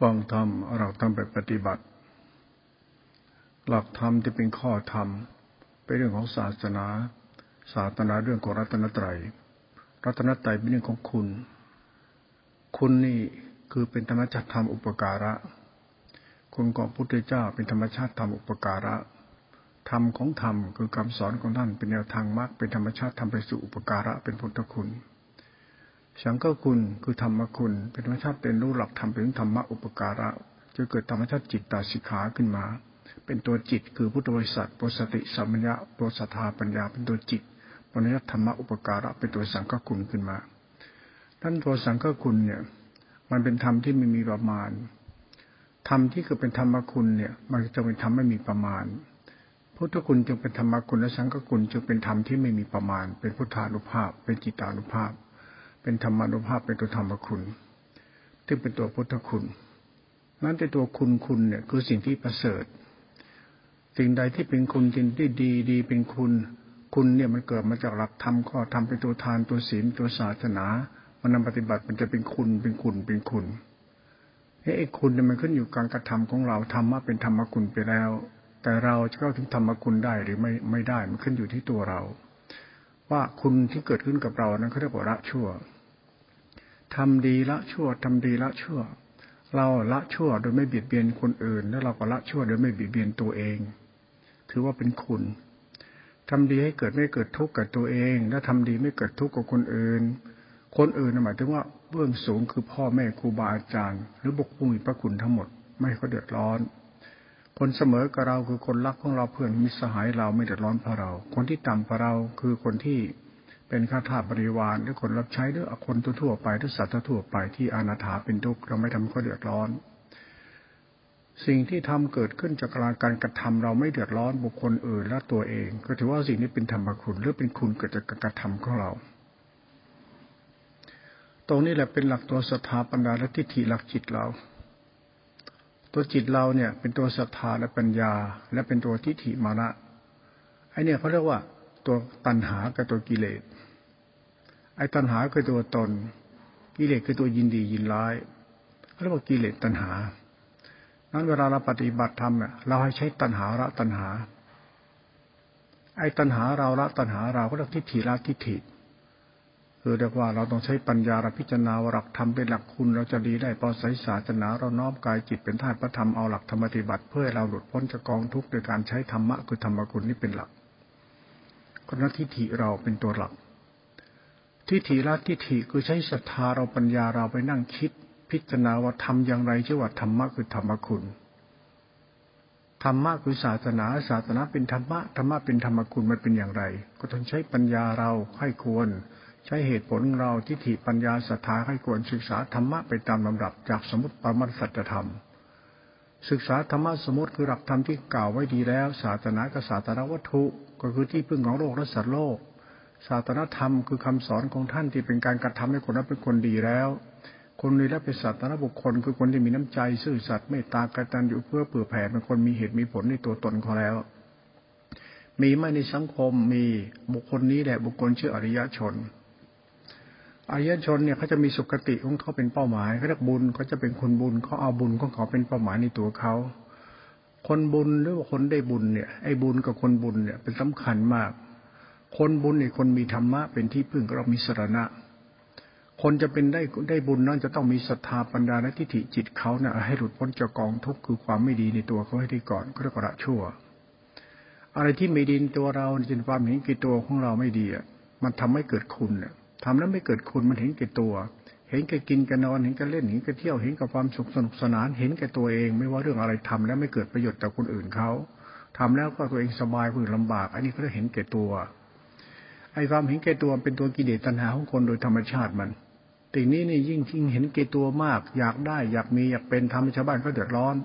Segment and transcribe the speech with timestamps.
[0.00, 1.82] ฟังธรรมเราทำไปปฏิบัติ
[3.68, 5.08] หลักธรรมที่เป็นข้อธรรม
[5.84, 6.86] เป็นเรื่องของศาสนา
[7.74, 9.18] ศาสนาเรื่องของรัตนตรัย
[10.04, 11.26] รัตนตรัยเป็นเรื่องของคุณ
[12.78, 13.20] คุณนี่
[13.72, 15.32] คือเป็นธรรมชาติธรรมอุปการะ
[16.54, 18.94] คุณของพุทธเจ้าเป็นธรรมชาติธรรมอุปการะ
[19.90, 24.88] ธรรมของธรรมคือคำสอนของท่านเป็นแนวทางมรรคเป็นธรรมชาติทำไปสู่อุปการะเป็นพุทธคุณ
[26.22, 30.28] สังฆคุณคือธรรมคุณ เป็นธรรมชาติเป็นรู้หลักธรรมเป็นธรรมะอุปการะ
[30.76, 32.64] จะเกิดธรรมชาติจิตตาสิกขาขึ้นมา
[33.26, 37.42] เป็นตัวจิตคือพุทธบริษัทปสติสัมมัญญะปสถาปัญญาเป็นตัวจิต
[37.92, 40.36] ปัญญาธรรมะอุปการะเป็นตัวสังฆคุณขึ้นมา
[41.42, 42.60] ท่านตัวสังฆคุณเนี่ย
[43.30, 44.70] มันเป็นธรรมที่ไม่มีประมาณ
[45.88, 48.84] ธรรมที่คือเป็นธรรมคุณเนี่ย มันจะเป็นธรรมไม่มีประมาณ
[49.76, 55.12] พุทธคุณจึงเป็นธรรมคุณและสังฆคุณจึงเป็นธรรมที่ไม่มีประมาณ เป็นพุทธานุภาพ เป็นจิตานุภาพ
[55.88, 57.40] เป็นธรรมานุภาพเป็นตัวธรรมคุณ
[58.46, 59.44] ที่เป็นตัวพุทธคุณ
[60.42, 62.64] นั้นในตัวคุณคุณเนี่ยคือสิ่งที่ประเสริฐ
[63.96, 66.32] สิ่งใดที่เป็นคุณสิ่งที่ดีดีเป็นคุณ
[66.94, 70.66] คุณเนี่ยมันเกิดมาจากหลักธรรมข้อธรรมเป็นตัวทานตัวศีลตัวศาสนา
[71.20, 73.44] มันนำปฏิบัติมันจะเป็นคุณเป็นคุณเป็นคุณ
[74.76, 78.10] ไอ้คุณเนี่ยมันขึ้นอยู่การกระทำของเราธรรมะเป็นธรรมคุณไปแล้ว
[78.62, 82.00] แต่เราจะเข้าถึงธรรมคุณได้หรือไม่ไม่ได้มันขึ้นอยู่ที่ตัวเรา
[83.10, 85.46] ว่าคุณที่เกิดขึ้นกับเรานั้นเขาเรียกว่าละชั่ว
[86.94, 88.80] ทำดีละชั่วทำดีละชั่ว
[89.54, 93.58] เราละชั่วโดยไม่เบียดเบียนคนอื่น แล้วเราก็ละชั่วโดยไม่เบียดเบียนตัวเอง
[94.50, 95.22] ถือว่าเป็นคุณ
[96.30, 100.02] ทำดีให้เกิดไม่เกิดทุกข์กับตัวเอง และทำดีไม่เกิดทุกข์กับคนอื่น
[100.76, 105.48] คนอื่นหมายถึงว่าเบื้องสูงคือพ่อแม่ครูบาอาจารย์ หรือบุคคลมีพระคุณทั้งหมด
[105.80, 106.60] ไม่เขาเดือดร้อน
[107.58, 112.98] คนเสมอกับเราคือคนรักของเราเพื่อนมิสหายเราไม่เดือดร้อนเพราะเรา คนที่ต่ำกว่าเราคือคนที่
[113.68, 119.68] เป็นข้าทาสบริวารหรือคนรับใช้หรือคนทั่วไปหรือสัตว์ทั่วไปที่อนาถาเป็นทุกข์เราไม่ทำเขาเดือดร้อน
[121.46, 122.70] สิ่งที่ทำเกิดขึ้นจาก
[123.02, 128.90] การกระทำเราไม่เดือดร้อนบุคคลอื่นและตัวเอง ก็ถือว่าสิ่งนี้เป็นธรรมคุณหรือเป็นคุณเกิดจากการกระทำของเรา
[131.48, 134.24] ตรงนี้แหละเป็นหลักตัวศรัทธาปัญญาและทิฏฐิหลักจิตเรา
[135.92, 138.12] ตัวจิตเราเนี่ยเป็นตัวศรัทธาและปัญญา
[138.52, 139.68] และเป็นตัวทิฏฐิมานะ
[140.70, 141.38] ไอเนี่ยเขาเรียกว่า
[141.86, 143.40] ตัวตัณหากับตัวกิเลส
[144.76, 145.90] ไอ้ตัณหาคือตัวตน
[146.76, 148.14] กิเลสคือตัวยินดียินร้าย
[149.00, 149.92] เรียกว่ากิเลสตัณหา
[151.12, 154.08] นั้นเวลาเราปฏิบัติธรรมเนี่ยเราให้ใช้ตัณหาละตัณหา
[155.98, 158.56] ไอ้ตัณหาเราละตัณหาเราก็เรียกทิฏฐิละทิฏฐิ
[159.82, 170.50] คือเรียกว่าเราต้องใช้ปัญญาพิจารณาหลักธรรมเป็นหลักคุณเราจะดีได้พอใส่ศาสนาเราน้อมกายจิตเป็นธาตุพระธรรมเอาหลักธรรมปฏิบัติ เพื่อให้เราหลุดพ้นจากกองทุกข์โดยการใช้ธรรมะคือธรรมคุณนี่เป็นหลัก
[171.88, 173.32] ก็นัทิฏฐิเราเป็นตัวหลัก
[174.68, 177.90] ทิฏฐิละทิฏฐิคือใช้ศรัทธาเราปัญญาเราไปนั่งคิด
[178.30, 181.02] พิจารณาว่าทำอย่างไรชื่อว่าธรรมะคือธรรมคุณ
[182.84, 186.62] ธรรมะคือศาสนาศาสนาเป็นธรรมะธรรมะเป็นธรรมคุณมันเป็นอย่างไร
[187.00, 188.88] ก็ต้องใช้ปัญญาเราให้ควร
[189.46, 195.08] ใช้เหตุผลเราทิฏฐิปัญญาศรัทธาให้ควรศึกษาธรรมะไปตามลำดับจากสมุติปรมัตสัจธรรม
[196.30, 200.42] ศึกษาธรรมะสมมติคือหลักธรรมที่กล่าวไว้ดีแล้ว ศาสนากับศาสนาวัตถุ
[200.80, 202.36] ก็คือที่พึ่งของโลกและสัตว์โลก
[203.06, 206.88] ศาสนธรรมคือคำสอนของท่านที่เป็นการกระทำให้คนนั้นเป็นคนดีแล้ว
[207.62, 213.94] คนดีแล้วเป็นสัตว์นบุคคล คือคนที่มีน้ำใจซื่อสัตย์เมตตากตัญญูเพื่อเผื่อแผ่เป็นคนมีเหตุมีผลในตัวตนเขาแล้ว
[215.42, 216.64] มีไม่ในสังคมมี
[217.14, 218.94] บุคคลนี้แหละบุคคลชื่ออริยชน
[220.50, 226.34] อริยชนเนี่ยเขาจะมีสุขติของเขาเป็นเป้าหมายเขาเรียกบุญเขาจะเป็นคนบุญเขาเอาบุญของเขาเป็นเป้าหมายในตัวเขา
[227.46, 231.30] คนบุญหรือว่าคนได้บุญเนี่ยไอ้บุญกับคนบุญเนี่ยเป็นสำคัญมาก
[232.18, 234.84] คนบุญเนี่ยคนมีธรรมะเป็นที่พึ่งเรามีสรณะ
[236.02, 243.40] คนจะเป็นได้ได้บุญนั้นจะต้องมีศรัทธาปัญญาและทิฏฐิจิตเขาเนะ่ยให้หลุดพ้นจากกองทุกข์คือความไม่ดีในตัวเขาให้ได้ก่อนก็เรียกว่าชั่ว
[244.76, 247.84] อะไรที่ไม่ดีในตัวเราจนความเห็นกี่ตัวของเราไม่ดีอะ
[248.22, 249.32] มันทำให้เกิดคุณเนี่ย
[249.64, 251.14] ทำแล้วไม่เกิดคุณมันเห็นแก่ตัว
[251.70, 258.10] เห็นแก่กินแก่นอนเห็นแก่เล่นเห็นแก่เที่ยวเห็นกับความสุขสนุกสนาน เห็นแก่ตัวเอง ไม่ว่าเรื่องอะไรทำแล้วไม่เกิดประโยชน์ต่อคนอื่นเขา
[258.78, 261.50] ทำแล้วก็ตัวเองสบายคนอื่นลำบาก อันนี้เขาเรียกเห็นแก่ตัว
[262.74, 265.70] ไอ้ความเห็นแก่ตัวเป็นตัวกิเลสตัณหาของคนโดยธรรมชาติมัน
[266.34, 270.76] ติ่งนี้นี่ยิ่งยิ่งเห็นแก่ตัวมาก อยากได้อยากมีอยากเป็นทำให้ชาวบ้านเขาเดือดร้อน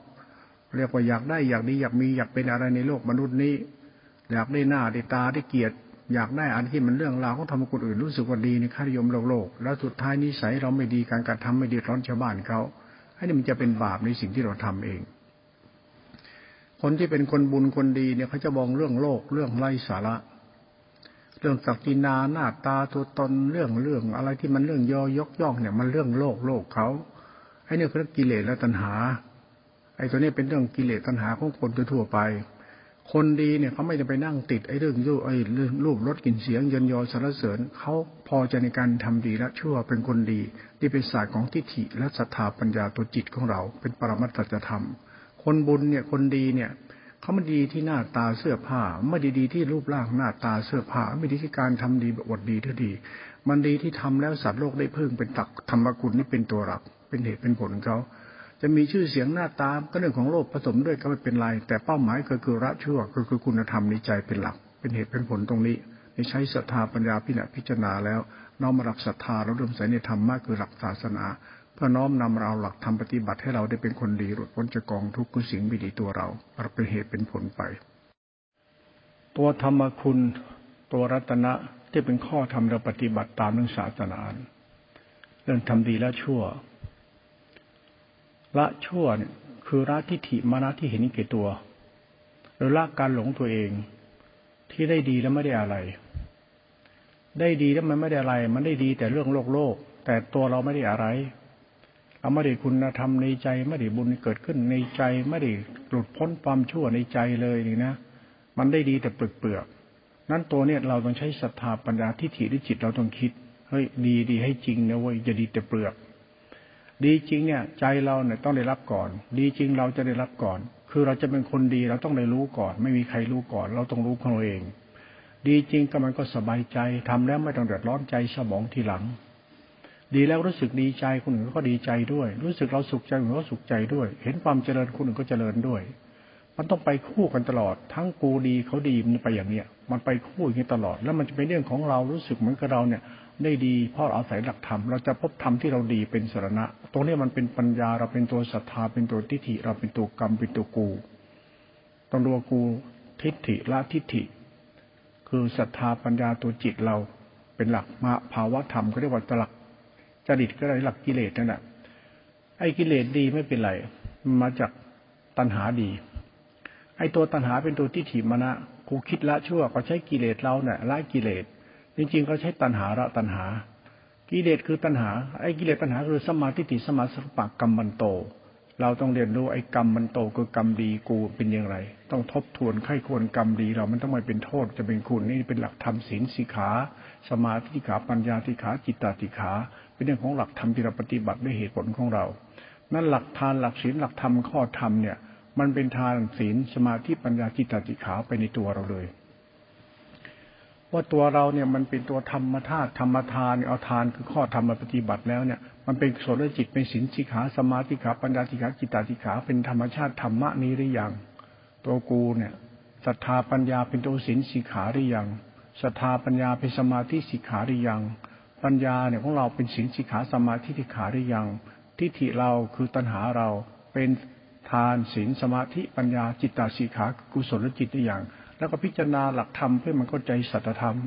[0.78, 3.56] เรียกว่าอยากได้อยากดีอยากมีอยากเป็นอะไรในโลกมนุษย์นี้
[4.32, 5.76] อยากได้หน้าได้ตาได้เกียรติ
[6.16, 12.60] อยากได้อันที่มันเรื่องราวของทำคนอื่นรู้สึกว่าดีในค่านิยมโลกโลก แล้วสุดท้ายนิสัยเราไม่ดีการกระทำไม่ดีร้อนชาวบ้านเขา
[13.18, 15.02] อันนี้มันจะเป็นบาปในสิ่งที่เราทำเอง
[16.82, 20.16] คนที่เป็นคนบุญคนดีเนี่ยเขาจะมองเรื่องโลกเรื่องไร้สาระ
[21.40, 26.88] เรื่องศักดินาหน้าตาตัวตนเรื่องเรื่อง อะไรที่มันเรื่องยอยกย่องเนี่ยมันเรื่องโลกโลกเขา
[27.66, 28.94] ไอ้อ้นี่คือกิเลสและตัณหา
[29.98, 32.18] ไอ้ตัวนี้เป็นเรื่องกิเลสตัณหาของคนทั่วไป
[33.14, 37.94] คนดีเนี่ยเขาไม่จะไปนั่งติดไอ้เรื่องรูปไอ้เรื่องรูปรสกลิ่นเสียงเยนยอสารเสริญเขา
[38.28, 40.42] พอใจในการทำดีและชั่วเป็นคนดี
[40.80, 44.86] ที่เป็นศาสตร์ของทิฏฐิและศรัทธาปัญญาตัวจิตของเรา เป็นปรมัตถธรรม
[45.44, 46.72] คนบุญเนี่ยคนดีเนี่ย
[47.22, 52.92] เขาไม่ดีที่หน้าตาเสื้อผ้า ไม่ดีดีที่รูปร่างหน้าตาเสื้อผ้า ไม่ดีที่การทำดีบทดีเท่าดี
[53.48, 57.98] มันดีที่ทำแล้วสัตว์โลกได้พึ่งเป็นตักธรรมกุลนี่เป็นตัวหลัก เป็นเหตุเป็นผลเขา
[58.62, 65.76] จะมีชื่อเสียงหน้าตามก็เรื่องของโลกผสมด้วยก็ไม่เป็นไร แต่เป้าหมายก็คือละชั่วก็คือคุณธรรมในใจเป็นหลัก เป็นเหตุเป็นผลตรงนี้
[66.14, 68.20] ในใช้ศรัทธาปัญญาพิจารพิจารณาแล้ว
[68.62, 71.26] น้อมมาหลักศรัทธาเราเริ่มใส่ในธรรมมากคือหลักศาสนา
[71.74, 76.28] เพื่อน้อมนำเราหลักธรรมปฏิบัติให้เราได้เป็นคนดีหลุดพ้นจากกองทุกข์สิ่งไม่ดีตัวเรา
[76.62, 77.62] เราเป็นเหตุเป็นผลไป
[79.38, 80.18] ตัวธรรมคุณ
[80.94, 81.54] ตัวรัตนะ
[81.92, 84.20] ที่เป็นข้อธรรมเราปฏิบัติตามเรื่องศาสนา
[85.44, 86.42] เรื่องทำดีและชั่ว
[88.58, 89.32] ละชั่วเนี่ย
[89.68, 91.48] คือละทิฏฐิมานะที่เห็นแก่ตัว
[92.56, 93.72] หรือละการหลงตัวเอง
[94.72, 95.76] ที่ได้ดีแล้วไม่ได้อะไร
[97.40, 99.76] ได้ดีแล้วมันไม่ได้อะไร มันได้ดีแต่เรื่องโลกโลก
[100.06, 101.06] แต่ตัวเราไม่ได้อะไร
[102.20, 105.52] เราไม่ได้คุณธรรมในใจไม่ได้บุญเกิดขึ้นในใจไม่ได้
[105.90, 107.94] หลุดพ้นความชั่วในใจเลยนี่นะ
[108.58, 109.66] มันได้ดีแต่เปลือกเปลือก
[110.32, 113.32] นั้นตัวเนี่ยเราต้องใช้ศรัทธาปัญญาทิฏฐิด้วยจิตเราต้องคิด
[113.70, 115.94] เฮ้ยดีดีให้จริงนะเว้ยจะดีแต่เปลือก
[117.06, 119.10] ดีจริงเนี่ยใจเราเนี่ยต้องได้รับก่อน
[119.40, 120.60] ดีจริงเราจะได้รับก่อน
[120.92, 124.62] คือเราจะเป็นคนดีเราต้องได้รู้ก่อน ไม่มีใครรู้ก่อน เราต้องรู้ของเราเอง
[125.48, 126.78] ดีจริงก็มันก็สบายใจ
[127.10, 129.04] ทำแล้วไม่ต้องเดือดร้อนใจสมองทีหลัง
[130.16, 135.82] ดีแล้วรู้สึกดีใจคนอื่นก็ดีใจด้วย รู้สึกเราสุขใจคนอื่นก็สุขใจด้วย เห็นความเจริญคนอื่นก็เจริญด้วย
[136.58, 143.02] มันต้องไปคู่กันตลอด ทั้งกูดีเขาดีมันไปอย่างเนี้ยมันไปคู่อย่างนี้ตลอด แล้วมันจะเป็นเรื่องของเรารู้สึกเหมือนกับเราเนี่ย
[143.44, 150.88] ได้ดี เพราะอาศัยหลักธรรมเราจะพบธรรมที่เราดีเป็นสรณะ ตรงนี้มันเป็นปัญญาเราเป็นตัวศรัทธาเป็นตัวทิฏฐิ เราเป็นตัวกรรมเป็นตัวกู
[152.12, 152.62] ต้องดูกู
[153.22, 154.24] ทิฏฐิละทิฏฐิ
[155.30, 156.96] คือศรัทธาปัญญาตัวจิตเรา
[157.56, 159.52] เป็นหลักมาภาวะธรรมก็เรียกว่าหลัก
[160.28, 161.62] จริตก็ได้หลักกิเลสนั่นแหละ
[162.60, 163.72] ไอ้กิเลสดีไม่เป็นไร
[164.42, 164.72] มาจาก
[165.38, 165.90] ตัณหาดี
[166.98, 168.52] ไอ้ตัวตัณหาเป็นตัวทิฏฐิมานะ
[168.90, 171.46] กูคิดละชั่วก็ใช้กิเลสเราเนี่ยละกิเลส
[171.98, 173.46] จริงๆเขาใช้ตัณหาละตัณหา
[174.30, 175.10] กิเลสคือตัณหา
[175.42, 178.06] ไอ้กิเลสตัณหาคือสมาธิติสมาสัปะกรรมมันโต
[178.82, 181.76] เราต้องเรียนรู้ไอ้กรรมมันโตคือกรรมดีกูเป็นอย่างไร
[182.12, 186.70] ต้องทบทวนไข้ควรกรรมดีเรามันต้องไม่เป็นโทษจะเป็นคุณนี่เป็นหลักธรรมศีลสิขา
[187.30, 189.52] สมาธิขาปัญญาติขาจิตตติขา
[189.94, 192.26] เป็นเรื่องของหลักธรรมที่เราปฏิบัติด้วยเหตุผลของเรา
[192.94, 195.18] นั่นหลักทานหลักศีลหลักธรรมข้อธรรมเนี่ย
[195.60, 199.06] มันเป็นทานศีลสมาธิปัญญาจิตตติขาไปในตัวเราเลย
[200.94, 211.12] ว่าตัวเราเนี่ยมันเป็นตัวธรรมธาตุธรรมทานเอาทานคือข้อธรรมมาปฏิบัติแล้วเนี่ย มันเป็นโสดจิตเป็นสินสิขาสมาธิขาปัญญาสิขาจิตตาสิขาเป็นธรรมชาติธรรมะนี้หรือยัง
[211.86, 212.54] ตัวกูเนี่ย
[213.06, 215.28] ศรัทธาปัญญาเป็นตัวสินสิขาหรือยัง
[215.82, 218.02] ศรัทธาปัญญาเป็นสมาธิสิขาหรือยัง
[218.64, 221.48] ปัญญาเนี่ยของเราเป็นสินสิขาสมาธิสิขาหรือยัง
[221.98, 223.50] ทิฏฐิเราคือตัณหาเรา
[223.94, 224.10] เป็น
[224.70, 228.22] ทานศีลสมาธิปัญญาจิตตาสิขากุศลจิตหรือยัง
[228.62, 230.98] แล้วก็พิจารณาหลักธรรมเพื่อมันเข้าใจสัจธรรม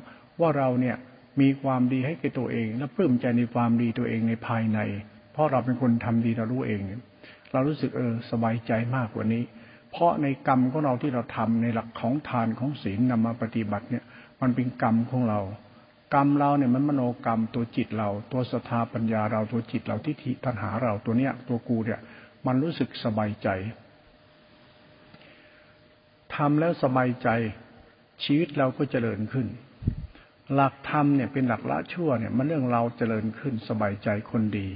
[0.40, 0.96] ว่าเราเนี่ย
[1.40, 4.78] มีความดีให้แก่ตัวเอง และปลื้มใจในความดีตัวเองในภายใน
[5.32, 6.80] เพราะเราเป็นคนทำดีเรารู้เอง
[7.52, 9.42] เรารู้สึกเออสบายใจมากกว่านี้
[9.90, 14.04] เพราะในกรรมของเราที่เราทำในหลักของทานของศีลนำมาปฏิบัติเนี่ย
[14.40, 15.40] มันเป็นกรรมของเรา
[16.14, 22.00] กรรมเราเนี่ยมันมโนกรรมตัวจิตเรา ตัวศรัทธาปัญญาเราตัวจิตเราทิฏฐิตัณหาเราตัวเนี้ยตัวกูเนี่ย
[22.46, 23.48] มันรู้สึกสบายใจ
[26.36, 27.28] ทำแล้วสบายใจ
[28.24, 29.46] ชีวิตเราก็เจริญขึ้น
[30.54, 34.68] หลักธรรมเนี่ยเป็นหลักละชั่วเนี่ย มันเรื่องเราเจริญขึ้นสบายใจคนดี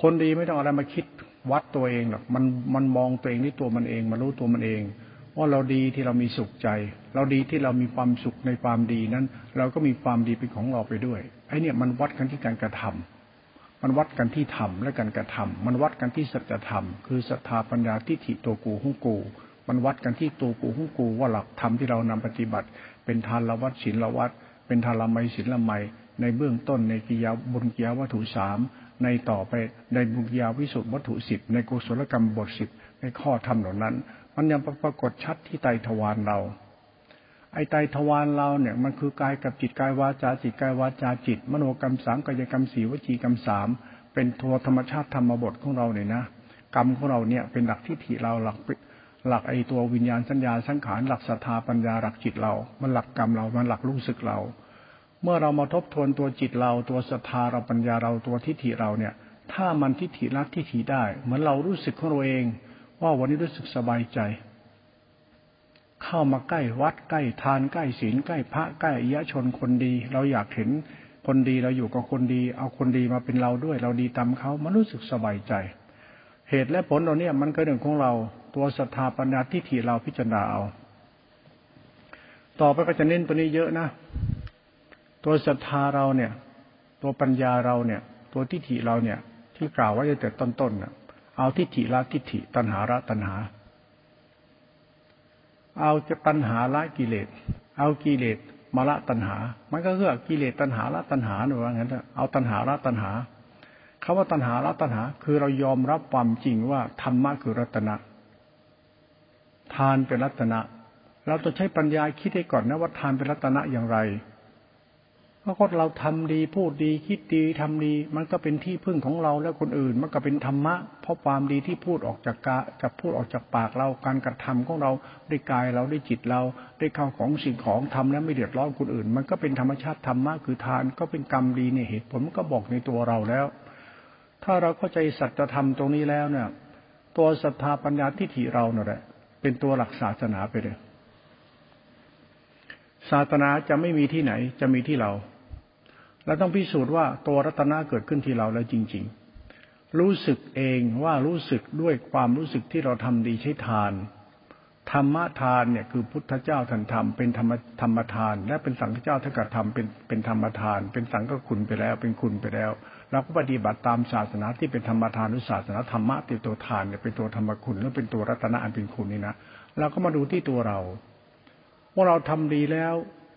[0.00, 1.04] คนดีไม่ต้องอะไรมาคิด
[1.50, 4.82] วัดตัวเองหรอกมันมันมองตัวเองที่ตัวมันเองมารู้ตัวมันเอง
[5.36, 6.68] ว่าเราดีที่เรามีสุขใจ
[7.14, 9.24] เราดีที่เรามีความสุขในความดีนั้น
[9.58, 19.16] เราก็มีความดีเป็นของเราไปด้วยไอ้เนี่ยมันวัดกันที่การกระทำมันวัดกันที่ทำและการกระทำมันวัดกันที่สัจธรรม คือศรัทธาปัญญาทิฏฐิตัวกูของกู
[19.68, 22.68] มันวัดกันที่ตัวกูของกูว่าหลักธรรมที่เรานำปฏิบัติ
[23.04, 24.30] เป็นทานละวัดศีลละวัด
[24.66, 25.72] เป็นทานละไมศีลละไม
[26.20, 28.58] ในเบื้องต้นในกิยาบุญกิยาวัตถุสาม
[29.02, 29.52] ในต่อไป
[29.94, 32.68] ในบุญกิยาวิสุทธิวัตถุสิบในกุศลกรรมบทสิบ
[33.00, 33.94] ในข้อธรรมเหล่านั้น
[34.34, 36.38] มันยังปรากฏชัดที่ไตทวารเรา
[37.54, 43.68] ไอไตทวารเราเนี่ยมันคือกายกับจิตกายวาจาจิตกายวาจาจิต มโนกรรมสามกายกรรมสี่วจีกรรมสาม
[44.14, 46.22] เป็นทัวธรรมชาติธรรมบทของเราเนี่ยนะ
[46.76, 48.56] กรรมของเราเนี่ยเป็นหลักที่ถิเราหลัก
[49.28, 54.38] หลักไอตัววิญญาณสัญญาสังขารหลักศรัทธาปัญญาหลักจิตเรา มันหลักกรรมเรา มันหลักรู้สึกเรา
[55.22, 59.12] เมื่อเรามาทบทวนตัวจิตเรา ตัวศรัทธาเราปัญญาเราตัวทิฏฐิเราเนี่ย
[59.52, 62.44] ถ้ามันทิฏฐิรักทิฏฐิได้ เหมือนเรารู้สึกของเราเอง
[63.02, 64.20] ว่าวันนี้รู้สึกสบายใจ
[66.04, 70.70] เข้ามาใกล้วัดใกล้ทานใกล้ศีลใกล้พระใกล้อิยชนคนดี เราอยากเห็น
[71.26, 75.52] คนดีเราอยู่กับคนดี เอาคนดีมาเป็นเราด้วย เราดีตามเขามันรู้สึกสบายใจ
[76.50, 78.12] เหตุและผลเราเนี่ยมันก็เรื่องของเรา
[78.56, 80.60] ตัวศรัทธาปัญญาทิฏฐิเราพิจารณาเอา
[82.60, 83.86] ต่อไปก็จะเน้นตัวนี้เยอะนะ
[85.24, 86.32] ตัวศรัทธาเราเนี่ย
[87.02, 88.00] ตัวปัญญาเราเนี่ย
[88.32, 89.18] ตัวทิฏฐิเราเนี่ย
[89.56, 90.92] ที่กล่าวไว้ตั้งแต่ต้นๆน่ะ
[91.38, 93.34] เอาทิฏฐิละทิฏฐิ ตัณหาละตัณหา
[95.80, 97.28] เอาจะตัณหาละกิเลส
[97.78, 98.38] เอากิเลส
[98.76, 99.36] มาละตัณหา
[99.72, 103.10] มันก็คือกิเลสตัณหาละตัณหาหนูว่างั้นเอาตัณหาละตัณหา
[104.04, 107.94] คาว่าตัณหาละตัณหา คือเรายอมรับความจริงว่าธรรมะคือรัตนะ
[109.76, 110.60] ทานเป็นรัตนะ
[111.26, 113.98] เราต้องใช้ปัญญาคิดให้ก่อนนะว่าทานเป็นรัตนะอย่างไร
[115.40, 124.90] เพราะเราทำดีพูดดีคิดดีทำดี มันก็เป็นที่พึ่งของเราและคนอื่น มันก็เป็นธรรมะ เพราะความดีที่พูดออกจากกาจะพูดออกจากปากเราการกระทำของเรา
[125.28, 126.40] ได้กายเราได้จิตเรา
[126.78, 133.46] ได้ข้าวของสิ่งของทำแล้วไม่เดือดร้อนคนอื่น มันก็เป็นธรรมชาติธรรมะคือทานก็เป็นกรรมดีในเหตุผลมันก็บอกในตัวเราแล้ว
[134.44, 136.48] ถ้าเราเข้าใจสัจธรรมตรงนี้แล้วเนี่ย
[137.16, 139.02] ตัวศรัทธาปัญญาทิฏฐิเราเนี่ยแหละ
[139.46, 140.76] เป็นตัวหลักศาสนาไปเลย
[143.10, 145.12] ศาสนาจะไม่มีที่ไหน จะมีที่เรา
[146.26, 149.04] เราต้องพิสูจน์ว่าตัวรัตนะเกิดขึ้นที่เราแล้วจริง
[149.52, 153.92] ๆ รู้สึกเองว่ารู้สึกด้วยความรู้สึกที่เราทำดีใช้ทาน
[154.92, 162.70] ธรรมทานเนี่ยคือพุทธเจ้าท่านทำเป็นธรรมธรรมทาน และเป็นสังฆเจ้าท่านกระทำเป็นเป็นธรรมทาน เป็นสังฆคุณไปแล้ว เป็นคุณไปแล้ว
[163.10, 169.34] เราก็ปฏิบัติตามศาสนาที่เป็นธรรมทานหรือศาสนาธรรมะที่ตัวทานเนี่ยเป็นตัวธรรมคุณหรือเป็นตัวรัตนะอันเป็นคุณนี่นะ
[169.78, 170.78] เราก็มาดูที่ตัวเรา
[171.94, 172.94] ว่าเราทำดีแล้ว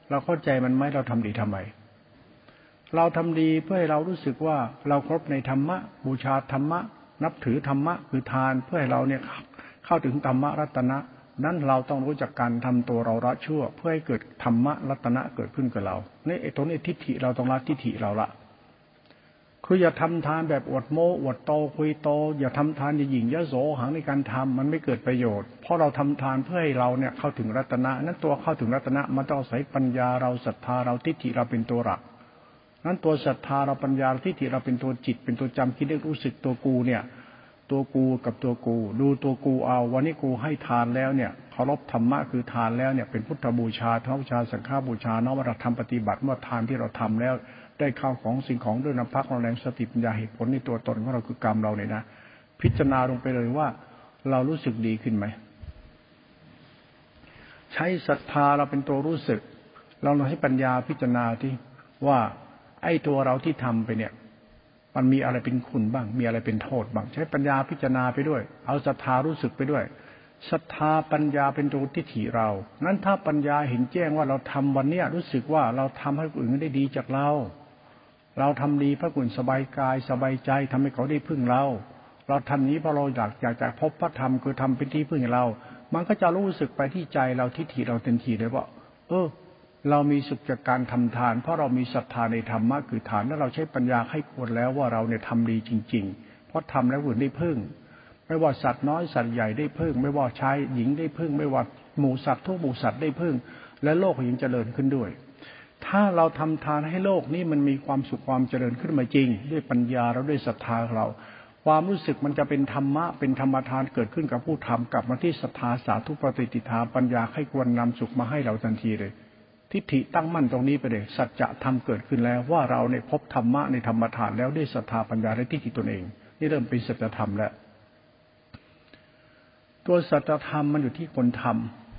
[0.09, 1.57] เราเข้าใจมันไหมเราทำดีทำไม
[2.95, 4.57] เราทำดีเพื่อให้เรารู้สึกว่า
[4.89, 6.79] เราครบในธรรมะบูชาธรรมะ
[7.23, 9.21] นับถือธรรมะคือทานเพื่อให้เราเนี่ย
[9.85, 10.97] เข้าถึงธรรมะรัตนะ
[11.45, 15.95] นั้นเราต้องรู้จักการทำตัวเราละชั่ว เพื่อให้เกิดธรรมะรัตนะเกิดขึ้นกับเรา
[16.25, 18.29] ในไอ้ตัวนี้ทิฏฐิเราต้องละทิฏฐิเราละ
[19.71, 22.09] คืออย่าทำทานแบบอวดโม้อวดโตคุยโต
[22.39, 32.01] อย่าทำทานอย่าหยิ่งยะโสหังในการทำมันไม่เกิดประโยชน์เพราะเราทำทานเพื่อให้เราเนี่ยเข้าถึงรัตนะนั้นตัวเข้าถึงรัตนะมันต้องใส่ปัญญาเราศรัทธาเราทิฏฐิเราเป็นตัวหลัก
[32.85, 37.01] นั้นตัวศรัทธาเราปัญญาที่ที่เราเป็นตัวจิต เป็นตัวจำคิดเรื่องรู้สึกตัวกูเนี่ย
[37.71, 47.33] ตัวกูกับตัวกู ดูตัวกูเอาวันนี้กูให้ทานแล้วเนี่ยเคารพธรรมะคือทานแล้วเนี่ยเป็นพุทธบูชาท้าบูชาสังฆบูชาเนาะว่าเราทำปฏิบัติเมื่อทานที่เราทำแล้ว
[47.79, 52.03] ได้ข้าวของสิ่งของด้วยน้ำพักเราแรงสติปัญญาเหตุผลในตัวตนของเราคือกรรมเราเนี่ยนะ
[52.62, 53.67] พิจารณาลงไปเลยว่า
[54.29, 55.25] เรารู้สึกดีขึ้นไหม
[57.74, 59.39] ใช้ศรัทธาเราเป็นตัวรู้สึก
[60.03, 61.53] เราเราให้ปัญญาพิจารณาที่
[62.07, 62.19] ว่า
[62.83, 64.12] ไอ้ตัวเราที่ทำไปเนี่ย
[64.95, 69.83] มันมีอะไรเป็นคุณบ้าง มีอะไรเป็นโทษบ้าง ใช้ปัญญาพิจารณาไปด้วย เอาศรัทธารู้สึกไปด้วย
[70.51, 72.50] ศรัทธาปัญญาเป็นตัวทิฏฐิเรา
[72.86, 77.29] นั้นถ้าปัญญาเห็นแจ้งว่าเราทำวันเนี้ยรู้สึกว่าเราทำให้คนอื่นได้ดีจากเรา
[78.39, 81.63] เราทำดีพระกุณสบายกายสบายใจทำให้เขาได้พึ่งเรา
[82.27, 85.45] เราทำนี้เพราะเราอยากอยากจะพบพระธรรมคือทำเป็นที่พึ่งเรา
[85.93, 88.65] มันก็จะรู้สึกไปที่ใจเราทิฏฐิเราเต็มทีเลยว่า
[89.09, 89.27] เออ
[89.89, 97.57] เรามีสุขจากการทำทาน เพราะเรามีศรัทธาในธรรมะคือฐานแล้วเราใช้ปัญญาให้ควรแล้วว่าเราเนี่ยทำดีจริง ๆ เพราะทำแล้วอื่นได้พึ่ง
[98.27, 101.62] ไม่ว่าสัตว์น้อยสัตว์ใหญ่ได้พึ่ง ไม่ว่าชายหญิงได้พึ่ง ไม่ว่า
[102.00, 103.33] หมูสัตว์ทุกหมูสัตว์ได้พึ่ง
[103.83, 105.09] และโลกยังเจริญขึ้นด้วย
[105.88, 111.05] ถ้าเราทำทานให้โลกนี้มันมีความสุขความเจริญขึ้นมาจริง ด้วยปัญญาเราด้วยศรัทธาเรา
[111.65, 119.12] ความรู้สึกมันจะเป็นธรรมะเป็นธรรมทานเกิดขึ้นกับผู้ทำกลับมาที่ศรัทธาสาธุปฏิติธาปัญญาให้ควรนำสุขมาให้เราทันทีเลย
[119.71, 126.03] ทิฏฐิตั้งมั่นตรงนี้ไปเลยสัจจะธรรมเกิดขึ้นแล้วว่าเราในพบธรรมะในธรรมฐานแล้วด้วยศรัทธาปัญญาและทิฏฐิตนเอง
[126.39, 127.51] นี่เริ่มเป็นสัจธรรมแล้ว
[129.86, 131.43] ตัวสัจธรรมมันอยู่ที่คนท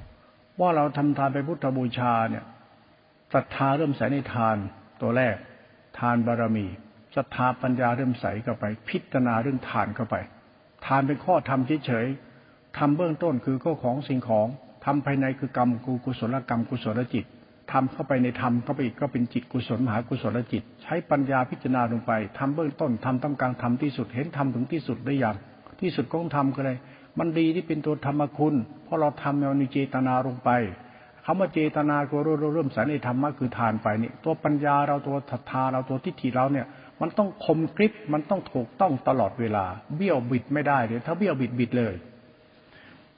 [0.02, 2.44] ำว่าเราทำทานไปพุทธบูชาเนี่ย
[3.34, 4.56] ศรัทธาเริ่มใส่ในทาน
[5.00, 5.36] ตัวแรก
[5.98, 6.66] ทานบารมี
[7.16, 10.16] ศรัทธาปัญญาเริ่มใส่เข้าไป พิจารณาเรื่องทานเข้าไป
[10.86, 14.46] ทานเป็นข้อทำเฉยๆทำเบื้องต้นคือข้อของสิ่งของ
[14.84, 15.70] ทำภายในคือกรรม
[16.04, 17.24] กุศลกรรมกุศลจิต
[17.72, 25.36] ทำเข้าไปในธรรมเข้าไปอีกก็เป็นจิตกุศลมหากุศลจิต ใช้ปัญญาพิจารณาลงไปทำเบื้องต้นทำตั้งกลางทำที่สุดเห็นทำถึงที่สุดได้อย่าง
[25.80, 26.76] ที่สุดของธรรมก็เลย
[27.18, 30.50] มันดีที่เป็นตัวธรรมคุณเพราะเราทำเรามีเจตนาลงไป
[31.24, 32.16] คำว่าเจตนาก็
[32.52, 36.66] เริ่มสายในธรรมะคือทานไปนี่ตัวปัญญาเราตัวศรัทธาเราตัวทิฏฐิเราเนี่ย
[37.00, 39.64] มันต้องคมกริบมันต้องถูกต้องตลอดเวลา
[39.96, 41.94] เบี้ยวบิดไม่ได้เดี๋ยวถ้าเบี้ยวบิดบิดเลย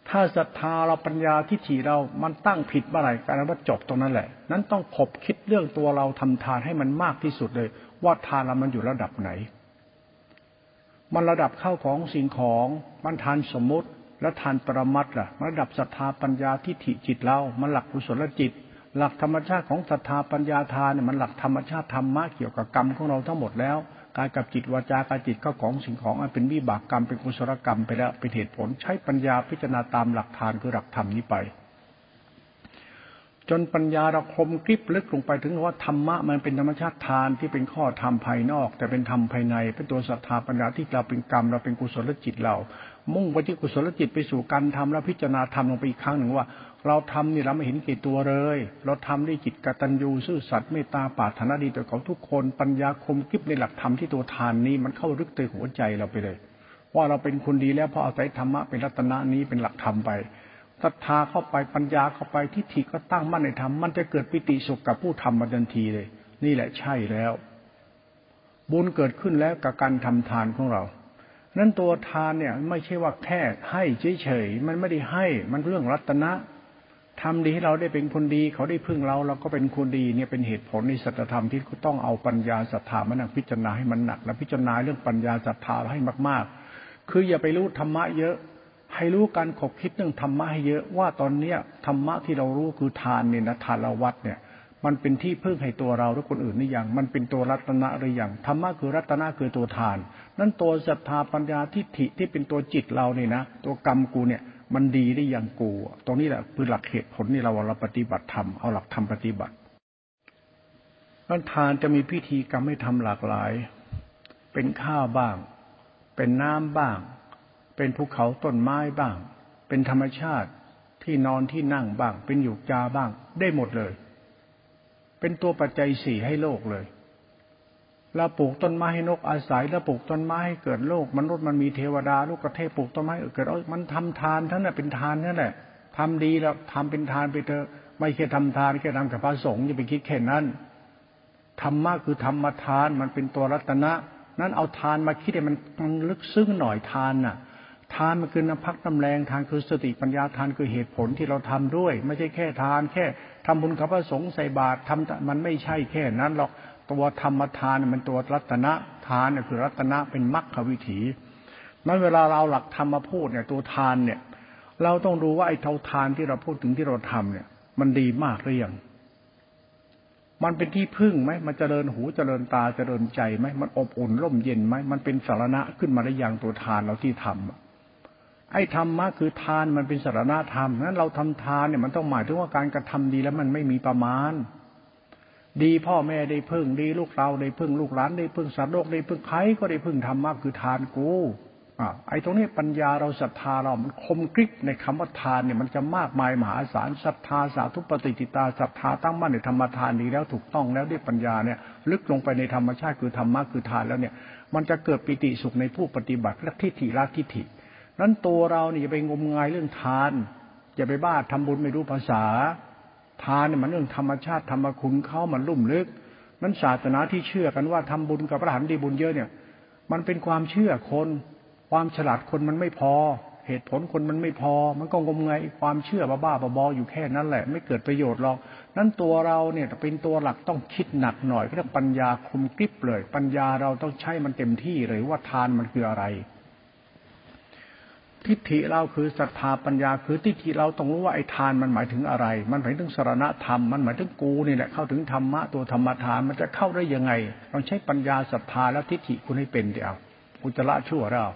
[0.08, 7.68] ถ้าศรัทธาเราปัญญาทิฏฐิเรา มันตั้งผิดเมื่อไหร่การว่าจบตรงนั้นแหละ นั้นต้องขบคิดเรื่องตัวเราทำทานให้มันมากที่สุดเลย
[8.04, 9.30] ว่าทานเรามันอยู่ระดับไหน
[11.14, 12.66] มันระดับเข้าของสิ่งของ
[13.04, 13.88] มันทานสมมุติ
[14.22, 18.52] และทานปรมัตล่ะมันระดับศรัทธาปัญญาทิฏฐิจิตเรา มันหลักกุศลจิต
[18.98, 23.76] หลักธรรมชาติของศรัทธาปัญญาทานเนี่ยมันหลักธรรมชาติธรรมะเกี่ยวกับกรรมของเราทั้งหมดแล้ว
[24.16, 31.36] กายกับจิตวาจากายจิตเข้าของสิ่งของอันเป็นวิบากกรรมเป็นกุศลกรรมไปแล้วเป็นเหตุผลใช้ปัญญาพิจารณาตามหลักฐานคือหลักธรรมนี้ไป
[33.50, 42.56] จนปัญญาเราคมกริบลึกลงไปถึงว่าธรรมะมันเป็นธรรมชาติทานที่เป็นข้อธรรมภายนอก แต่เป็นธรรมภายใน เป็นตัวศรัทธาปัญญาที่เราเป็นกรรมเราเป็นกุศลจิตเรา
[43.14, 46.46] มุ่งไปที่กุศลจิตไปสู่การทำแล้วพิจารณาธรรมลงไปอีกครั้งหนึ่งว่า
[46.86, 56.36] เราทำนี่เราไม่เห็นกี่ตัวเลย เราทำด้วยจิตกตัญญูซื่อสัตย์เมตตาปาถนาดีต่อเขาทุกคนปัญญาคมกริบในหลักธรรมที่ตัวทานนี้มันเข้าลึกเตยหัวใจเราไปเลย
[56.94, 60.10] ว่าเราเป็นคนดีแล้วเพราะอาศัยธรรมะเป็นรัตนะนี้เป็นหลักธรรมไป
[60.82, 66.06] ศรัทธาเข้าไปปัญญาเข้าไปทิฏฐิก็ตั้งมั่นในธรรมมันจะเกิดปิติสุขกับผู้ทำมาทันทีเลย
[66.44, 67.32] นี่แหละใช่แล้ว
[68.70, 70.82] บุญเกิดขึ้นแล้วกับการทำทานของเรา
[71.58, 73.40] นั้นตัวทานเนี่ย ไม่ใช่ว่าแค่
[73.70, 73.82] ให้
[74.22, 76.32] เฉยๆมันไม่ได้ให้ มันเรื่องรัตนะ
[77.22, 86.44] ทำดีให้เราได้เป็นคนดี เขาได้พึ่งเราเราก็เป็นคนดีเนี่ยเป็นเหตุผลในสัจธรรมที่ต้องเอาปัญญาศรัทธามานั่งพิจารณาให้มันหนัก และพิจารณาเรื่องปัญญาศรัทธาให้มาก
[86.76, 88.34] ๆ คืออย่าไปรู้ธรรมะเยอะ
[88.96, 94.38] ให้รู้การขบคิดเรื่องธรรมะให้เยอะว่าตอนเนี้ยธรรมะที่เรารู้คือทานเนี่ยนะทานละวัดเนี่ย
[94.84, 99.98] มันเป็นที่พึ่งให้ตัวเราหรือคนอื่นนี่ยัง มันเป็นตัวรัตนะหรือยัง ธรรมะคือรัตนะคือตัวทาน
[100.38, 104.42] นั่นตัวศรัทธาปัญญาทิฏฐิที่เป็นตัวจิตเราเนี่ยนะ ตัวกรรมกูเนี่ย
[104.74, 105.70] มันดีได้ยังกู
[106.06, 109.54] ตรงนี้แหละคือหลักเหตุผลนี่เราเราปฏิบัติธรรม เอาหลักธรรมปฏิบัติ
[111.28, 113.52] นั่นทานจะมีพิธีกรรมให้ทำหลากหลาย
[114.52, 115.36] เป็นข้าวบ้าง
[116.16, 116.98] เป็นน้ำบ้าง
[117.76, 119.16] เป็นภูเขาต้นไม้บ้าง
[119.68, 120.48] เป็นธรรมชาติ
[121.04, 123.10] ที่นอนที่นั่งบ้าง เป็นหยูกจาบ้าง
[123.40, 123.92] ได้หมดเลย
[125.22, 126.84] เป็นตัวปัจจัยสี่ให้โลกเลย
[128.16, 135.52] เราปลูกต้นไม้ให้นกอาศัยแล้วปลูกต้นไม้ให้เกิดโลก มนุษย์มันมีเทวดาลูกกระเทพปลูกต้นไม้เกิดมันทำทานทั้งนั้นเป็นทานนั่นแหละ
[135.98, 137.66] ทำดีแล้วทำเป็นทานไปเถอะ
[137.98, 140.44] ไม่แค่ทำทานแค่ทำกับพระสงฆ์อย่าไปคิดแค่นั้น
[141.62, 143.92] ธรรมะคือธรรมทานมันเป็นตัวรัตนะ
[144.40, 145.56] นั้นเอาทานมาคิดให้มัน
[146.08, 147.36] ลึกซึ้งหน่อยทานน่ะ
[147.94, 153.04] ทานมันคือน้ำพักน้ำแรงทานคือสติปัญญาทานคือเหตุผลที่เราทำด้วย ไม่ใช่แค่ทานแค่
[153.46, 156.50] ทำบุญกับพระสงฆ์ใส่บาตรทำมันไม่ใช่แค่นั้นหรอก
[156.90, 158.72] ตัวธรรมทานมันตัวรัตนะ
[159.08, 161.00] ทานคือรัตนะเป็นมรรควิถี
[161.86, 164.20] นั้นเวลาเราหลักธรรมมาพูดเนี่ยตัวทานเนี่ย
[164.82, 167.46] เราต้องดูว่าไอ้เท่าทานที่เราพูดถึงที่เราทำเนี่ย
[167.80, 168.74] มันดีมากหรือยัง
[170.44, 177.61] มันเป็นที่พึ่งไหม มันจเจริญหูจเจริญตาจเจริญใจไหม มันอบอุ่นร่มเย็นไหม มันเป็นสารณะขึ้นมาได้อย่างตัวทานเราที่ทำ
[178.52, 184.32] ไอ้ธรรมะคือทานมันเป็นสารณธรรมนั้นเราทำทานเนี่ยมันต้องหมายถึงว่าการกระทำดีแล้วมันไม่มีประมาณ
[185.62, 191.10] ดีพ่อแม่ได้พึ่งดีลูกเราได้พึ่งลูกหลานได้พึ่งสัตว์โลกได้พึ่งใครก็ได้พึ่งธรรมะคือทานกู
[191.80, 201.58] อ่าไอ้ตรงนี้ปัญญาเราศรัทธาเรามันคมกริบในคำว่าทานเนี่ยมันจะมากมายมหาศาลศรัทธาสาธุปฏิจิตาศรัทธาตั้งมั่นในธรรมทานดีแล้วถูกต้องแล้วด้วยปัญญาเนี่ย
[201.90, 204.12] ลึกลงไปในธรรมชาติคือธรรมะคือทานแล้วเนี่ย
[204.54, 207.42] มันจะเกิดปิติสุขในผู้ปฏิบัติและทิฏฐิละทิฏฐิ
[208.00, 210.12] นั้นตัวเราเนี่ยอย่าไปงมงายเรื่องทาน
[210.76, 212.24] อย่าไปบ้าทำบุญไม่รู้ภาษา
[213.24, 215.86] ทานเนี่ยมันเรื่องธรรมชาติธรรมคุณเขามันลุ่มลึก
[216.42, 219.28] นั้นศาสนาที่เชื่อกันว่าทำบุญกับพระหันดีบุญเยอะเนี่ย
[219.92, 221.08] มันเป็นความเชื่อคน
[221.70, 222.94] ความฉลาดคนมันไม่พอ
[223.48, 228.36] เหตุผลคนมันไม่พอ มันก็งมงายความเชื่อบ้าๆบอๆอยู่แค่นั้นแหละ ไม่เกิดประโยชน์หรอก
[228.76, 236.04] นั้นตัวเราเนี่ยเป็นตัวหลักต้องคิดหนักหน่อยเรื่องปัญญาคุมกริบเลย ปัญญาเราต้องใช้มันเต็มที่เลยว่าทานมันคืออะไร
[238.26, 247.12] ทิฏฐิเราคือศรัทธาปัญญา คือทิฏฐิเราต้องรู้ว่าไอ้ทานมันหมายถึงอะไร มันหมายถึงสารณธรรม มันหมายถึงกูนี่แหละเข้าถึงธรรมะตัวธรรมทานมันจะเข้าได้ยังไง
[247.50, 249.94] เราใช้ปัญญาศรัทธาแล้วทิฏฐิคุณให้เป็นเดียว
[250.42, 251.26] อุจละชั่วเรา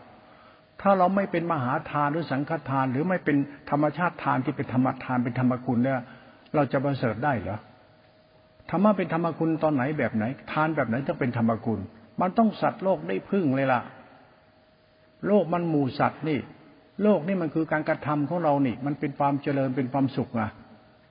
[0.81, 3.37] ถ้าเราไม่เป็นมหาทานหรือสังฆทาน หรือไม่เป็น
[3.71, 6.01] ธรรมชาติทานที่เป็นธรรมทานเป็นธรรมคุณเนี่ย
[6.55, 7.59] เราจะประเสริฐได้เหรอ
[8.71, 11.81] ธรรมะเป็นธรรมคุณตอนไหนแบบไหน ทานแบบไหนต้องเป็นธรรมคุณ
[12.21, 13.81] มันต้องสัตว์โลกได้พึ่งเลยล่ะ
[15.27, 16.39] โลกมันหมู่สัตว์นี่
[17.03, 20.51] โลกนี่มันคือการกระทำของเรานี่ มันเป็นความเจริญเป็นความสุขอะ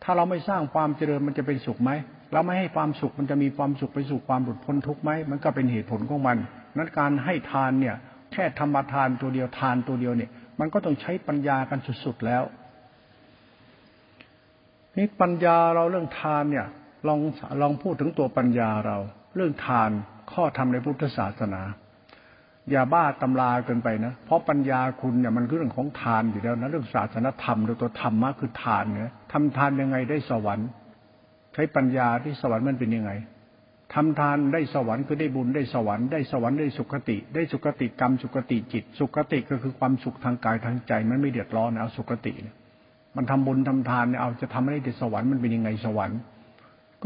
[0.03, 1.91] ถ้าเราไม่สร้างความเจริญมันจะเป็นสุขไหม
[2.33, 6.37] เราไม่ให้ความสุขมันจะมีความสุขไปสู่ความหลุดพ้นทุกข์ไหมมันก็เป็นเหตุผลของมัน
[6.77, 7.95] นั้นการให้ทานเนี่ย
[8.33, 12.43] แค่ธรรมทานตัวเดียวทานตัวเดียวเนี่ย มันก็ต้องใช้ปัญญากันสุดๆแล้ว
[14.97, 16.65] นี่ปัญญาเราเรื่องทานเนี่ย
[17.07, 17.19] ลอง
[17.61, 18.97] ลองพูดถึงตัวปัญญาเรา
[19.35, 19.89] เรื่องทาน
[20.31, 21.61] ข้อธรรมในพุทธศาสนา
[22.71, 30.67] อย่าบ้าตำราเกินไปนะ เพราะปัญญาคุณเนี่ยมันคือเรื่องของทานอยู่แล้วนะเรื่องศาสนธรรมโดยตัวธรรมะคือทานเนี่ยทำทานยังไงได้สวรรค์
[31.53, 33.11] ใช้ปัญญาที่สวรรค์มันเป็นยังไง
[33.93, 42.55] ทำทานได้สวรรค์คือได้บุญได้สวรรค์ได้สวรรค์ได้สุขติ ได้สุขติกรรมสุขติจิต สุขติก็คือความสุขทางกายทางใจ มันไม่เดือดร้อนนะเอาสุขติเนี่ย
[43.15, 46.19] มันทำบุญทำทานเนี่ยเอาจะทำให้ได้สวรรค์มันเป็นยังไงสวรรค์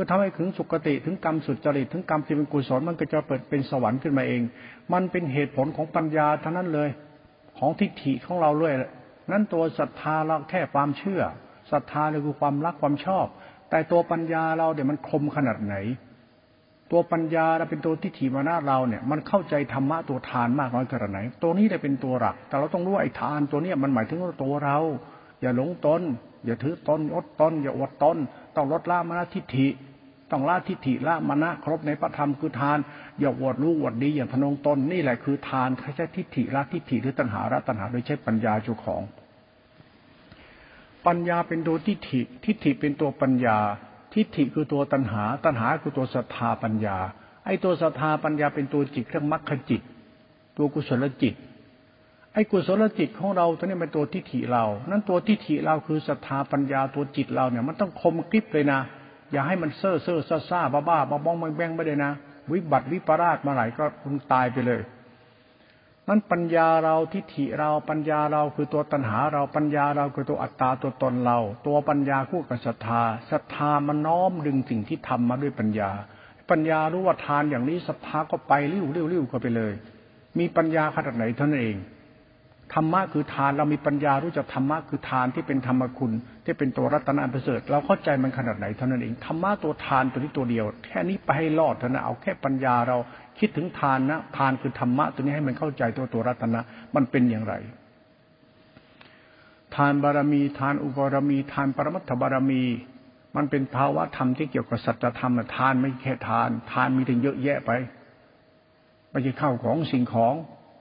[0.01, 4.41] ก็ทำให้ถึงสุขติถึงกรรมสุดจริตถึงกรรมที่เป็นกุศลมันก็จะเปิดเป็นสวรรค์ขึ้นมาเอง
[4.93, 6.89] มันเป็นเหตุผลของปัญญาเท่านั้นเลย
[7.57, 8.73] ของทิฏฐิของเราเลย
[9.31, 11.21] นั้นตัวศรัทธาเราแค่ความเชื่อ
[11.71, 13.25] ศรัทธาเลยคือความรักความชอบ
[13.69, 15.75] แต่ตัวปัญญาเราเดี๋ยวมันคมขนาดไหน
[16.91, 24.77] ตัวปัญญาเราเป็นตัวทิฏฐิมานาเราเนี่ย มันเข้าใจธรรมะตัวทานมากน้อยขนาดไหน ตัวนี้ได้เป็นตัวหลัก แต่เราต้องรู้ไอ้ทานตัวเนี้ยมันหมายถึงตัวเรา
[25.41, 26.01] อย่าหลงตน
[26.45, 28.17] อย่าถือตนอดตนอย่าอดตน
[28.55, 29.67] ต้องลดละมรณทิฏฐิ
[30.31, 32.77] ต้องละทิฏฐิละมณะครบในพระธรรมคือทาน
[33.19, 39.01] อย่าวดรู้วดดีอย่าพนงตนนี่แหละคือทานใช้ทิฏฐิละทิฏฐิหรือตัณหาละตัณหาโดยใช้ปัญญาเจ้าของ
[41.07, 43.57] ปัญญาเป็นตัวทิฏฐิ ทิฏฐิเป็นตัวปัญญา
[44.13, 46.97] ทิฏฐิคือตัวตัณหา ตัณหาคือตัวศรัทธาปัญญา
[47.45, 49.81] ไอ้ตัวศรัทธาปัญญาเป็นตัวจิตเครื่องมรรคจิต
[50.57, 51.35] ตัวกุศลจิต
[52.33, 58.81] ไอ้กุศลจิตของเราตัวนี้เป็นตัวทิฏฐิเรา นั้นตัวทิฏฐิเราคือศรัทธาปัญญาตัวจิตเราเนี่ยมันต้องคมกริบเลยนะ
[59.31, 62.11] อย่าให้มันเซ่อเซ่อซ่าซ่าบ้าบ้าบ้าบ้องแบงไม่ได้นะ
[62.51, 64.81] วิบัติวิปราชมาไหลก็คุณตายไปเลย
[66.07, 71.37] นั้นปัญญาเราทิฏฐิเราปัญญาเราคือตัวตัณหาเราปัญญาเราคือตัวอัตตาตัวตนเรา
[71.67, 75.91] ตัวปัญญาคู่กับศรัทธาศรัทธามันน้อมดึงสิ่งที่ทำมาด้วยปัญญา
[76.49, 79.73] ปัญญารู้ว่าทานอย่างนี้ศรัทธาก็ไปริ้วริ้วริ้วก็ไปเลย
[80.39, 81.77] มีปัญญาขนาดไหนเท่านั้นเอง
[82.73, 86.11] ธรรมะคือทานเรามีปัญญารู้จักธรรมะคือทานที่เป็นธรรมคุณ
[86.45, 92.97] ที่เป็นตัวรัตนอันประเสริฐเราเข้าใจมันขนาดไหนเท่านั้นเองธรรมะตัวทานตัวนี้ตัวเดียว แค่นี้ไปให้รอดเท่านั้นเอาแค่ปัญญาเรา
[93.39, 96.61] คิดถึงทานนะทานคือธรรมะตัวนี้ให้มันเข้าใจตัวตัวรัตนะ
[96.95, 97.53] มันเป็นอย่างไร
[99.75, 102.63] ทานบารมี ทานอุบารมี ทานปรมัตถบารมี
[103.35, 107.71] มันเป็นภาวะธรรมที่เกี่ยวกับสัจธรรมทานไม่แค่ทาน ทานมีถึงเยอะแยะไป
[109.09, 110.33] ไม่ใช่เข้าของสิ่งของ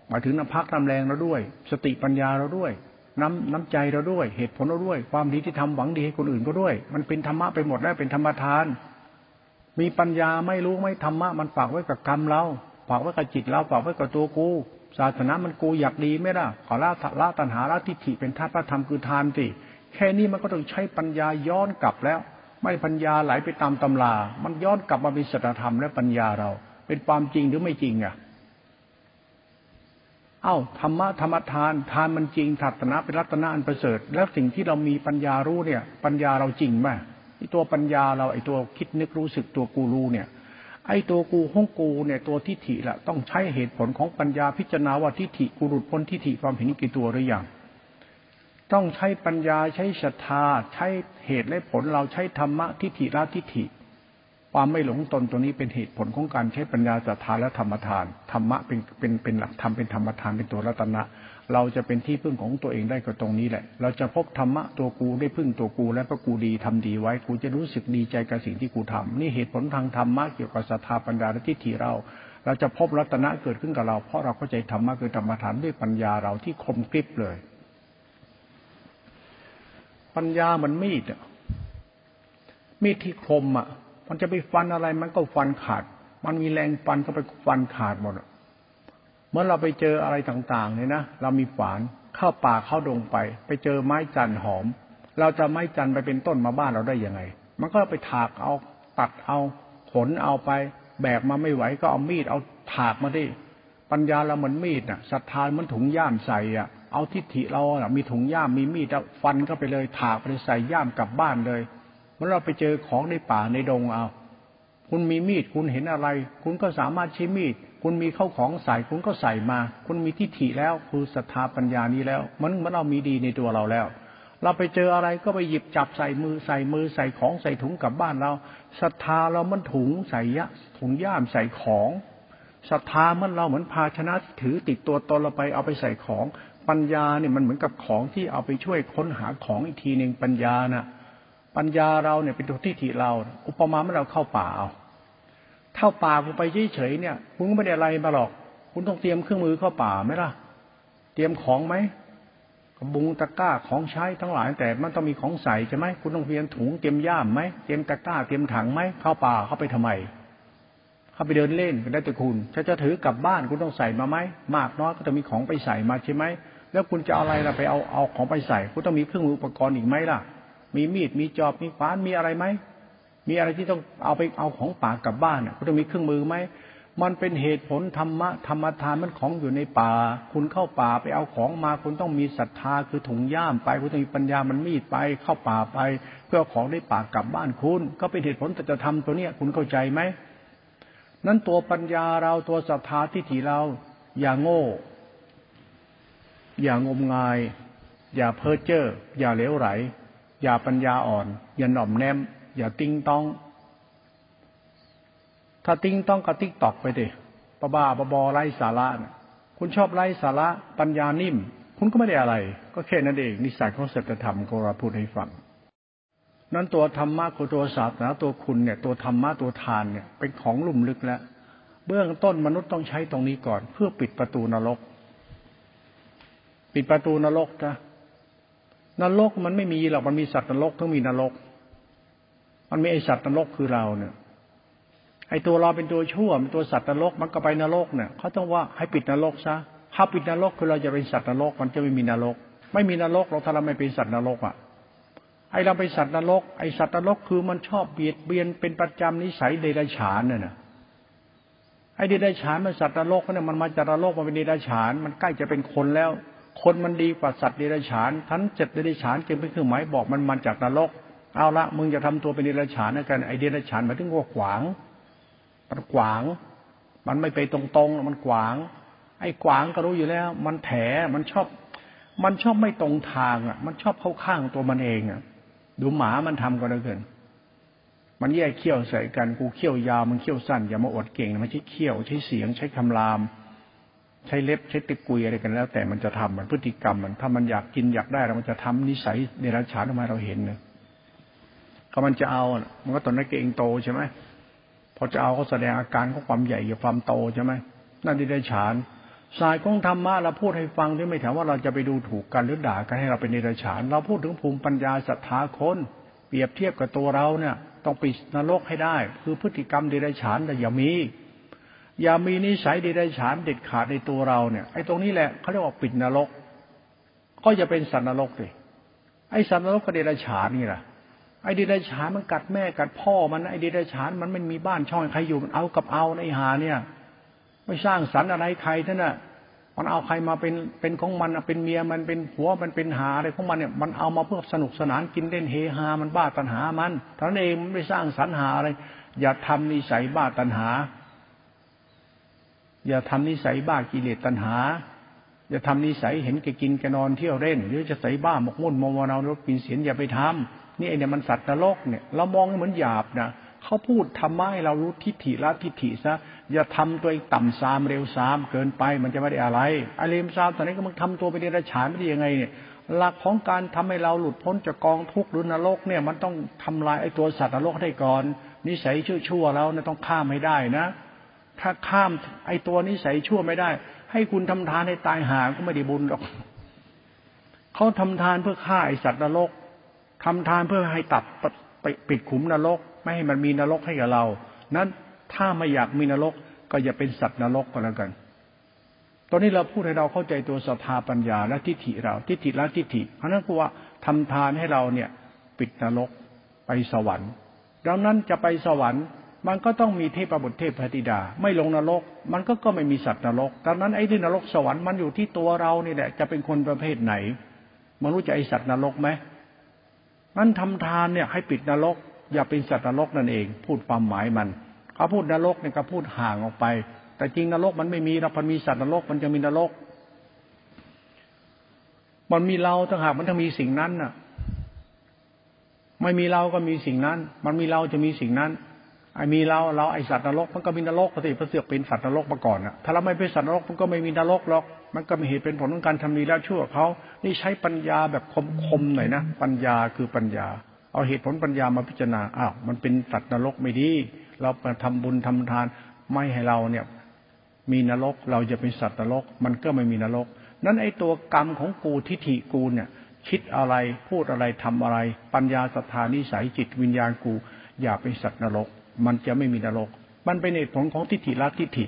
[0.09, 1.41] หมายถึงน้ำพักน้ำแรงเราด้วย
[1.71, 2.73] สติปัญญาเราด้วย
[3.21, 8.67] น้ำน้ำใจเราด้วย เหตุผลเราด้วย ความดีที่ทำหวังดีให้คนอื่นก็ด้วย มันเป็นธรรมะไปหมดแล้วเป็นธรรมทาน
[9.81, 12.43] มีปัญญาไม่รู้ไม่ธรรมะมันฝากไว้กับกรรมเรา
[12.89, 14.49] ฝากไว้กับจิตเราฝากไว้กับตัวกู
[14.99, 16.91] ศาสนามันกูอยากดีไม่ล่ะขอละ
[17.21, 19.47] ละตัณหาละทิฏฐิเป็นธาตุพระธรรมคือทานสิ
[19.95, 22.19] แค่นี้มันก็ต้องใช้ปัญญาย้อนกลับแล้ว
[22.63, 26.51] ไม่ปัญญาไหลไปตามตำรา มันย้อนกลับมาเป็นสัจธรรมและปัญญาเรา
[26.87, 28.15] เป็นความจริงหรือไม่จริงอะ
[30.45, 36.89] เอ้าธรรมะธรรมทานทานมันจริงถัตนะเป็นรัตนะอันประเสริฐ แล้วสิ่งที่เรามีปัญญารู้เนี่ย ปัญญาเราจริงไหม
[37.37, 40.27] ไอตัวปัญญาเราไอตัวคิดนึกรู้สึกตัวกูรู้เนี่ย
[40.89, 47.45] ไอตัวกูห้องกูเนี่ยตัวทิฏฐิละต้องใช้เหตุผลของปัญญาพิจารณาว่าทิฏฐิกูหลุดพ้นทิฏฐิความเห็นกี่ตัวหรือยัง
[48.73, 50.87] ต้องใช้ปัญญาใช้ศรัทธาใช้
[51.27, 53.65] เหตุและผลเราใช้ธรรมะทิฏฐิละทิฏฐิ
[54.55, 61.03] ความไม่หลงตนตัวนี้เป็นเหตุผลของการใช้ปัญญาศรัทธาและธรรมทานธรรมะเป็นเป็นเป็นหลักธรรมเป็นธรรมทานเป็นตัวรัตนะ
[61.53, 71.93] เราจะเป็นที่พึ่งของตัวเองได้ก็ตรงนี้แหละ เราจะพบธรรมะตัวกูได้พึ่งตัวกู และพระกูดีทำดีไว้กูจะรู้สึกดีใจกับสิ่งที่กูทำนี่เหตุผลทางธรรมะเกี่ยวกับศรัทธาปัญญาและทิฏฐิเรา
[72.45, 77.37] เราจะพบรัตนะเกิดขึ้นกับเราเพราะเราเข้าใจธรรมะคือธรรมทานด้วยปัญญาเราที่คมกริบเลย
[80.17, 81.21] ปัญญามันมีดอะ
[82.83, 83.69] มีดที่คมอะ
[84.09, 85.83] มันจะไปฟันอะไร มันก็ฟันขาด
[86.25, 88.15] มันมีแรงฟันก็ไปฟันขาดหมด
[89.31, 91.81] เมื่อเราไปเจออะไรต่างๆเนี่ยนะเรามีฝาน
[92.17, 93.17] เข้าป่าเข้าดงไป
[93.47, 94.67] ไปเจอไม้จันหอม
[95.21, 97.21] เราจะไม้จันไปเป็นต้นมาบ้านเราได้ยังไง
[97.61, 98.53] มันก็ไปถากเอา
[98.99, 99.39] ตัดเอา
[99.93, 100.51] ขนเอาไป
[101.03, 102.39] แบกมาไม่ไหวก็เอามีดเอา
[102.75, 103.25] ถากมาดิ
[103.91, 108.89] ปัญญาเราเหมือนมีดน่ะศรัทธาเหมันถุงย่ามใส่อะเอาทิฏฐิเราอะมีถุงย่ามมีมีด
[109.23, 111.61] ฟันก็ไปเลยถากไปใส่ย่ามกลับบ้านเลย
[112.19, 114.05] เมื่อเราไปเจอของในป่าในดงเอา
[114.91, 116.09] คุณมีมีดคุณเห็นอะไร
[116.45, 123.87] คุณก็สามารถใช้มีด คุณมีเข้าของใส่คุณก็ใส่มา คุณมีทิฏฐิแล้วคือศรัทธาปัญญานี้แล้ว มันมื่อเรามีดีในตัวเราแล้ว
[124.43, 128.33] เราไปเจออะไรก็ไปหยิบจับใส่มือใส่มือใส่ของใส่ถุงกลับบ้านเรา
[128.81, 131.91] ศรัทธาเรามันถุงใส่ยะถุงย่ามใส่ของ
[132.71, 136.25] ศรัทธามันเราเหมือนภาชนะถือติดตัวตนเราไปเอาไปใส่ของ
[136.69, 140.85] ปัญญาเนี่ยมันเหมือนกับของที่เอาไปช่วยค้นหาของอีกทีหนึ่งปัญญานะ่ะ
[141.57, 143.11] ปัญญาเราเนี่ยเป็นตัวที่ถิเรา
[143.49, 144.69] อุปมาเมื่อเราเข้าป่าเอา
[145.77, 146.43] เข้าป่าคุณไป
[146.75, 148.31] เฉยๆเนี่ยคุณไม่ได้อะไรมาหรอก
[148.73, 150.31] คุณต้องเตรียมเครื่องมือเข้าป่าไหมล่ะ
[151.15, 151.75] เตรียมของไหม
[152.77, 159.91] กระบุงตะกร้าของใช้ทั้งหลาย แต่มันต้องมีของใส่ใช่ไหมคุณต้องเตรียมถุงเตรียมย่ามไหมเตรียมตะกร้าเตรียมถังไหมเข้าป่าเข้าไปทำไม
[161.15, 164.17] เข้าไปเดินเล่นก็ได้แต่คุณถ้าจะถือกลับบ้านคุณต้องใส่มาไหม
[164.57, 166.25] มากน้อยก็จะมีของไปใส่มาใช่ไหม
[166.73, 170.19] แล้วคุณจะเอาอะไรล่ะไปเอาเอาของไปใส่คุณต้องมีเครื่องมืออุปกรณ์อีกไหมล่ะ
[170.75, 172.45] มีมีดมีจอบมีขวานมีอะไรไหม
[173.29, 176.37] มีอะไรที่ต้องเอาไปเอาของป่ากลับบ้านคุณต้องมีเครื่องมือไหม
[177.03, 179.93] มันเป็นเหตุผลธรรมะธรรมทานมันของอยู่ในป่า
[180.33, 185.79] คุณเข้าป่าไปเอาของมา คุณต้องมีศรัทธาคือถุงย่ามไปคุณต้องมีปัญญามันมีดไปเข้าป่าไป
[186.27, 190.01] เพื่อของได้ป่ากลับบ้านคุณ ก็เป็นเหตุผลแต่จะทำตัวเนี้ยคุณเข้าใจไหม
[191.27, 193.61] นั้นตัวปัญญาเราตัวศรัทธาทิฏฐิเรา
[194.21, 194.63] อย่าโง่
[196.63, 197.39] อย่างมงาย
[198.17, 198.85] อย่าเพ้อเจ้อ
[199.19, 199.69] อย่าเหลวไหล
[200.43, 201.27] อย่าปัญญาอ่อน
[201.59, 202.19] อย่าหน่อมแน้ม
[202.57, 203.23] อย่าติ๊งต๊อง
[205.65, 207.07] ถ้าติ๊งต๊องก็ TikTok ไปดิ
[207.61, 209.13] บ้าบ้าบอไร้สาระนะ
[209.59, 210.49] คุณชอบไร้สาระ
[210.79, 211.37] ปัญญานิ่ม
[211.79, 212.35] คุณก็ไม่ได้อะไร
[212.75, 215.29] ก็แค่นั้นเองนิสัยของศัจธรรมก็เราพูดให้ฟัง
[216.55, 221.21] นั้นตัวธรรมะคือตัวศาสนาตัวคุณเนี่ย ตัวธรรมะตัวทานเนี่ยเป็นของลุ่มลึกแล้ว
[221.87, 224.79] เบื้องต้นมนุษย์ต้องใช้ตรงนี้ก่อน เพื่อปิดประตูนรก
[226.75, 227.75] ปิดประตูนรกนะ
[229.03, 231.33] นรกมันไม่มีหรอกมันมีสัตว์นรกต้งมีนรก
[232.71, 234.13] มันมีไอสัตว์นรกคือเราเนี่ย
[235.31, 239.57] ไอตัวเราเป็นตัวชั่วเป็นตัวสัตว์นรกมันก็ไปนรกเนี่ยเขาต้องว่าให้ปิดนรกซะ
[239.95, 242.37] ถ้าปิดนรกคือเราจะเป็นสัตว์นรก มันจะไม่มีนรก
[242.75, 244.55] ไม่มีนรกเราถ้าเราไม่เป็นสัตว์นรกอะ
[245.53, 250.55] ไอเราเป็นสัตว์นรกไอสัตว์นรกคือมันชอบเบียดเบียนเป็นประจำนิสัยเดรัจฉานเนี่ยนะ
[251.97, 256.11] ไอ้เดรัจฉานมันสัตว์นรกเนี่ยมันมาจากนรกมันเป็นเดรัจฉาน มันใกล้จะเป็นคนแล้ว
[256.63, 260.91] คนมันดีกว่าสัตว์เดรัจฉานทั้นเจ็ดเดรัจฉานจึงเป็นเครื่องหมายบอกมันมาจากนรก
[261.37, 264.61] เอาละมึงจะทำตัวเป็นเดรัจฉานกันไอเดรัจฉานหมายถึงว่าขวาง
[265.71, 266.23] มันขวาง
[267.07, 268.55] มันไม่ไปตรงๆมันขวาง
[269.21, 270.71] ไอ้ขวางก็รู้อยู่แล้ว มันแถ
[271.15, 271.47] มันชอบ
[272.25, 275.21] มันชอบไม่ตรงทางอะ มันชอบเข้าข้างตัวมันเองอะ
[275.81, 277.01] ดูหมามันทำก็แล้วกัน
[278.23, 283.21] มันแยกเขี้ยวใส่กันกูเขี้ยวยาวมันเขี้ยวสั้นอย่ามาอดเก่งมันใช้เขี้ยวใช้เสียงใช้คำราม
[284.27, 290.59] ใช้เล็บใช้ตะกุยอะไรกันแล้ว แต่มันจะทำมันพฤติกรรมมันถ้ามันอยากกินอยากได้แล้วมันจะทำนิสัยในราชานออกมาเราเห็นเนะ
[291.93, 292.45] ก็มันจะเอา
[292.85, 294.01] มันก็ตอนนั้นเก่งโตใช่ไหม
[294.97, 297.53] พอจะเอาก็แสดงอาการของความใหญ่กับความโตใช่ไหม
[298.05, 298.75] นั่นที่ได้ฉาน
[299.41, 305.79] สายของธรรมะเราพูดให้ฟังที่ไม่ถามว่าเราจะไปดูถูกกันหรือด่ากันให้เราเป็นนิรฉาน เราพูดถึงภูมิปัญญาศรัทธาคน
[306.29, 307.55] เปรียบเทียบกับตัวเราเนี่ย
[307.85, 310.91] ต้องปิดนรกให้ได้ คือพฤติกรรมเดรัจฉานแต่อย่ามี
[312.03, 316.29] อย่ามีนิสัยเดรัจฉานเด็ดขาดในตัวเราเนี่ยไอ้ตรงนี้แหละเขาเรียกว่าปิดนรก
[317.45, 318.51] ก็จะเป็นสัตว์นรกเลย
[319.31, 320.81] ไอ้สัตว์นรกกับเดรัจฉานนี่แหละ
[321.45, 326.79] ไอ้เดิเดชานมันกัดแม่กัดพ่อมันไอ้เดิเดชานมันไม่มีบ้านช่องใครอยู่มันเอากับเอาในหาเนี่ย
[327.67, 329.15] ไม่สร้างสรรค์อะไรใครท่านน่ะ
[329.77, 338.69] มันเอาใครมาเป็นเป็นของมันเป็นเมียมันเป็นผัวมันเป็นหาอะไรของมันเนี่ยมันเอามาเพื่อสนุกสนานกินเล่นเฮฮามันบ้าตัณหามันท่านเองมันไม่สร้างสรรหาอะไร
[339.21, 340.69] อย่าทำนิสัยบ้าตัณหา
[342.89, 344.57] อย่าทำนิสัยบ้ากิเลสตัณหา
[345.51, 353.31] อย่าทำนิสัยเห็นแกกินแกนอนเที่ยวเล่น หรือจะใส่บ้าหมกมุ่นมมนารถปีนเสียนอย่าไปทำนี่ไอเนี่ยมันสัตว์นรกเนี่ยเรามองเหมือนหยาบนะ
[353.65, 356.15] เขาพูดทำไมเรารู้ทิฏฐิละทิฏฐิซะ
[356.53, 359.61] อย่าทำตัวเองต่ำซามเร็วซามเกินไปมันจะไม่ได้อะไร
[359.99, 362.51] ไอารมซามตอนนี้ก็มึงทำตัวเป็นเดรัจฉานไม่ได้ยังไงเนี่ย
[362.97, 368.23] หลักของการทำให้เราหลุดพ้นจากกองทุกข์หรือนรกเนี่ยมันต้องทำลายไอ้ตัวสัตว์นรกได้ก่อน
[368.69, 368.97] นิสัย
[369.29, 370.87] ชั่วๆเราเนี่ยต้องข้ามให้ได้นะ
[371.61, 372.13] ถ้าข้าม
[372.47, 373.71] ไอตัวนิสัยชั่วไม่ได้
[374.13, 376.23] ให้คุณทำทานให้ตายหาก็ไม่ได้บุญหรอก
[377.75, 379.51] เขาทำทานเพื่อฆ่าไอสัตว์นรก
[380.25, 384.25] ทำทานเพื่อให้ตัดปปิดขุมนรก ไม่ให้มันมีนรกให้กับเรา
[384.77, 384.89] นั้น
[385.35, 386.35] ถ้าไม่อยากมีนรก
[386.71, 388.11] ก็อย่าเป็นสัตว์นรกก็แล้วกัน
[389.31, 393.69] ตอนนี้เราพูดให้เราเข้าใจตัวศรัทธาปัญญาและทิฏฐิเรา ทิฏฐิและทิฏฐิเพราะนั้นคือว่า
[394.07, 395.09] ทำทานให้เราเนี่ย
[395.59, 396.11] ปิดนรก
[396.67, 397.31] ไปสวรรค์
[397.87, 399.05] ดังนั้นจะไปสวรรค์
[399.47, 407.15] มันก็ต้องมีเทพบุตรเทพพธิดา ไม่ลงนรก มันก็ก็ไม่มีสัตว์นรก ดังนั้นไอ้ที่นรกสวรรค์มันอยู่ที่ตัวเรานี่แหละ จะเป็นคนประเภทไหน
[408.03, 409.09] มันรู้จะไอสัตว์นรกไหม
[410.37, 411.97] นั้นทำทานเนี่ยให้ปิดนรก
[412.35, 414.49] อย่าเป็นสัตว์นรกนั่นเอง พูดความหมายมัน
[414.95, 416.67] เขาพูดนรกเนี่ยก็พูดห่างออกไป
[417.17, 419.71] แต่จริงนรกมันไม่มีเราพอมีสัตว์นรก มันจะมีนรก
[422.33, 424.13] มันมีเราต่างหากมันต้องมีสิ่งนั้นน่ะ
[426.03, 428.51] ไม่มีเราก็มีสิ่งนั้น มันมีเราจะมีสิ่งนั้น
[429.19, 436.87] ไอ้มีเราเราไอสัตว์นรกมันก็มีนรกปกติพระเสือกเป็นสัตว์นรกมาก่อนอะถ้าเราไม่เป็นสัตว์นรกมันก็ไม่มีนรกหรอก มันก็มีเหตุเป็นผลของการทำดีแล้วชั่วเขา
[437.25, 438.25] นี่ใช้ปัญญาแบบ
[438.65, 440.47] คมๆหน่อยนะปัญญาคือปัญญา
[440.93, 443.91] เอาเหตุผลปัญญามาพิจารณาอ้าวมันเป็นสัตว์นรกไม่ดี
[444.41, 445.67] เราไปทำบุญทำทาน
[446.13, 446.85] ไม่ให้เราเนี่ย
[447.73, 450.27] มีนรกเราจะเป็นสัตว์นรก มันก็ไม่มีนรก
[450.65, 452.89] นั้นไอ้ตัวกรรมของกูทิฏฐิกูเนี่ย
[453.29, 453.75] คิดอะไร
[454.09, 454.99] พูดอะไรทำอะไร
[455.35, 457.35] ปัญญาศรัทธานิสัยจิตวิญญาณกู
[457.83, 458.69] อย่าเป็นสัตว์นรก
[459.07, 459.89] มันจะไม่มีนรก
[460.29, 461.87] มันเป็นเหตุผลของทิฏฐิละทิฏฐิ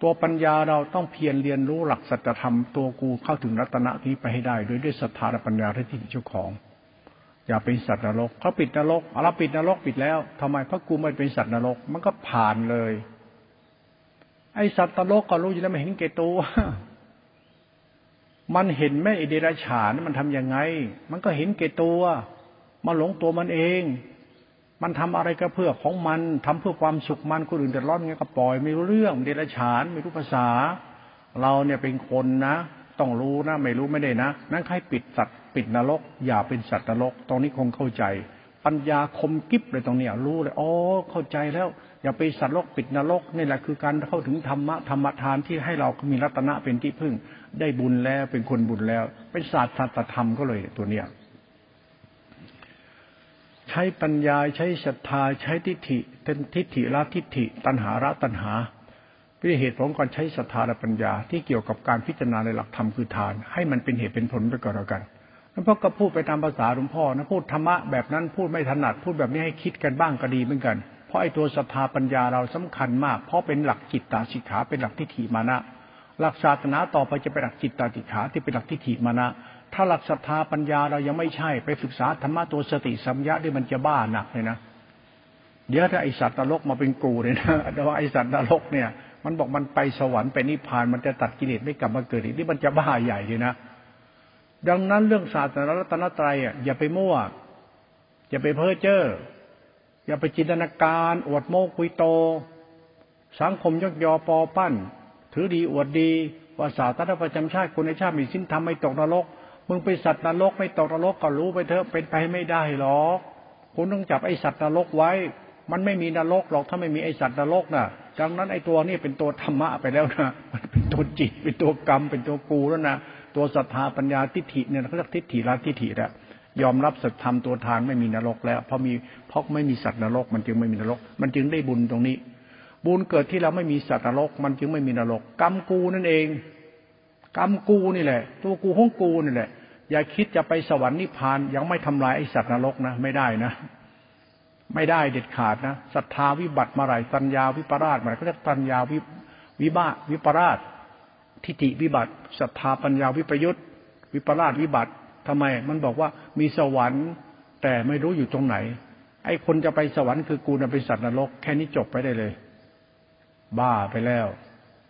[0.00, 6.50] ตัวปัญญาเราต้องเพียรเรียนรู้หลักสัจธรรมตัวกูเข้าถึงรัตนะนี้ไปให้ได้ โดยด้วยศรัทธาและปัญญาที่ทิฏฐิเจ้าของ
[7.46, 12.92] อย่าเป็นสัตว์นรกเขาปิดนรกเราปิดนรกปิดแล้วทำไมพระกูไม่เป็นสัตว์นรก มันก็ผ่านเลย
[14.54, 16.36] ไอสัตว์นรกก็รู้อยู่แล้วไม่เห็นเกตัว
[18.54, 20.56] มันเห็นแม่อเดรัจฉานมันทํำยังไง
[21.10, 22.00] มันก็เห็นเกตัว
[22.86, 23.82] มาหลงตัวมันเอง
[24.82, 30.46] มันทำอะไรก็เพื่อของมันทำเพื่อความสุขมันคนอื่นเดือดร้อนไงก็ปล่อยไม่รู้เรื่องเดรัจฉานไม่รู้ภาษา
[31.40, 32.56] เราเนี่ยเป็นคนนะ
[33.00, 38.04] ต้องรู้นะ ไม่รู้ไม่ได้นะ นั่นใครปิดสัตว์ปิดนรก อย่าเป็นสัตว์นรก ตรงนี้คงเข้าใจ
[38.64, 40.70] ปัญญาคมกิบเลยตรงเนี้ยรู้เลยอ๋อ
[41.10, 41.68] เข้าใจแล้ว
[42.02, 47.14] อย่าไปสัตว์โลกปิดนรกนี่แหละคือการเข้าถึงธรรมะธรรมทานที่ให้เรามีรัตนะเป็นที่พึ่ง
[47.60, 51.06] ได้บุญแล้วเป็นคนบุญแล้ว เป็นศาสตร์สัจธรรมก็เลยตัวเนี้ย
[53.74, 58.52] ใช้ปัญญาใช้ศรัทธาใช้ทิฏฐิเป็นทิฏฐิละทิฏฐิ ตัณหาละตัณหา
[59.38, 65.02] เป็นเหตุผลการใช้ศรัทธาและปัญญาที่เกี่ยวกับการพิจารณาในหลักธรรมคือทาน ให้มันเป็นเหตุเป็นผลไปก่อนแล้วกัน
[65.52, 75.58] แล้วพ่อก็พูดไปตามภาษาหลวงพ่อนะพูดธรรมะแบบนั้นพูดไม่ถนัดพูดแบบนี้ให้คิดกันบ้างก็ดีเหมือนกัน เพราะไอ้ตัวศรัทธาปัญญาเราสำคัญมาก เพราะเป็นหลักจิตตาสิกขาเป็นหลักทิฏฐิมานะ
[76.20, 79.26] หลักศาสนาต่อไปจะเป็นหลักจิตตาสิกขาที่เป็นหลักทิฏฐิมานะ
[79.74, 84.56] ถ้าหลักศรัทธาปัญญาเรายังไม่ใช่ไปศึกษาธรรมะตัวสติสัมยาด้วยมันจะบ้าหนักเลยนะ
[85.68, 88.88] เดี๋ยวถ้าไอสัตว์นรกมาเป็นกูเลยนะแต่ว่าไอสัตว์นรกเนี่ย
[89.24, 93.52] มันบอกมันไปสวรรค์ไปนิพพานมันจะตัดกิเลสไม่กลับมาเกิดอีกนี่มันจะบ้าใหญ่เลยนะ
[94.68, 97.14] ดังนั้นเรื่องศาสนารัตนตรัยอะอย่าไปมั่ว
[98.30, 99.02] อย่าไปเพ้อเจ้อ
[100.06, 102.04] อย่าไปจินตนาการอวดโมกุยโต
[103.40, 104.72] สังคมยกยอปอปั้น
[105.34, 106.10] ถือดีอวดดี
[106.58, 109.26] ว่าศาสนาประจำชาติคนในชาติมีสิ้นทำไม่ตกนรก
[109.68, 113.18] มึงเป็นสัตว์นรกไม่ตกนรกก็รู้ไปเถอะเป็นไปไม่ได้หรอก
[113.74, 115.10] คุณต้องจับไอสัตว์นรกไว้
[115.72, 117.84] มันไม่มีนรกหรอกถ้าไม่มีไอสัตว์นรกน่ะ
[118.20, 122.96] ดังนั้นไอตัวนี้เป็นตัวธรรมะไปแล้วนะมันเป็นตัวจิต เป็นตัวกรรม เป็นตัวกูแล้วนะ
[123.36, 126.10] ตัวศรัทธาปัญญาทิฏฐิเนี่ยเขาเรียกทิฏฐิละทิฏฐิแล้ว
[126.62, 128.92] ยอมรับสัจธรรมตัวทานไม่มีนรกแล้วเพราะมี
[129.28, 132.16] เพราะไม่มีสัตว์นรก มันจึงไม่มีนรก มันจึงได้บุญตรงนี้
[132.86, 136.26] บุญเกิดที่เราไม่มีสัตว์นรก มันจึงไม่มีนรก กรรมกูนั่นเอง
[137.36, 139.48] กรรมกูนี่แหละ ตัวกูของกูนี่แหละ
[139.90, 143.52] อย่าคิดจะไปสวรรค์นิพพาน ยังไม่ทำลายไอสัตว์นรกนะ ไม่ได้นะ
[144.74, 148.98] ไม่ได้เด็ดขาดนะศรัทธาวิบัติมาไรสัญญาวิปราชมาเขาเรียกสัญญาวิ
[149.62, 150.58] วิบาวิปราช
[151.44, 153.58] ทิฏฐิวิบัติศรัทธาปัญญาวิปยุทธ
[154.14, 154.92] วิปลาสวิบัติ
[155.28, 157.08] ทำไม มันบอกว่ามีสวรรค์
[157.62, 158.56] แต่ไม่รู้อยู่ตรงไหน
[159.24, 162.32] ไอ้คนจะไปสวรรค์คือกูนะเป็นสัตว์นรก แค่นี้จบไปได้เลย
[163.58, 164.26] บ้าไปแล้ว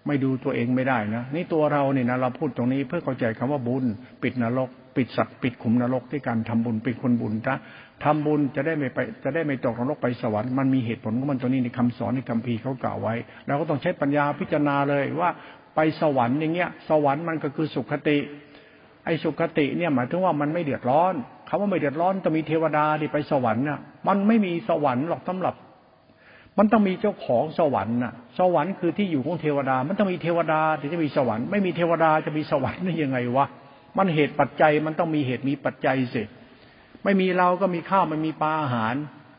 [0.07, 3.85] ไม่ดูตัวเองไม่ได้นะนี่ตัวเราเนี่ยนะเราพูดตรงนี้เพื่อเข้าใจคำว่าบุญ
[4.23, 7.57] ปิดนรก ปิดสัตว์ปิดขุมนรกที่การทำบุญเป็นคนบุญนะ
[8.05, 13.15] ทำบุญจะได้ไม่ไปจะได้ไม่ตกนรกไปสวรรค์มันมีเหตุผลของมันตัวนี้ในคำสอนในคัมภีร์เขากล่าวไว้
[13.47, 15.31] เราก็ต้องใช้ปัญญาพิจารณาเลยว่า
[15.77, 18.19] ไปสวรรค์อย่างเงี้ย สวรรค์มันก็คือสุขติ
[19.05, 21.15] ไอ้สุขติเนี่ยหมายถึงว่ามันไม่เดือดร้อน
[21.49, 25.55] คาว่าไม่เดือดร้อนจะมีเทวดาที่ไปสวรรค์น่ะมันไม่มีสวรรค์หรอกสำหรับ
[26.59, 33.47] มันต้องมีเจ้าของสวรรค์น่ะ สวรรค์คือที่อยู่ของเทวดา มันต้องมีเทวดาถึงจะมีสวรรค์ ไม่มีเทวดาจะมีสวรรค์ได้ยังไงวะ
[33.99, 36.23] มันเหตุปัจจัยมันต้องมีเหตุมีปัจจัยสิ
[37.05, 38.95] ไม่มีเราก็มีข้าวมันมีปลาอาหาร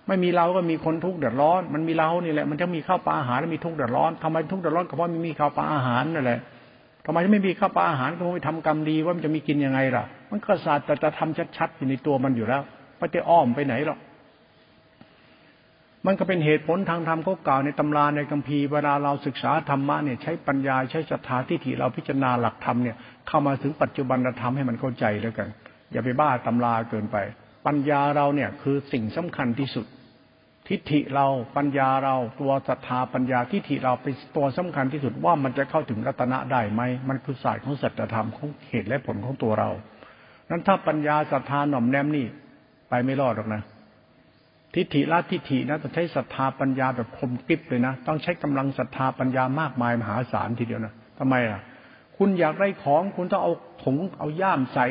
[0.08, 6.40] ไม่มีเราก็มีคนทุกข์เดือดร้อน มันมีเรานี่แหละ มันจะมีข้าวปลาอาหารแล้วมีทุกข์เดือดร้อนทำไมทุกข์เดือดร้อนก็เพราะไม่มีข้าวปลาอาหารนั่นแหละ
[7.06, 12.62] ทำไมไม่มีข้าวปลาอาหารก็ไม่ทำกรรมดีว่ามันจะมีกินยังไงล่ะ มันก็ศาสตร์แต่จะทำชัดๆอยู่ในตัวมันอยู่แล้ว
[12.98, 14.00] ไม่ได้อ้อมไปไหนหรอก
[16.08, 22.96] มันก็เป็นเหตุผลทางธรรมเขากล่าวในตำราในคัมภีร์เวลาเราศึกษาธรรมะเนี่ยใช้ปัญญาใช้ศรัทธาที่ถี่เราพิจารณาหลักธรรมเนี่ย
[23.28, 25.48] เข้ามาถึงปัจจุบันธรรมให้มันเข้าใจแล้วกัน
[25.92, 27.18] อย่าไปบ้าตำราเกินไป
[27.68, 29.86] ปัญญาเราเนี่ยคือสิ่งสำคัญที่สุด
[30.68, 39.70] ทิฏฐิเราปัญญาเราตัวศรัทธาปัญญาทิฏฐิเราเป็นตัวสำคัญที่สุดว่ามันจะเข้าถึงรัตนะได้ไหมมันคือศาสตร์ของสัจธรรมของเหตุและผลของตัวเรา
[40.50, 42.26] นั้นถ้าปัญญาศรัทธาหน่อมแนมนี่
[42.90, 43.62] ไปไม่รอดหรอกนะ
[44.76, 51.62] ทิฏฐิละทิฏฐินะต้องใช้ศรัทธาปัญญาแบบคมกริบเลยนะต้องใช้กำลังศรัทธาปัญญามากมายมหาศาลทีเดียวนะทำไมอะ
[52.18, 54.88] คุณอยากได้ของ คุณต้องเอาถุงเอาย่ามใส่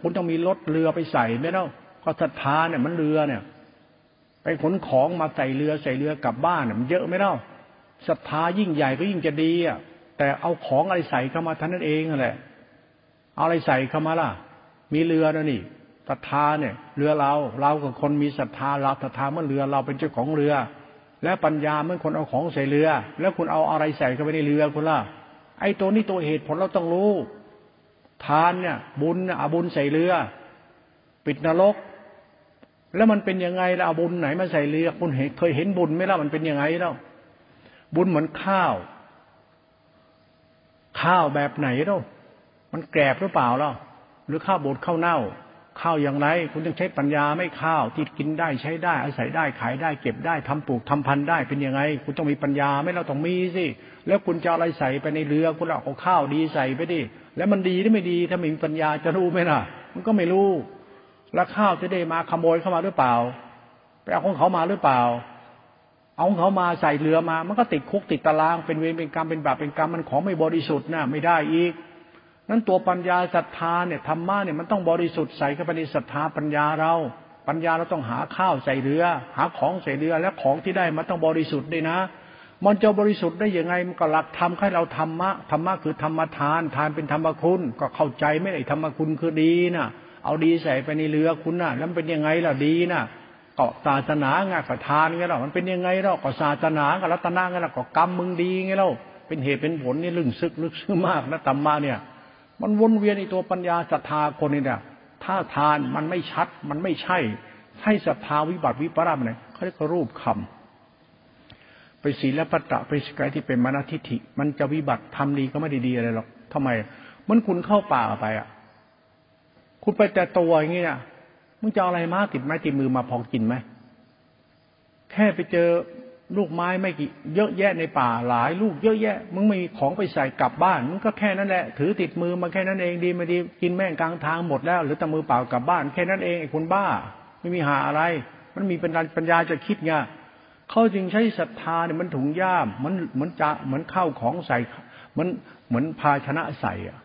[0.00, 1.66] คุณต้องมีรถเรือไปใส่ไม่เล่า
[2.04, 3.42] ก็ศรัทธาเนี่ยมันเรือเนี่ย
[4.42, 7.34] ไปขนของมาใส่เรือใส่เรือกลับบ้านมันเยอะไหมเล่า
[8.08, 9.78] ศรัทธายิ่งใหญ่ก็ยิ่งจะดีอะ
[10.18, 12.36] แต่เอาของอะไรใส่เข้ามาท่านนั่นเองแหละ
[13.34, 14.28] เอาอะไรใส่เข้ามาล่ะ
[14.94, 15.60] มีเรือนะนี่
[16.08, 20.54] ศรัทธาเนี่ยเรือเราเรากับคนมีศรัทธาเราศรัทธาเมื่อเรือเราเป็นเจ้าของเรือ
[21.24, 22.88] และปัญญาเมื่อคนเอาของใส่เรือ
[23.20, 24.98] แล้วคุณเอาอะไรใส่เข้าไปในเรือคุณล่ะ
[25.60, 27.10] ไอ้ตัวนี้ตัวเหตุผลเราต้องรู้
[28.24, 30.12] ทานเนี่ย บุญอาบุญใส่เรือ
[31.26, 31.76] ปิดนรก
[32.96, 36.94] แล้วมันเป็นยังไงล่ะบุญไหนมาใส่เรือ คุณเห็นเคยเห็นบุญไหมล่ะมันเป็นยังไงแล้ว
[37.94, 38.74] บุญเหมือนข้าว
[41.00, 42.02] ข้าวแบบไหนล่ะ
[42.72, 43.70] มันแกรบหรือเปล่าล่ะ
[44.26, 45.18] หรือข้าวบดข้าวเน่า
[45.80, 53.66] ข้าวอย่างไร คุณต้องใช้ปัญญาไม่ข้าวที่กินได้ใช้ได้ อาศัยได้ขายได้ เก็บได้ทำปลูกทำพันธุ์ได้เป็นยังไง คุณต้องมีปัญญาไม่เราต้องมีสิ
[54.06, 57.00] แล้วคุณจะอะไรใส่ไปในเรือ คุณเอาข้าวดีใส่ไปดิ
[57.36, 59.60] แล้วมันดีหรือไม่ดีถ้าไม่มีปัญญาจะรู้ไหมล่ะ
[59.94, 60.50] มันก็ไม่รู้
[61.34, 63.14] แล้วข้าวจะได้มาขโมยเข้ามาหรือเปล่า
[64.02, 65.00] ไปเอาของเขามาหรือเปล่า
[66.16, 71.72] เอาของเขามาใส่เรือมา มันก็ติดคุกติดตารางเป็นเวรเป็นกรรมเป็นบาปเป็นกรรมมันของไม่บริสุทธิ์นะไม่ได้อีก
[72.48, 76.94] นั้นตัวปัญญาศรัทธาเนี่ยธรรมะเนี่ยมันต้องบริสุทธิ์ใส่เข้าไปในศรัทธาปัญญาเรา
[77.48, 79.04] ปัญญาเราต้องหาข้าวใส่เรือ
[79.36, 81.98] หาของใส่เรือและของที่ได้มันต้องบริสุทธิ์ด้วยนะ
[82.66, 89.86] มันจะบริสุทธิ์ได้ยังไงมันก็หลักธรรมให้เราธรรมะธรรมะคือธรรมทานทานเป็นธรรมคุณ ก็เข้าใจไม่ไอ้ธรรมคุณคือดีนะ
[90.24, 93.02] เอาดีใส่ไปในเรือคุณนะแล้วเป็นยังไงล่ะดีนะ
[93.58, 98.88] ก็ศาสนาไงก็ทานไงเรามันเป็นยังไงเราก็ศาสนากับรัตนาไงเราก็กรรมมึงดีไงเรา
[99.26, 101.98] เป็นเหตุเป็นผลนี่ลึกซึ้งลึกซึ้งมากนะธรรมะเนี่ย
[102.62, 104.80] มันวนเวียนในตัวปัญญาศรัทธาคนนี่เนี่ย
[105.24, 107.18] ถ้าทานมันไม่ชัด มันไม่ใช่
[107.82, 116.68] ให้ศรัทธาวิบัติวิปรามเนี่ยเขาเรียกรูปคำไปศีลปัตตะไปสกายที่เป็นมณทิฐิ มันจะวิบัติทำดีก็ไม่ได้ดีอะไรหรอกทำไม
[117.28, 118.46] มันคุณเข้าป่าไปอะ
[119.82, 120.98] คุณไปแต่ตัวอย่างเงี้ย
[121.60, 123.54] มึงจะอะไรมาติดไม้ติดมือมาพอกินไหม
[125.12, 125.68] แค่ไปเจอ
[126.36, 136.86] ลูกไม้ไม่กี่เยอะแยะในป่าหลาย ลูกเยอะแยะ มึงไม่มีของไปใส่กลับบ้านมึงก็แค่นั้นแหละถือติดมือมาแค่นั้นเองดีไม่ดีกินแม่งกลางทางหมดแล้ว หรือแต่มือเปล่ากลับบ้าน แค่นั้นเองไอ้คนบ้า
[137.40, 138.02] ไม่มีหาอะไร
[138.54, 139.92] มันมีปัญญาปัญญาจะคิดไง
[140.70, 144.58] เขาจึงใช้ศรัทธาเนี่ยมันถุงย่ามมันเหมือนจะเหมือนเข้าของใส่
[145.12, 145.28] เหมือน
[145.68, 146.98] เหมือนภาชนะใส่อะ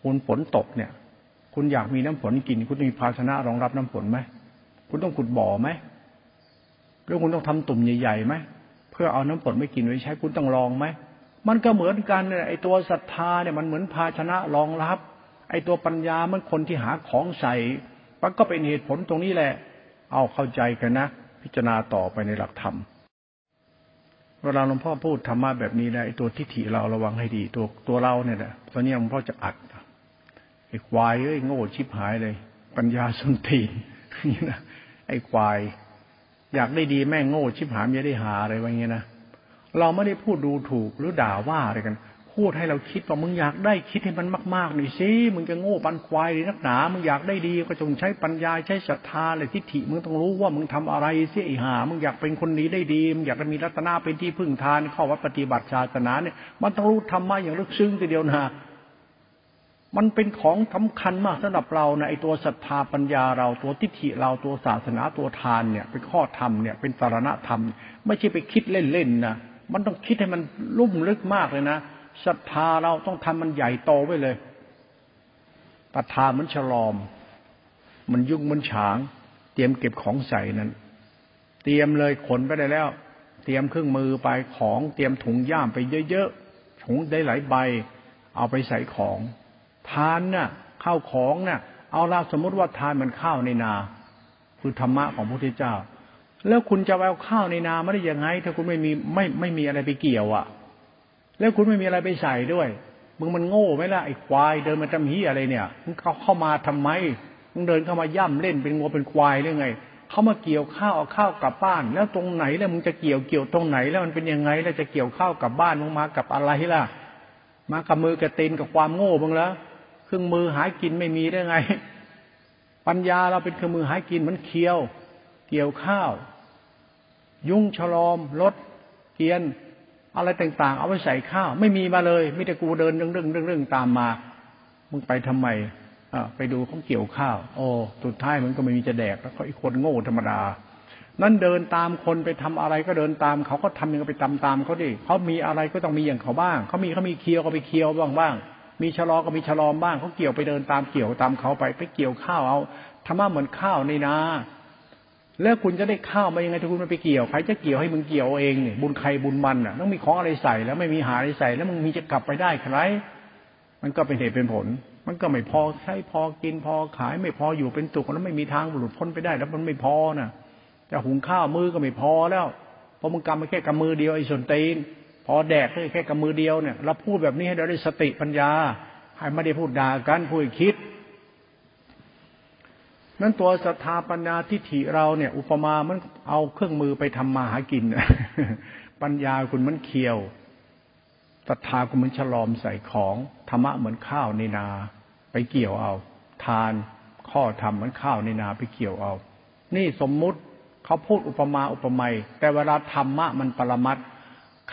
[0.00, 0.90] คุณฝนตกเนี่ย
[1.54, 4.18] คุณอยากมีน้ำฝนกิน คุณมีภาชนะรองรับน้ำฝนไหม
[4.90, 5.68] คุณต้องขุดบ่อไหม
[7.08, 8.34] แล้วคุณต้องทำตุ่มใหญ่ๆไหม
[8.92, 10.86] เพื่อเอาน้ำฝนไม่กินไว้ใช้คุณต้องลองไหม
[11.48, 14.98] มันก็เหมือนกันไอตัวศรัทธาเนี่ยมันเหมือนภาชนะรองรับ
[15.50, 17.54] ไอตัวปัญญามันคนที่หาของใส่
[18.22, 19.52] มันก็เป็นเหตุผลตรงนี้แหละ
[20.12, 21.06] เอาเข้าใจกันนะ
[21.42, 22.76] พิจารณาต่อไปในหลักธรรม
[24.44, 29.56] เวลาหลวงพ่อพูดธรรมะแบบนี้นะไอตัวทิฏฐิเราระวังให้ดี ตัวตัวเราเนี่ยนะตอนนี้หลวงพ่อจะอัด
[30.68, 32.34] ไอ้ควายเอ้ยโง่ชิบหายเลย
[32.76, 33.70] ปัญญาสุนทีน
[34.30, 34.58] นี่นะ
[35.08, 35.58] ไอ้ควาย
[36.54, 39.02] อยากได้ดีแม่งโง่ชิบหายไม่ได้หาอะไรวะเงี้ยนะ
[39.78, 41.96] เราไม่ได้พูดดูถูกหรือด่าว่าอะไรกัน
[42.34, 58.44] พูดให้เราคิดว่ามึงอยากได้คิดให้มันมากๆหน่อยสิมึงจะโง่ปันควายหรือนักหนา มึงอยากได้ดีก็จงใช้ปัญญาใช้ศรัทธาเลยทิฏฐิมึงต้องรู้ว่ามึงทำอะไรเสียไอ้หามึงอยากเป็นคนนี้ได้ดีมึงอยากจะมีรัตนาเป็นที่พึ่งทานเข้าวัดปฏิบัติศาสนาเนี่ยมันต้องรู้ธรรมะอย่างลึกซึ้งทีเดียวนะ
[59.96, 67.60] มันเป็นของสาคัญมากสำหรับเรานะไอตัวศรัทธาปัญญาเราตัวทิฏฐิเราตัวศาสนาตัวทานเนี่ย เป็นข้อธรรมเนี่ยเป็นสารณธรรม
[68.06, 69.34] ไม่ใช่ไปคิดเล่นๆนะ
[69.72, 70.42] มันต้องคิดให้มัน
[70.78, 71.78] ลุ่มลึกมากเลยนะ
[72.26, 74.34] ศรัทธาเราต้องทำมันใหญ่โตไว้เลย
[75.94, 76.94] ศรัทธามันฉลอม
[78.12, 78.96] มันยุ่งมันฉาง
[79.54, 80.70] เตรียมเก็บของใส่นั้น
[81.64, 82.88] เตรียมเลยขนไปได้แล้ว
[83.44, 85.78] เตรียมเครื่องมือไปของเตรียมถุงย่ามไป
[86.10, 87.54] เยอะๆถุงได้หลายใบ
[88.36, 89.18] เอาไปใส่ของ
[89.92, 90.48] ทานน่ะ
[90.84, 91.60] ข้าวของน่ะ
[91.92, 93.72] เอาละสมมติว่าทานมันข้าวในนา
[94.60, 95.74] คือธรรมะของพระพุทธเจ้า
[96.48, 100.44] แล้วคุณจะเอาข้าวในนาม่ได้ยังไง ถ้าคุณไม่มีไม่ไม่มีอะไรไปเกี่ยวอะ
[101.38, 102.68] แล้วคุณไม่มีอะไรไปใส่ด้วย
[103.18, 106.88] มึงมันโง่ไหมล่ะไอ้ควายเดินมาทำฮีอะไรเนี่ยมึงเขาเข้ามาทำไม
[107.54, 109.66] มึงเดินเข้ามาย่ำเล่นเป็นงัวเป็นควายหรือไง
[110.10, 116.82] เขามาเกี่ยวข้าวเอาข้าวกลับบ้าน แล้วตรงไหนแล้วมึงจะเกี่ยวเกี่ยวตรงไหนแล้วมันเป็นยังไง แล้วจะเกี่ยวข้าวกลับบ้านมึงมากับอะไรล่ะ
[117.72, 119.50] มากับมือกับตีนกับความโง่มึงแล้ว
[120.08, 121.56] เครื่องมือหากินไม่มีได้ไง
[122.88, 124.78] ปัญญาเราเป็นเครื่องมือหากินมันเคี้ยว
[125.48, 126.10] เกี่ยวข้าว
[127.50, 128.54] ยุ่งฉลอมรถ
[129.14, 129.42] เกียน
[130.16, 134.08] อะไรต่างๆ เอาไปใส่ข้าว ไม่มีมาเลยมิแต่กูเดินเรื่องเรื่องเรื่องตามมา
[134.90, 135.48] มึงไปทำไม
[136.14, 137.66] อ่าไปดูเขาเกี่ยวข้าว โอ้
[138.04, 140.40] สุดท้ายมันก็ไม่มีจะแดกแล้วเขาอีกคนโง่ธรรมดา
[141.22, 148.34] นั่นเดินตามคนไปทำอะไรก็เดินตาม เขาก็ทำอย่างไปตามตามเขาดิเขามีอะไรก็ต้องมีอย่างเขาบ้าง เขามีเขามีเคียวก็ไปเคียวบ้างบ้าง
[148.82, 152.58] มีชะลอก็มีชะลอมบ้างเขาเกี่ยวไปเดินตามเกี่ยวตามเขาไป ไปเกี่ยวข้าวเอา
[153.06, 154.16] ธรรมะเหมือนข้าวในนา
[155.42, 162.78] แล้วคุณจะได้ข้าวมายังไงถ้าคุณไม่ไปเกี่ยวใครจะเกี่ยวให้มึงเกี่ยวเองเนี่ยบุญใครบุญมันอะต้องมีของอะไรใส่แล้วไม่มีหาอะไรใส่ แล้วมึงมีจะกลับไปได้ใคร
[163.82, 164.66] มันก็เป็นเหตุเป็นผล
[165.06, 170.30] มันก็ไม่พอใช้พอกินพอขาย ไม่พออยู่เป็นตุกแล้วไม่มีทางหลุดพ้นไปได้ แล้วมันไม่พอน่ะ
[170.90, 172.46] จะหุงข้าวมือก็ไม่พอแล้ว
[172.98, 174.76] เพราะมึงกำมาแค่กำมือเดียวไอ้ส่วนตีน
[175.30, 178.50] พอแดกแค่กับมือเดียวเนี่ยเราพูดแบบนี้ให้เราได้สติปัญญา
[179.18, 180.74] ให้ไม่ได้พูดด่ากันพูดคิด
[183.20, 185.98] นั้นตัวศรัทธาปัญญาทิฏฐิเราเนี่ย อุปมามัน
[186.28, 187.84] เอาเครื่องมือไปทำมาหากิน
[189.02, 190.18] ปัญญาคุณมันเคียว
[191.48, 193.16] ศรัทธาคุณมันฉลอมใส่ของ
[193.48, 194.66] ธรรมะเหมือนข้าวในนา
[195.32, 195.92] ไปเกี่ยวเอา
[196.44, 196.72] ทาน
[197.30, 199.12] ข้อธรรมมันข้าวในนาไปเกี่ยวเอา
[199.76, 200.38] นี่สมมุติ
[200.84, 203.98] เขาพูดอุปมาอุปไมยแต่เวลาธรรมะมันปรมัด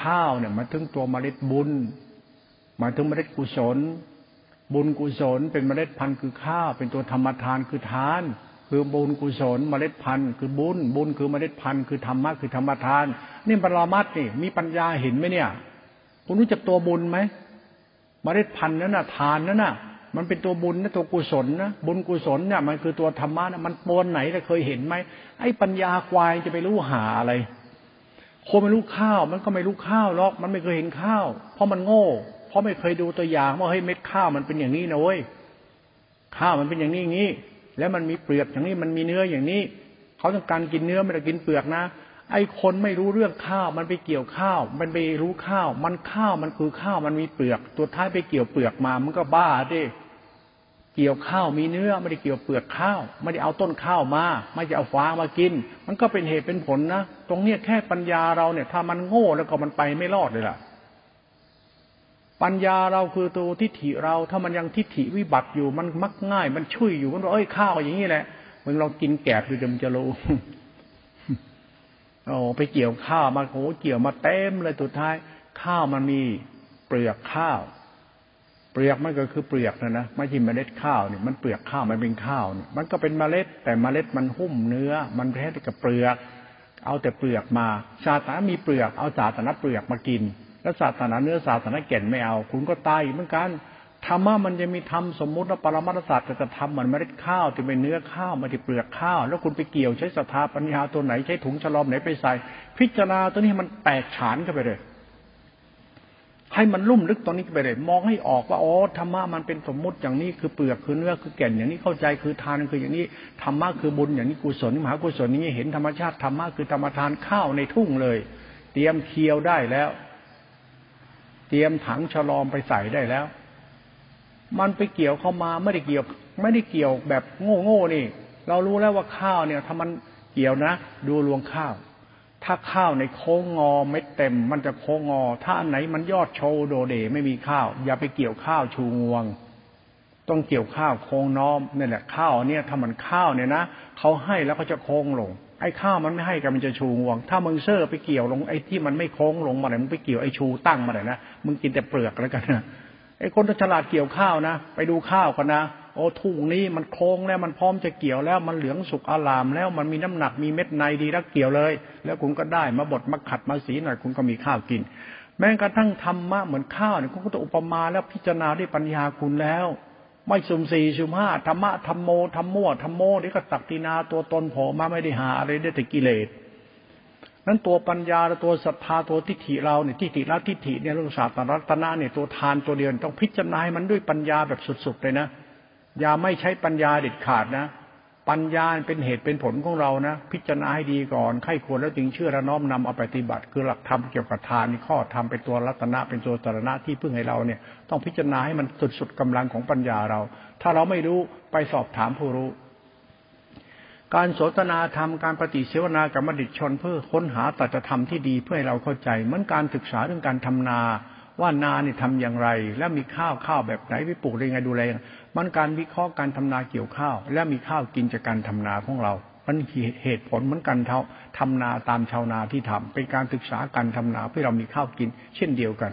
[0.03, 1.69] ข้าวเนี่ยมันถึงตัวเมล็ดบุญ
[2.81, 3.77] มาถึงเมล็ดกุศล
[4.73, 8.23] บุญกุศลเป็นเมล็ดพันธุ์คือข้าว เป็นตัวธรรมทานคือทาน
[8.69, 13.05] คือบุญกุศล เมล็ดพันธุ์คือบุญ บุญคือเมล็ดพันธุ์คือธรรมะคือธรรมทาน
[13.47, 15.49] นี่ปรมัดนี่มีปัญญาเห็นไหมเนี่ย
[16.25, 17.17] คุณรู้จักตัวบุญไหม
[18.23, 19.73] เมล็ดพันธุ์นั้นน่ะทานนั้นน่ะ
[20.15, 24.95] มันเป็นตัวบุญนะตัวกุศลนะบุญกุศลเนี่ยมันคือตัวธรรมะนะมันปนไหนเราเคยเห็นไหม
[25.39, 27.33] ไอ้ปัญญาควายจะไปรู้หาอะไร
[28.49, 32.05] คนไม่รู้ข้าว มันก็ไม่รู้ข้าวหรอก มันไม่เคยเห็นข้าว เพราะมันโง่
[32.47, 35.19] เพราะไม่เคยดูตัวอย่างว่าเฮ้ยเม็ดข้าวมันเป็นอย่างนี้นะเว้ย
[36.37, 37.29] ข้าวมันเป็นอย่างนี้อย่างนี้
[37.77, 39.61] แล้วมันมีเปลือกอย่างนี้ มันมีเนื้ออย่างนี้
[40.19, 41.83] เขาต้องการกินเนื้อไม่ได้กินเปลือกนะ
[42.31, 49.81] ไอ้คนไม่รู้เรื่องข้าว มันไปเกี่ยวข้าว มันไปรู้ข้าว มันข้าว มันคือข้าว มันมีเปลือก ตัวท้ายไปเกี่ยวเปลือกมา มันก็บ้าดิ
[50.95, 55.53] เกี่ยวข้าวมีเนื้อไม่ได้เกี่ยวเปลือกข้าว ไม่ได้เอาต้นข้าวมา ไม่จะเอาฟางมากิน
[55.87, 60.57] มันก็เป็นเหตุเป็นผลนะตรงเนี้ยแค่ปัญญาเราเนี่ย ถ้ามันโง่แล้วก็มันไปไม่รอดเลยล่ะ
[62.43, 68.23] ปัญญาเราคือตัวทิฏฐิเราถ้ามันยังทิฏฐิวิบัติอยู่มันมักง่าย มันช่วยอยู่มันบอกเอ้ยข้าวอย่างนี้แหละ
[68.63, 70.09] มึงลองกินแกบดูจะมันจะรู้
[72.27, 75.15] โอ้ไปเกี่ยวข้าวมาโอ้เกี่ยวมาเต็มเลยสุดท้าย
[75.61, 76.21] ข้าวมันมี
[76.87, 77.59] เปลือกข้าว
[78.75, 86.15] เปลือกมันก็คือเปลือกนะนะไม่ใช่เมล็ดข้าวเนี่ยมันเปลือกข้าวมันเป็นข้าวเนี่ยมันก็เป็นเมล็ด แต่เมล็ดมันหุ้มเนื้อ มันแท้กับเปลือก
[86.85, 87.67] เอาแต่เปลือกมา
[88.05, 90.21] ศาสนามีเปลือกเอาศาสนาเปลือกมากิน
[90.63, 93.49] แล้วศาสนาเนื้อศาสนาแก่นไม่เอา คุณก็ตายเหมือนกัน
[94.05, 102.33] ธรรมะมันจะมีธรรมสมมุติว่าปรมาตศาสตร์จะทำเหมือนเมล็ดข้าวที่เป็นเนื้อข้าวมาที่เปลือกข้าว แล้วคุณไปเกี่ยวใช้ศรัทธาปัญญาตัวไหนใช้ถุงฉลอมไหนไปใส่
[102.77, 104.79] พิจารณาตัวนี้มันแตกฉานเข้าไปเลย
[106.55, 113.05] ให้มันลุ่มลึกตรงนี้ไปเลย มองให้ออกว่าอ๋อธรรมะมันเป็นสมมุติอย่างนี้คือเปลือกคือเนื้อคือแก่นอย่างนี้เข้าใจคือทานคืออย่างนี้
[113.43, 118.17] ธรรมะคือบุญอย่างนี้กุศลมหากุศลนี้เห็นธรรมชาติธรรมะคือธรรมทานข้าวในทุ่งเลย
[118.73, 119.89] เตรียมเคียวได้แล้ว
[121.49, 123.25] เตรียมถังฉลอมไปใส่ได้แล้ว
[124.59, 126.03] มันไปเกี่ยวเข้ามาไม่ได้เกี่ยว
[126.41, 128.05] ไม่ได้เกี่ยวแบบโง่โง่นี่
[128.47, 129.89] เรารู้แล้วว่าข้าวเนี่ยถ้ามัน
[130.33, 130.73] เกี่ยวนะ
[131.07, 131.73] ดูรวงข้าว
[132.45, 139.23] ถ้าข้าวในโค้งงอเม็ดเต็ม มันจะโค้งงอ ถ้าอันไหนมันยอดชูโด่เด่ไม่มีข้าว อย่าไปเกี่ยวข้าวชูงวง
[140.29, 143.63] ต้องเกี่ยวข้าวโค้งน้อมนี่แหละข้าวเนี่ยถ้ามันข้าวเนี่ยนะ
[143.99, 145.31] เขาให้แล้วก็จะโค้งลง
[145.61, 152.63] ไอ้ข้าวมันไม่ให้กันมันจะชูงวง ถ้ามึงเซ่อไปเกี่ยวลงไอ้ที่มันไม่โค้งลงมาไหนมึงไปเกี่ยวไอ้ชูตั้งมาไหนนะมึงกินแต่เปลือกแล้วกันนะ
[153.19, 155.63] ไอ้คนที่ฉลาดเกี่ยวข้าวนะ ไปดูข้าวกันนะ
[155.95, 161.73] โอ้ทุ่งนี้มันโค้งแล้วมันพร้อมจะเกี่ยวแล้วมันเหลืองสุกอารามแล้วมันมีน้ำหนักมีเม็ดในดีแล้วเกี่ยวเลย
[162.05, 164.81] แล้วคุณก็ได้มาบดมาขัดมาสีหน่อยคุณก็มีข้าวกิน
[165.39, 169.65] แม้กระทั่งธรรมะเหมือนข้าวเนี่ยคุณก็ต้องอุปมาแล้วพิจารณาด้วยปัญญาคุณแล้ว
[170.27, 176.27] ไม่สุ่มสี่สุ่มห้าธรรมะธรรมโมธรรมโมธรรมโมนี่ก็ตักตินาตัวตนโผล่มาไม่ได้หาอะไรได้แต่กิเลส
[177.47, 185.27] นั้นตัวปัญญาตัวศรัทธาตัวทิฏฐิเราเนี่ยทิฏฐิละทิฏฐิเนี่ยเรื่องศาสตร์รัตนะเนี่ยตัวทานตัวเดียวต้องพิจารณาให้มันด้วยปัญญาแบบสุดๆเลยนะ
[185.99, 187.67] อย่าไม่ใช้ปัญญาเด็ดขาดนะ
[188.29, 200.19] ปัญญาเป็นเหตุเป็นผลของเรานะ พิจารณาให้ดีก่อนไข้ควรแล้วจึงเชื่อและน้อมนำเอาปฏิบัติ คือหลักธรรมเกี่ยวกับทานนี่ข้อธรรมเป็นตัวรัตนะเป็นตัวตรณะที่พึ่งให้เราเนี่ย ต้องพิจารณาให้มันสุดสุดกำลังของปัญญาเรา
[200.61, 201.19] ถ้าเราไม่รู้
[201.51, 202.49] ไปสอบถามผู้รู้
[204.15, 210.79] การโสนทนาธรรมการปฏิเสวนากับมดิชชนเพื่อค้นหาตัจธรรมที่ดีเพื่อให้เราเข้าใจ เหมือนการศึกษาเรื่องการทำนา
[211.41, 214.81] ว่านาเนี่ยทำอย่างไร และมีข้าวข้าวแบบไหนไปปลูกยังไงดูแล
[215.35, 219.13] มันการวิเคราะห์การทำนาเกี่ยวข้าว และมีข้าวกินจากการทำนาของเรา
[219.47, 219.57] มัน
[220.03, 220.99] เหตุผลเหมือนกันเท่า
[221.37, 225.91] ทำนาตามชาวนาที่ทำเป็นการศึกษาการทำนาเพื่อเรามีข้าวกิน เช่นเดียวกัน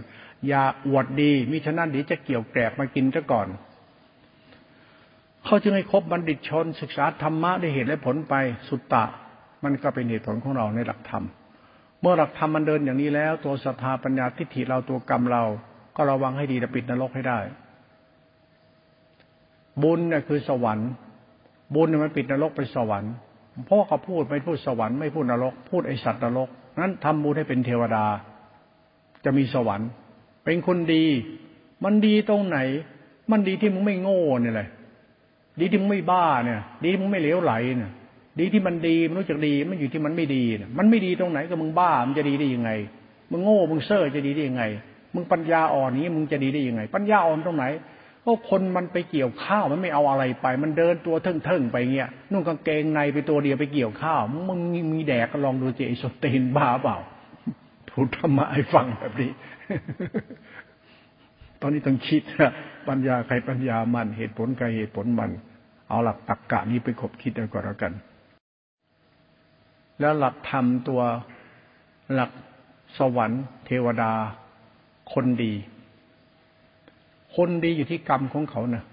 [0.49, 3.49] อย่าอวดดีมิฉะนั้นเดี๋ยวจะเกี่ยวแกลบมากินซะก่อน
[5.45, 8.35] เขาจึงให้ครบบัณฑิตชน ศึกษาธรรมะได้เหตุและผลไป
[8.69, 9.05] สุตตะ
[9.65, 11.25] มันก็เป็นเหตุผลของเราในหลักธรรม
[12.03, 15.45] เมื่อหลักธรรมมันเดินอย่างนี้แล้ว ตัวศรัทธาปัญญาทิฏฐิเราตัวกรรมเรา
[15.97, 17.39] ก็ระวังให้ดีจะปิดนรกให้ได้
[19.83, 20.91] บุญเนี่ยคือสวรรค์
[21.75, 23.13] บุญมันปิดนรกไปสวรรค์
[23.69, 26.49] พราะเขาพูดไม่พูดสวรรค์ไม่พูดนรก พูดไอสัตว์นรก
[26.81, 28.05] นั้นทำบุญให้เป็นเทวดา
[29.25, 29.89] จะมีสวรรค์
[30.45, 31.05] เป็นคนดี
[31.85, 32.59] มันดีตรงไหน
[33.31, 34.69] มันดีที่มึงไม่โง่เนี่ยแหละ
[35.61, 37.91] ดีที่มึงไม่บ้าเนี่ย ดีที่มึงไม่เหลวไหลเนี่ย
[38.41, 40.45] ดีที่มันดีมันรู้จักดีมันอยู่ที่มันไม่ดี
[40.79, 42.71] มันไม่ดีตรงไหนก็มึงบ้ามันจะดีได้ยังไง
[43.31, 44.65] มึงโง่มึงเซ่อจะดีได้ยังไง
[45.15, 47.65] มึงปัญญาอ่อนนี้มึงจะดีได้ยังไง ปัญญาอ่อนตรงไหน
[48.25, 54.61] ก็คนมันไปเกี่ยวข้าวมันไม่เอาอะไรไป มันเดินตัวเทิงๆไปเงี้ยนุ่งกางเกงในไปตัวเดียวไปเกี่ยวข้าวมึง
[54.93, 56.99] มีแดกก็ลองดูเจไอสเตนบ้าเปล่า
[57.91, 59.31] พูดธรรมะให้ฟังแบบนี้
[61.61, 62.53] ตอนนี้ต้องคิดนะ
[62.89, 65.31] ปัญญาใครปัญญามันเหตุผลใครเหตุผลมัน
[65.89, 67.93] เอาหลักตรรกกะนี้ไปคบคิดเอาก่อนแล้วกัน
[70.01, 71.03] แล้วหลักธรรมตัว
[72.15, 72.31] หลัก
[72.99, 74.13] สวรรค์เทวดา
[75.13, 75.53] คนดี
[77.37, 78.85] คนดีอยู่ที่กรรมของเขานะ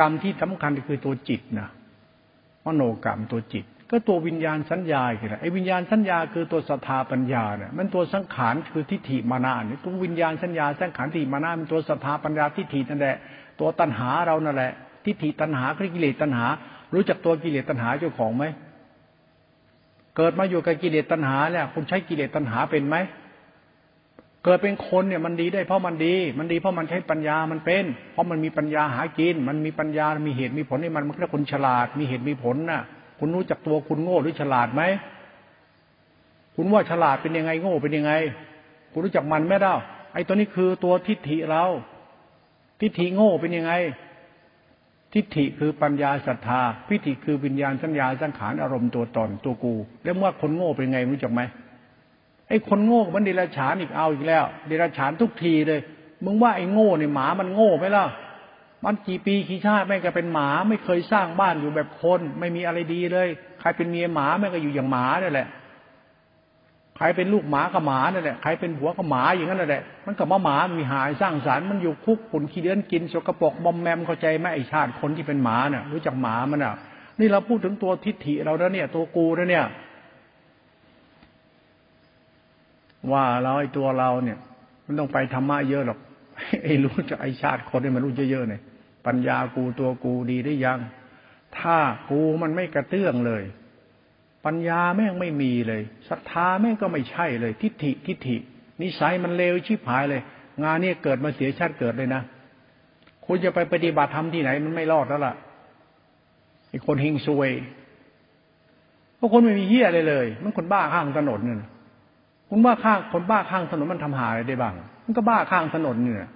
[0.00, 1.68] กรรมที่สำคัญคือตัวจิตนะ
[2.64, 13.16] มโนกรรมตัวจิต ก็ตัววิญญาณสัญญาคืออะไรไอ้วิญญาณสัญญาคือตัวสถาปัญญาเนี่ยมันตัวสังขารคือทิฏฐิมานะเนี่ยตัววิญญาณสัญญาสังขารทิฏฐิมานะมันตัวสถาปัญญาทิฏฐินั่นแหละ
[13.60, 14.72] ตัวตัณหาเรานั่นแหละ
[15.04, 16.46] ทิฏฐิตัณหาคือกิเลสตัณหา
[16.94, 18.44] รู้จักตัวกิเลสตัณหาเจ้าของไหม
[20.20, 22.96] เกิดมาอยู่กับกิเลสตัณหาเนี่ยคุณใช้กิเลสตัณหาเป็นไหม
[24.44, 32.82] เกิดเป็นคนเนี่ยมันดีได้เพราะมันดี มันดีเพราะมันใช้ปัญญามันเป็น เพราะมันมีปัญญาหากิน มันมีปัญญา มีเหตุมีผลนี่มันมันก็คนฉลาด มีเหตุมีผลน่ะ
[33.18, 34.82] คุณรู้จักตัวคุณโง่หรือฉลาดไหม
[36.56, 38.12] คุณว่าฉลาดเป็นยังไงโง่เป็นยังไง
[38.92, 39.76] คุณรู้จักมันไหมเล่า
[40.14, 41.64] ไอ้ตัวนี้คือตัวทิฏฐิเรา
[42.80, 43.72] ทิฏฐิโง่เป็นยังไง
[45.14, 51.40] ทิฏฐิคือปัญญาศรัทธาพิฏฐิคือวิญญาณสัญญาสังขารอารมณ์ตัวตนตัวกู แล้วว่าคนโง่เป็นไงรู้จักไหม
[52.48, 55.80] ไอ้คนโง่มันเดรัจฉานอีกเอาอีกแล้ว เดรัจฉานทุกทีเลย
[56.24, 58.04] มึงว่าไอ้โง่เนี่ยหมามันโง่ไหมล่ะ
[58.84, 63.28] มันกี่ปีกี่ชาติแม่งก็เป็นหมาไม่เคยสร้างบ้านอยู่แบบคน ไม่มีอะไรดีเลย
[63.60, 65.48] ใครเป็นเมียหมาแม่งก็อยู่อย่างหมาเนี่ยแหละ
[66.98, 76.74] ใครเป็นลูกหมาก็หมานี่ยแหละใครเป็นผัวก็หมาอย่างนั้นแหละมันกับมาหมามีหายสร้างสารรค์มันอยู่คุกขุนขี้เดือนกินสกปรกมอมแมมเข้าใจไหมไอชาติคนที่เป็นหมาเนี่ยรู้จักหมามันอะ
[77.20, 79.64] นี่เราพูดถึงตัวทิฏฐิเราแล้วเนี่ย ตัวกูแล้วเนี่ย
[83.12, 84.38] ว่าเราไอตัวเราเนี่ย
[84.86, 85.98] มันต้องไปธรรมะเยอะหรอก
[86.64, 88.60] ไอรู้จะไอชาติคนนี่มันรู้เยอะๆเนี่ย
[89.06, 90.78] ปัญญากูตัวกูดีได้ยัง
[91.58, 91.76] ถ้า
[92.10, 93.42] กูมันไม่กระเตื้องเลย
[94.46, 98.36] ปัญญาแม่งไม่มีเลยศรัทธาแม่งก็ไม่ใช่เลย ทิฏฐิทิฏฐิ
[98.82, 100.22] นิสัยมันเลวชิบหายเลย
[100.64, 102.22] งานนี้เกิดมาเสียชาติเกิดเลยนะ
[103.24, 105.34] คุณจะไปปฏิบัติธรรมที่ไหนมันไม่รอดแล้วล่ะ
[106.70, 107.50] ไอ้คนหิงซวย
[109.18, 111.58] พราะคนไม่มีเหี้ยอะไรเลย มันคนบ้าข้างถนนเนี่ย
[112.50, 114.74] คุณบ้าข้างคนบ้าข้างถนนมันทำหาอะไรได้บ้าง
[115.04, 116.30] มันก็บ้าข้างถนนเนี่ย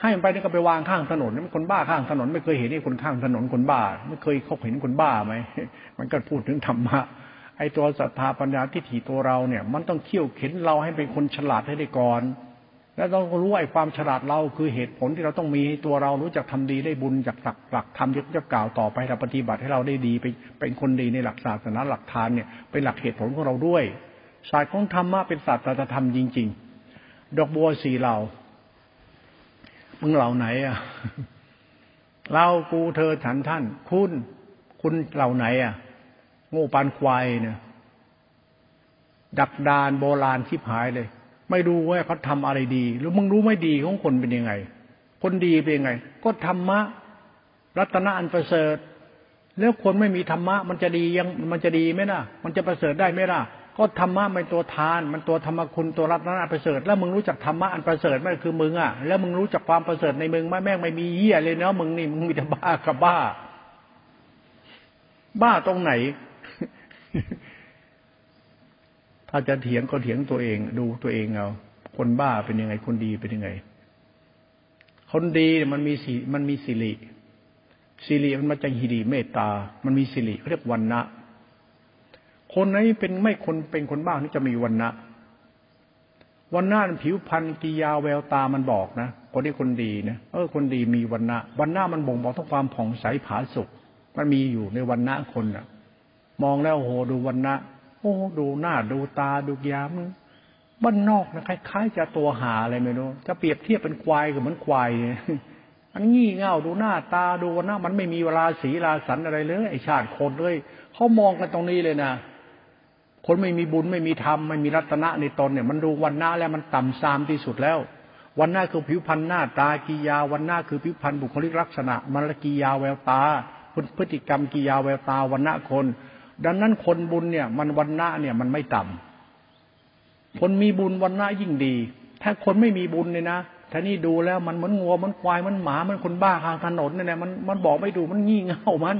[0.00, 5.34] ให้มันไปนี่ก็ไปวางข้างถนนมันคนบ้าข้างถนน ไม่เคยเห็นนี่คนข้างถนนคนบ้า ไม่เคยเขาเห็นคนบ้าไหม
[5.98, 7.00] มันก็พูดถึงธรรมะ
[7.58, 12.22] ไอ้ตัวศรัทธาปัญญาทิฏฐิตัวเราเนี่ย มันต้องเขี่ยวเข็นเราให้เป็นคนฉลาดให้ได้ก่อน
[12.96, 20.26] แล้วต้องรู้ไอ้ความฉลาดเราคือเหตุผลที่เราต้องมีตัวเรารู้จักทำดีได้บุญจากหลักหลักธรรมที่จะกล่าวต่อไปเราปฏิบัติให้เราได้ดีไป
[20.60, 23.84] เป็นคนดีในหลักศาสนาหลักทานเนี่ยเป็นหลักเหตุผลของเราด้วย
[24.50, 26.48] ศาสตร์ของธรรมะเป็นศาสตร์ธรรมจริง
[26.92, 28.16] ๆ ดอกบัวสีเหล่า
[30.00, 30.76] มึงเหล่าไหนอะ
[32.32, 34.10] เรากูเธอฉันท่าน คุณ
[34.82, 35.74] คุณเหล่าไหนอะ
[36.52, 37.58] โง่ปานควายเนี่ย
[39.40, 41.06] ดักดานโบราณชิบหายเลย
[41.50, 44.52] ไม่รู้ว่าเขาทำอะไรดี หรือมึงรู้ไม่ดีของคนเป็นยังไง
[45.22, 45.90] คนดีเป็นยังไง
[46.24, 46.80] ก็ธรรมะ
[47.78, 48.76] รัตนอันประเสริฐ
[49.58, 53.40] แล้วคนไม่มีธรรมะ มันจะดียังมันจะดีไหมล่ะ มันจะประเสริฐได้ไหมล่ะ
[53.78, 63.16] ก็ธรรมะเป็นตัวทาน มันตัวธรรมคุณตัวรัตนประเสริฐ แล้วมึงรู้จักธรรมะอันประเสริฐไหมคือมึงอะ แล้วมึงรู้จักความประเสริฐในมึงไหมแม่งไม่มีเหี้ยเลยเนาะมึงนี่มึงมีแต่บ้ากับบ้า
[65.42, 65.92] บ้าตรงไหน
[69.34, 71.48] ถ้าจะเถียงก็เถียงตัวเอง ดูตัวเองเอา
[71.96, 73.48] คนบ้าเป็นยังไง คนดีเป็นยังไง
[75.12, 76.92] คนดีมันมีสีมันมีสิริ
[78.06, 79.48] สิริมันมาจากฮิริเมตตา
[79.84, 81.00] มันมีสิริเรียกวันนะ
[82.54, 84.88] คนไหนเป็นไม่คนเป็นคนบ้านี่จะมีวันนะ
[86.54, 93.68] วันหน้าผิวพรรณกิยาแววตามันบอกนะคนที่คนดีนะเออ คนดีมีวันนะวันหน้ามันบ่งบอกทั้งความผ่องใสผาสุก
[94.16, 95.64] มันมีอยู่ในวันนะคนอะ
[96.42, 97.54] มองแล้วโอ้โหดูวันนะ
[98.02, 99.98] โอ้ดูหน้าดูตาดูยาม
[100.82, 104.90] บ้านนอกนะคล้ายๆจะตัวหาอะไรไม่รู้จะเปรียบเทียบเป็นควายกับเหมือนควาย
[105.94, 110.54] อันงี้เง่าดูหน้าตาดูวันหน้ามันไม่มีเวลาสีลาสันอะไรเลยไอชาติคนเลย
[110.94, 112.12] เขามองกันตรงนี้เลยนะ
[113.26, 117.78] คนไม่มีบุญไม่มีธรรมไม่มีรัตนะในตนเนี่ย มันดูวันหน้าแล้วมันต่ำซามที่สุดแล้ว
[118.40, 123.22] วันหน้าคือผิวพรรณหน้าตากิยาวันหน้าคือผิวพรรณบุคลิกลักษณะมรกิยาแววตา
[123.96, 125.86] พฤติกรรมกิยาแววตาวันหน้าคน
[126.46, 131.74] ดังนั้นคนบุญเนี่ย มันวันหน้าเนี่ยมันไม่ต่ำคนมีบุญวันหน้ายิ่งดี
[132.22, 133.38] ถ้าคนไม่มีบุญเนี่ยนะ
[133.72, 138.98] ท่านี่ดูแล้วมันเหมือนงัวมันควายมันหมามันคนบ้าทางถนนเนี่ยมันมันบอกไม่ดูมันงี่เง่ามัน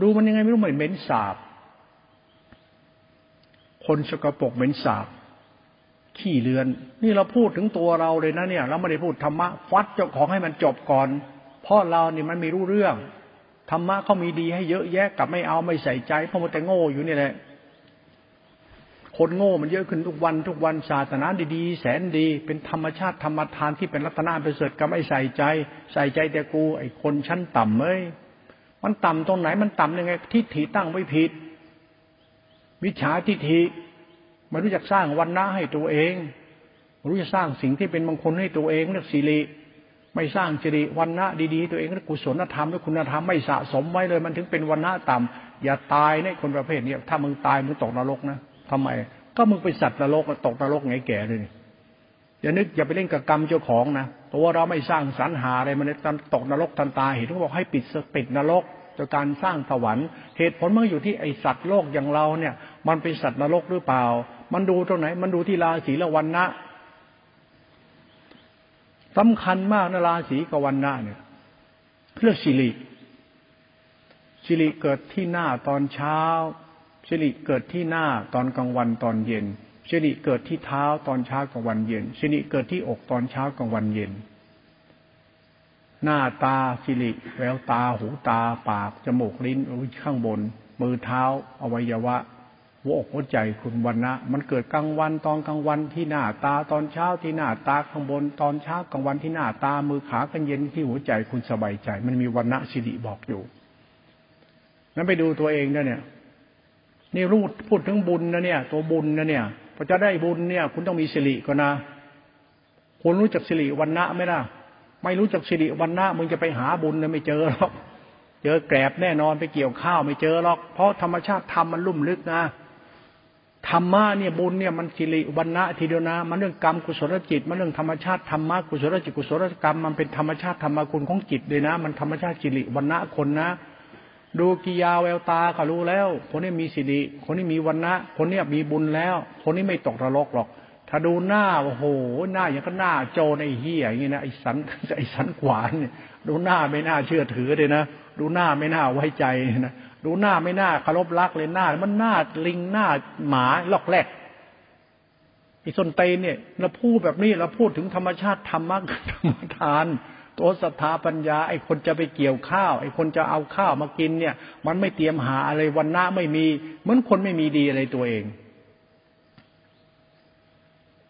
[0.00, 1.36] ดูมันยังไงไม่รู้เหมือนเหม็นสาบ
[3.86, 5.06] คนสกปรกเหม็นสาบ
[6.18, 6.66] ขี้เลือน
[7.02, 11.08] นี่เราพูดถึงตัวเราเลยนะเนี่ย เราไม่ได้พูดธรรมะฟัดเจ้าของให้มันจบก่อน
[11.62, 12.94] เพราะเราเนี่ยมันไม่รู้เรื่อง
[13.70, 17.32] ธรรมะเขามีดีให้เยอะแยะกับไม่เอาไม่ใส่ใจเพราะมันแต่โง่อยู่นี่แหละ
[19.18, 25.42] คนโง่มันเยอะขึ้นทุกวันทุกวันศาสนาดีๆ แสนดี เป็นธรรมชาติธรรมทานที่เป็นรัตนาประเสริฐก็ไม่ใส่ใจ
[25.92, 28.02] ใส่ใจแต่กู ไอ้คนชั้นต่ำเอ้ย
[28.82, 31.30] มันต่ำตรงไหนมันต่ำยังไงทิฏฐิตั้งไว้ผิด
[32.84, 33.60] วิชาทิฏฐิ
[34.48, 36.14] ไม่รู้จักสร้างวันนะให้ตัวเอง
[37.08, 39.40] รู้จะสร้างสิ่งที่เป็นมงคลให้ตัวเองเรียกสิริ
[40.14, 48.38] ไม่สร้างสิริวันนะดีๆ ตัวเองกุศลธรรมและคุณธรรมไม่สะสมไว้เลย มันถึงเป็นวันนะต่ำอย่าตายในคนประเภทนี้ถ้ามึงตายมึงตกนรกนะ
[48.70, 48.88] ทำไม
[49.36, 51.50] ก็มึงไปสัตว์นรกตกนรกไงแก่เลย
[52.42, 55.86] อย่านึกอย่าไปเล่นกับกรรมเจ้าของนะตัวเราไม่สร้างสรรหาอะไรมัน
[56.34, 57.84] ตกนรกทันตาเห็นเขาบอกให้ปิด
[58.14, 58.64] ปิดนรก
[58.98, 60.06] จากการสร้างสวรรค์
[60.38, 62.54] เหตุผลมันอยู่ที่ไอสัตว์โลกอย่างเราเนี่ย
[62.88, 64.04] มันเป็นสัตว์นรกหรือเปล่า
[64.54, 66.44] มันดูตรงไหน มันดูที่ราศีละวันนะ
[69.16, 71.20] สำคัญมากนะราศีกวันนะเนี่ย
[72.18, 72.70] เรื่องสิริ
[74.44, 76.20] สิริเกิดที่หน้าตอนเช้า
[77.08, 79.46] สิริเกิดที่หน้าตอนกลางวันตอนเย็น
[79.88, 84.12] สิริเกิดที่เท้าตอนเช้ากลางวันเย็นสิริเกิดที่อกตอนเช้ากลางวันเย็น
[86.04, 89.58] หน้าตาสิริแววตาหูตาปากจมูกลิ้น
[90.02, 90.40] ข้างบน
[90.80, 91.22] มือเท้า
[91.62, 92.16] อวัยวะ
[92.86, 103.42] หัวอกหัวใจคุณวันนะมันเกิดกลางวันตอนกลางวันที่หน้าตาตอนเช้าที่หน้าตาข้างบนตอนเช้ากลางวันที่หน้าตามือขากันเย็นที่หัวใจคุณสบายใจ มันมีวันนะสิริบอกอยู่
[104.94, 106.00] นั้นไปดูตัวเองนะเนี่ย
[107.14, 109.44] นี่รู้พูดถึงบุญนะเนี่ย ตัวบุญนะเนี่ย
[109.76, 111.70] พอจะได้บุญเนี่ย คุณต้องมีสิริก่อนนะ
[113.02, 114.40] คุณรู้จักสิริวันนะไหมล่ะ
[115.04, 117.72] ไม่รู้จักสิริวันนะมึงจะไปหาบุญเนี่ยไม่เจอหรอก
[118.44, 122.42] เจอแกลบแน่นอนไปเกี่ยวข้าวไม่เจอหรอกเพราะธรรมชาติธรรมมันลุ่มลึกนะ
[123.68, 133.48] ธรรมะเนี่ยบุญเนี่ยมันสิริวันนะทีเดียวนะ มันเรื่องกรรมกุศลจิต มันเรื่องธรรมชาติธรรมะกุศลจิตกุศลกรรมมันเป็นธรรมชาติธรรมคุณของจิตเลยนะ มันธรรมชาติสิริวันนะคนนะ
[134.38, 140.48] ดูกิยาแววตาก็รู้แล้ว คนนี้มีสิริคนนี้มีวันนะคนนี้มีบุญแล้ว คนนี้ไม่ตกนรกหรอก
[140.94, 141.84] ถ้าดูหน้าโอ้โห
[142.32, 144.56] หน้าอย่างก็หน้าโจในเฮียอย่างนี้นะไอ้สัน
[144.96, 145.92] ไอ้สันขวานเนี่ย
[146.28, 147.82] ดูหน้าไม่น่าเชื่อถือเลยนะ
[148.18, 149.24] ดูหน้าไม่น่าไว้ใจ
[149.58, 149.72] นะ
[150.04, 152.14] ดูหน้าไม่น่าเคารพรักเลยหน้า มันหน้า
[152.46, 152.86] ลิงหน้า
[153.28, 154.06] หมาลอกแรก
[155.62, 158.78] ไอ้ส้นเตนเนี่ยเราพูดแบบนี้เราพูดถึงธรรมชาติธรรมะ
[159.10, 159.86] ธรรมทาน
[160.38, 164.34] ตัวศรัทธาปัญญา ไอ้คนจะไปเกี่ยวข้าว ไอ้คนจะเอาข้าวมากินเนี่ย
[164.66, 166.46] มันไม่เตรียมหาอะไรวันหน้าไม่มี
[166.82, 168.24] เหมือนคนไม่มีดีอะไรตัวเอง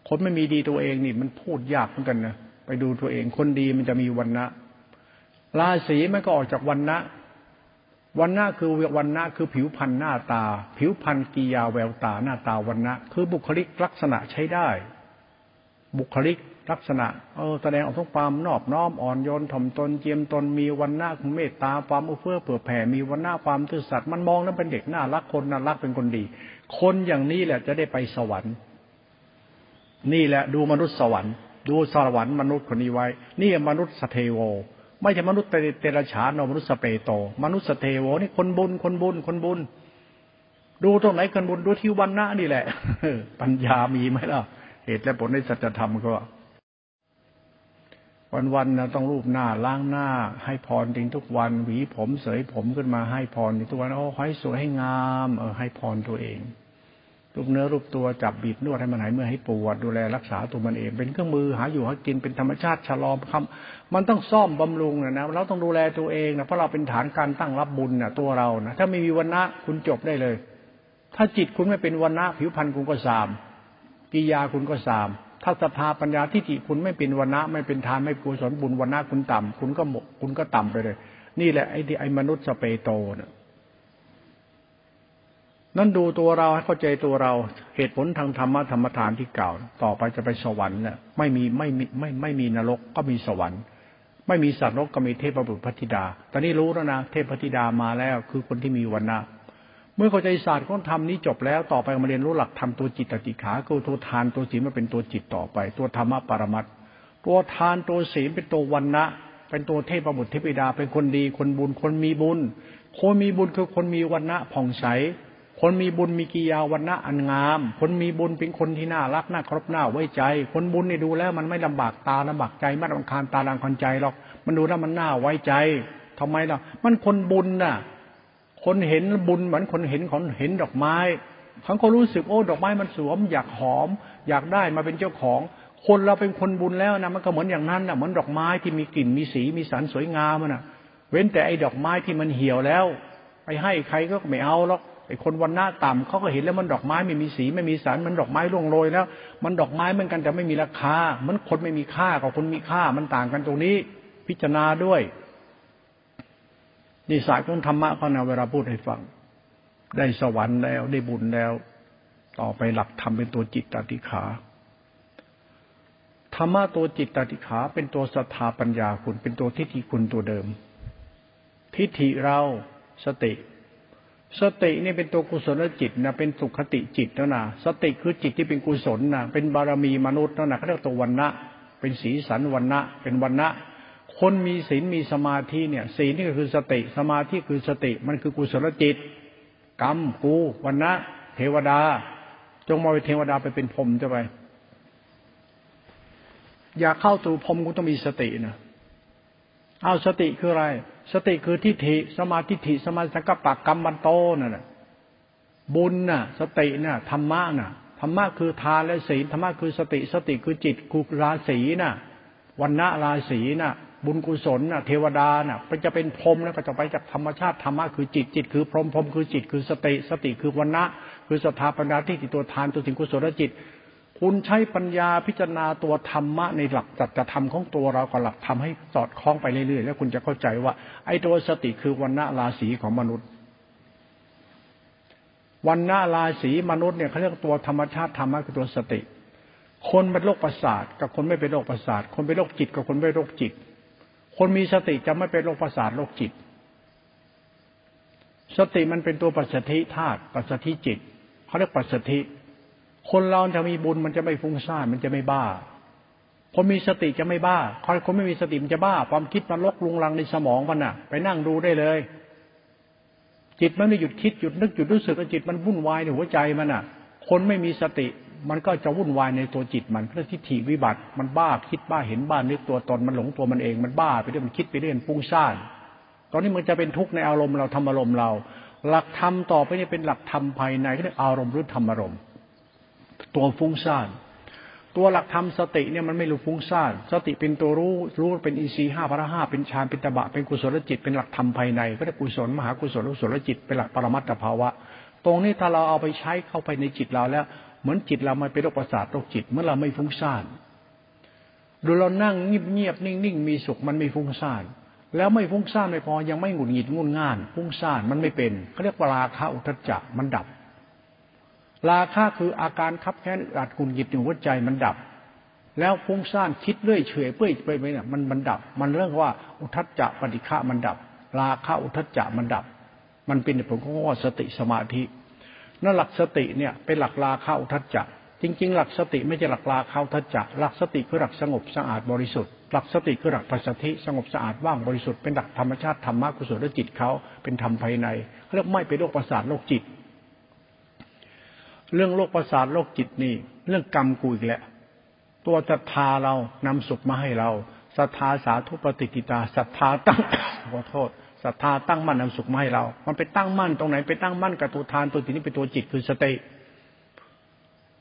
[0.07, 2.35] คนไม่มีดีตัวเองนี่มันพูดยากเหมือนกันนะ
[2.65, 4.45] ไปดูตัวเอง คนดีมันจะมีวันนะ
[5.59, 6.97] ราศีมันก็ออกจากวันนะ
[8.19, 10.43] วันน้าคือวันน้าคือผิวพรรณหน้าตา
[10.77, 14.67] ผิวพรรณกิยาแววตาหน้าตาวันนะคือบุคลิกลักษณะใช้ได้
[15.97, 16.37] บุคลิก
[16.71, 26.23] ลักษณะเออแสดงออกทุกความนอบน้อมอ่อนโยนถ่อมตนเจียมตนมีวันหน้าของเมตตาความอุเฟื่อเผื่อแผ่มีวันหน้าความซื่อสัตย์มันมองแล้วเป็นเด็กน่ารักคนน่ารักเป็นคนดี
[26.79, 28.55] คนอย่างนี้แหละจะได้ไปสวรรค์
[30.13, 31.33] นี่แหละดูมนุษย์สวรรค์
[31.69, 33.05] ดูสวรรค์มนุษย์คนนี้ไว้
[33.41, 34.39] นี่มนุษย์สเทโว
[35.01, 35.49] ไม่ใช่มนุษย์
[35.79, 37.11] เตระฉานมนุษย์สเปโต
[37.43, 39.59] มนุษย์สเทโวนี่คนบุญคนบุญคนบุญ
[40.83, 42.65] ดูตรงไหนคนบุญดูที่วันหน้านี่แหละ
[43.41, 44.41] ปัญญามีไหมล่ะ
[44.85, 46.15] เหตุและผลในสัจธรรมก็
[48.55, 50.07] วันๆนะต้องรูปหน้าล้างหน้า
[50.45, 56.39] ให้พรทิ้งทุกวัน หวีผมเสยผมขึ้นมาให้พรทุกวันโอ้ให้สวยให้งาม เออให้พรตัวเอง
[57.35, 70.35] รูปเนื้อรูปตัวจับบีบนวดให้มันหายเมื่อให้ปวดดูแลรักษาตัวมันเอง เป็นเครื่องมือหาอยู่หากินเป็นธรรมชาติชะลอคำมันต้องซ่อมบำรุงนะนะเราต้องดูแลตัวเองนะเพราะเราเป็นฐานการตั้งรับบุญนะตัวเรานะถ้าไม่มีวันนะคุณจบได้เลย
[71.15, 73.27] ถ้าจิตคุณไม่เป็นวันนะผิวพรรณคุณก็สาม
[74.13, 75.09] กิยาคุณก็สาม
[75.43, 80.95] ถ้าศรัทธาปัญญาทิฏฐิคุณไม่เป็นวันนะไม่เป็นทานไม่กุศลบุญวันนะคุณต่ำคุณก็หมกคุณก็ต่ำไปเลย
[81.39, 83.29] นี่แหละไอ้ที่ไอ้มนุษย์สเปโตนะ
[85.77, 87.33] นั่นดูตัวเราให้เข้าใจตัวเรา
[87.75, 89.51] เหตุผลทางธรรมะธรรมทานที่เก่า
[89.83, 93.61] ต่อไปจะไปสวรรค์เนี่ยไม่มีไม่มีไม่ไม่มีนรกก็มีสวรรค์
[94.27, 99.19] ไม่มีสัตว์นรกก็มีเทพบุตรพัทธิดา ตอนนี้รู้แล้วนะเทพพัทธิดามาแล้วคือคนที่มีวันนะ
[99.95, 106.65] เมื่อเข้าใจศาสตร์ของธรรมนี้จบแล้วต่อไปมาเรียนรู้หลักธรรมตัวจิตติขาคือตัวทานตัวศีลมาเป็นตัวจิตต่อไป ตัวธรรมะปรมัต
[107.25, 109.05] ตัวทานตัวศีลเป็นตัววันนะ
[109.49, 112.39] เป็นตัวเทพบุตรเทพิดา เป็นคนดีคนบุญคนมีบุญ
[112.99, 114.85] คนมีบุญคือคนมีวันนะผ่องใส
[115.61, 120.21] คนมีบุญมีกิยาวันนะอันงาม คนมีบุญเป็นคนที่น่ารักน่าครบหน้าไว้ใจ
[120.53, 125.53] คนบุญนี่ดูแล้ว มันไม่ลำบากตาลำบากใจไม่ลำคาญตาลำคาญใจหรอก มันดูแล้วมันน่าไว้ใจ
[126.19, 127.75] ทำไมล่ะ มันคนบุญน่ะ
[128.65, 130.97] คนเห็นบุญเหมือนคนเห็นคนเห็นดอกไม้
[131.63, 133.89] เขาก็รู้สึกโอ้ดอกไม้มันสวม อยากหอม
[134.27, 135.39] อยากได้มาเป็นเจ้าของ
[135.87, 140.61] คนเราเป็นคนบุญแล้วนะมันก็เหมือนอย่างนั้นนะเหมือนดอกไม้ที่มีกลิ่นมีสีมีสันสวยงามนะ
[141.11, 142.85] เว้นแต่ไอ้ดอกไม้ที่มันเหี่ยวแล้ว
[143.45, 149.05] ไปให้ใครก็ไม่เอาหรอก ไอ้คนวันหน้าต่ำเขาก็เห็นแล้วมันดอกไม้ไม่มีสีไม่มีสันมันดอกไม้ร่วงโรยแล้ว
[149.43, 150.95] มันดอกไม้เหมือนกันแต่ไม่มีราคา
[151.27, 153.75] มันคนไม่มีค่ากับคนมีค่า มันต่างกันตรงนี้
[154.27, 155.01] พิจารณาด้วย
[157.09, 158.99] นี่สายของธรรมะเขานะเวลาพูดให้ฟัง
[159.97, 161.51] ได้สวรรค์แล้วได้บุญแล้ว
[162.39, 164.23] ต่อไปหลักธรรมเป็นตัวจิตตติขา
[166.35, 170.45] ธรรมะตัวจิตตติขาเป็นตัวศรัทธาปัญญาคุณเป็นตัวทิฏฐิคุณตัวเดิม
[171.75, 172.39] ทิฏฐิเรา
[173.05, 173.33] สติ
[174.41, 181.27] สตินี่เป็นตัวกุศลจิตนะเป็นสุขติจิตนะนะสติคือจิตที่เป็นกุศลนะเป็นบารมีมนุษย์นะนะเขาเรียกตัววันนะ
[181.79, 183.47] เป็นสีสันวันนะเป็นวันนะ
[184.19, 188.95] คนมีศีลมีสมาธิเนี่ยศีลนี่ก็คือสติสมาธิคือสติมันคือกุศลจิต
[189.81, 190.91] กรรมกูวันนะ
[191.35, 191.79] เทวดา
[192.67, 194.17] จงมาเป็นเทวดาไปเป็นพรมจะไป
[196.79, 198.55] อยากเข้าสู่พรมกูต้องมีสตินะ
[199.83, 200.65] เอาสติคืออะไร
[201.13, 204.65] สติคือทิฏฐิสมาธิฐิสมาสังกปะกรรมบันโตนั่นแหละ
[205.75, 211.93] บุญน่ะ สติน่ะธรรมะน่ะธรรมะคือทานและศีลธรรมะคือสติสติคือจิตคือราศีน่ะ
[212.61, 213.71] วันณะราศีน่ะ
[214.05, 220.83] บุญกุศลน่ะ เทวดาน่ะมันจะเป็นพรมแล้วก็จะไปจากธรรมชาติธรรมะคือจิตจิตคือพรมพรมคือจิตคือสติ สติคือวันณะ
[221.27, 223.49] คือสถาปัญญาที่ติตัวทานตัวถึงกุศลจิต
[224.19, 230.73] คุณใช้ปัญญาพิจารณาตัวธรรมะในหลักจัตธรรมของตัวเรากับหลักทำให้สอดคล้องไปเรื่อยๆ แล้วคุณจะเข้าใจว่า
[231.05, 233.27] ไอ้ตัวสติคือวันณะราศีของมนุษย์
[235.67, 238.99] วันณะราศีมนุษย์เนี่ยเขาเรียกตัวธรรมชาติธรรมะคือตัวสติ
[239.91, 243.51] คนเป็นโรคประสาท กับคนไม่เป็นโรคประสาท คนเป็นโรคจิตกับคนไม่โรคจิต
[244.37, 246.31] คนมีสติจะไม่เป็นโรคประสาทโรคจิต
[248.57, 250.97] สติมันเป็นตัวปัสสธิธาตุปัสสธิจิต
[251.47, 252.19] เขาเรียกปัสสธิ
[253.11, 255.43] คนเราจะมีบุญมันจะไม่ฟุ้งซ่านมันจะไม่บ้า
[256.55, 257.57] คนมีสติจะไม่บ้า
[258.05, 261.99] คนไม่มีสติมันจะบ้า ความคิดมันลกลุงลังในสมองมันน่ะไปนั่งดูได้เลย
[263.61, 266.83] จิตมันไม่หยุดคิดหยุดนึกหยุดรู้สึกจิตมันวุ่นวายในหัวใจมันน่ะ
[267.29, 268.07] คนไม่มีสติ
[268.49, 275.55] มันก็จะวุ่นวายในตัวจิตมันเรื่องทิฏฐิวิบัติ มันบ้าคิดบ้าเห็นบ้านึกตัวตนมันหลงตัวมันเอง มันบ้าไปเรื่อยมันคิดไปเรื่อยฟุ้งซ่าน
[276.31, 278.29] ตอนนี้มันจะเป็นทุกข์ในอารมณ์เราทำอารมณ์เรา
[278.89, 282.17] หลักธรรมต่อไปนี่เป็นหลักธรรมภายในก็เรียกอารมณ์หรือธรรมอารมณ์
[283.35, 284.07] ตัวฟุ้งซ่าน
[284.95, 294.69] ตัวหลักธรรมสติเนี่ยมันไม่รู้ฟุ้งซ่านสติเป็นตัวรู้รู้เป็นอินทรีย์ห้าพระห้าเป็นฌานเป็นตบะเป็นกุศลจิตเป็นหลักธรรมภายในก็ได้กุศลมหากุศลกุศลจิตเป็นหลักปรมัตถภาวะ
[295.25, 297.45] ตรงนี้ถ้าเราเอาไปใช้เข้าไปในจิตเราแล้ว
[297.81, 300.43] เหมือนจิตเราไม่เป็นโรคประสาทโรคจิตเมื่อเราไม่ฟุ้งซ่าน
[301.85, 304.63] ดูเรานั่งเงียบเงียบนิ่งนิ่งมีสุขมันไม่ฟุ้งซ่าน
[305.17, 310.45] แล้วไม่ฟุ้งซ่านไม่พอยังไม่หงุดหงิดงุนง่านฟุ้งซ่านมันไม่เป็นเขาเรียกว่าราคะอุทจจะมันดับ
[311.91, 314.95] ราคะคืออาการคับแค้นอัดกุนหยิดอยู่หัวใจมันดับ
[315.79, 319.29] แล้วฟุ้งซ่านคิดเรื่อยเฉยเปื่อยไปไปเนี่ยมันมันดับ มันเรื่องว่า
[319.59, 320.97] อุทัจจะปฏิฆะมันดับ
[321.39, 322.65] ราคะอุทัจจะมันดับ
[323.29, 325.03] มันเป็นผลของว่าสติสมาธิ
[325.83, 328.03] นั่นหลักสติเนี่ยเป็นหลักราคะอุทัจจะ
[328.41, 337.09] จริง ๆ หลักสติไม่ใช่หลักราคะอุทัจจะหลักสติคือหลักสงบสะอาดบริสุทธิ์หลักสติคือหลักปัสสติสงบสะอาดว่างบริสุทธิ์เป็นหลักธรรมชาติธรรมะกุศลจิตเขา
[337.43, 338.07] เป็นธรรมภายใน
[338.43, 339.83] เขาเรียกไม่เป็นโรคประสาทโรคจิต
[341.93, 343.33] เรื่องโรคประสาทโรคจิตนี่
[343.67, 344.61] เรื่องกรรมกูอีกแหละ
[345.47, 346.33] ตัวศรัทธาเรา
[346.67, 347.49] นำสุขมาให้เรา
[347.97, 350.19] ศรัทธาสาธุปฏิกิตาศรัทธาตั้ง
[350.71, 351.09] ขอโทษ
[351.43, 356.33] ศรัทธาตั้งมั่นนำสุขมาให้เรา มันไปตั้งมั่นตรงไหนไปตั้งมั่นกับตัวทานตัวจิตนี้เป็นตัวจิตคือสติ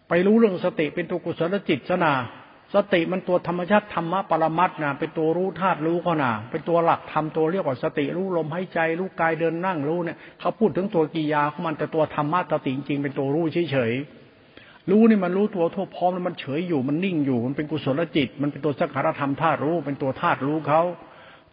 [0.08, 2.12] ไปรู้เรื่องสติเป็นตัวกุศลจิตสนา
[2.74, 20.82] สติมันตัวธรรมชาติธรรมะปรมัตนะเป็นตัวรู้ธาตุรู้เขานาเป็นตัวหลักธรรมตัวเรียกว่าสติรู้ลมหายใจรู้กายเดินนั่งรู้เนี่ยเขาพูดถึงตัวกิยาของมันแต่ตัวธรรมะสติจริงเป็นตัวรู้เฉยๆรู้นี่มันรู้ตัวทั่วพร้อมแล้วมันเฉยอยู่มันนิ่งอยู่มันเป็นกุศลจิต มันเป็นตัวสังขารธรรมธาตุรู้เป็นตัวธาตุรู้เขา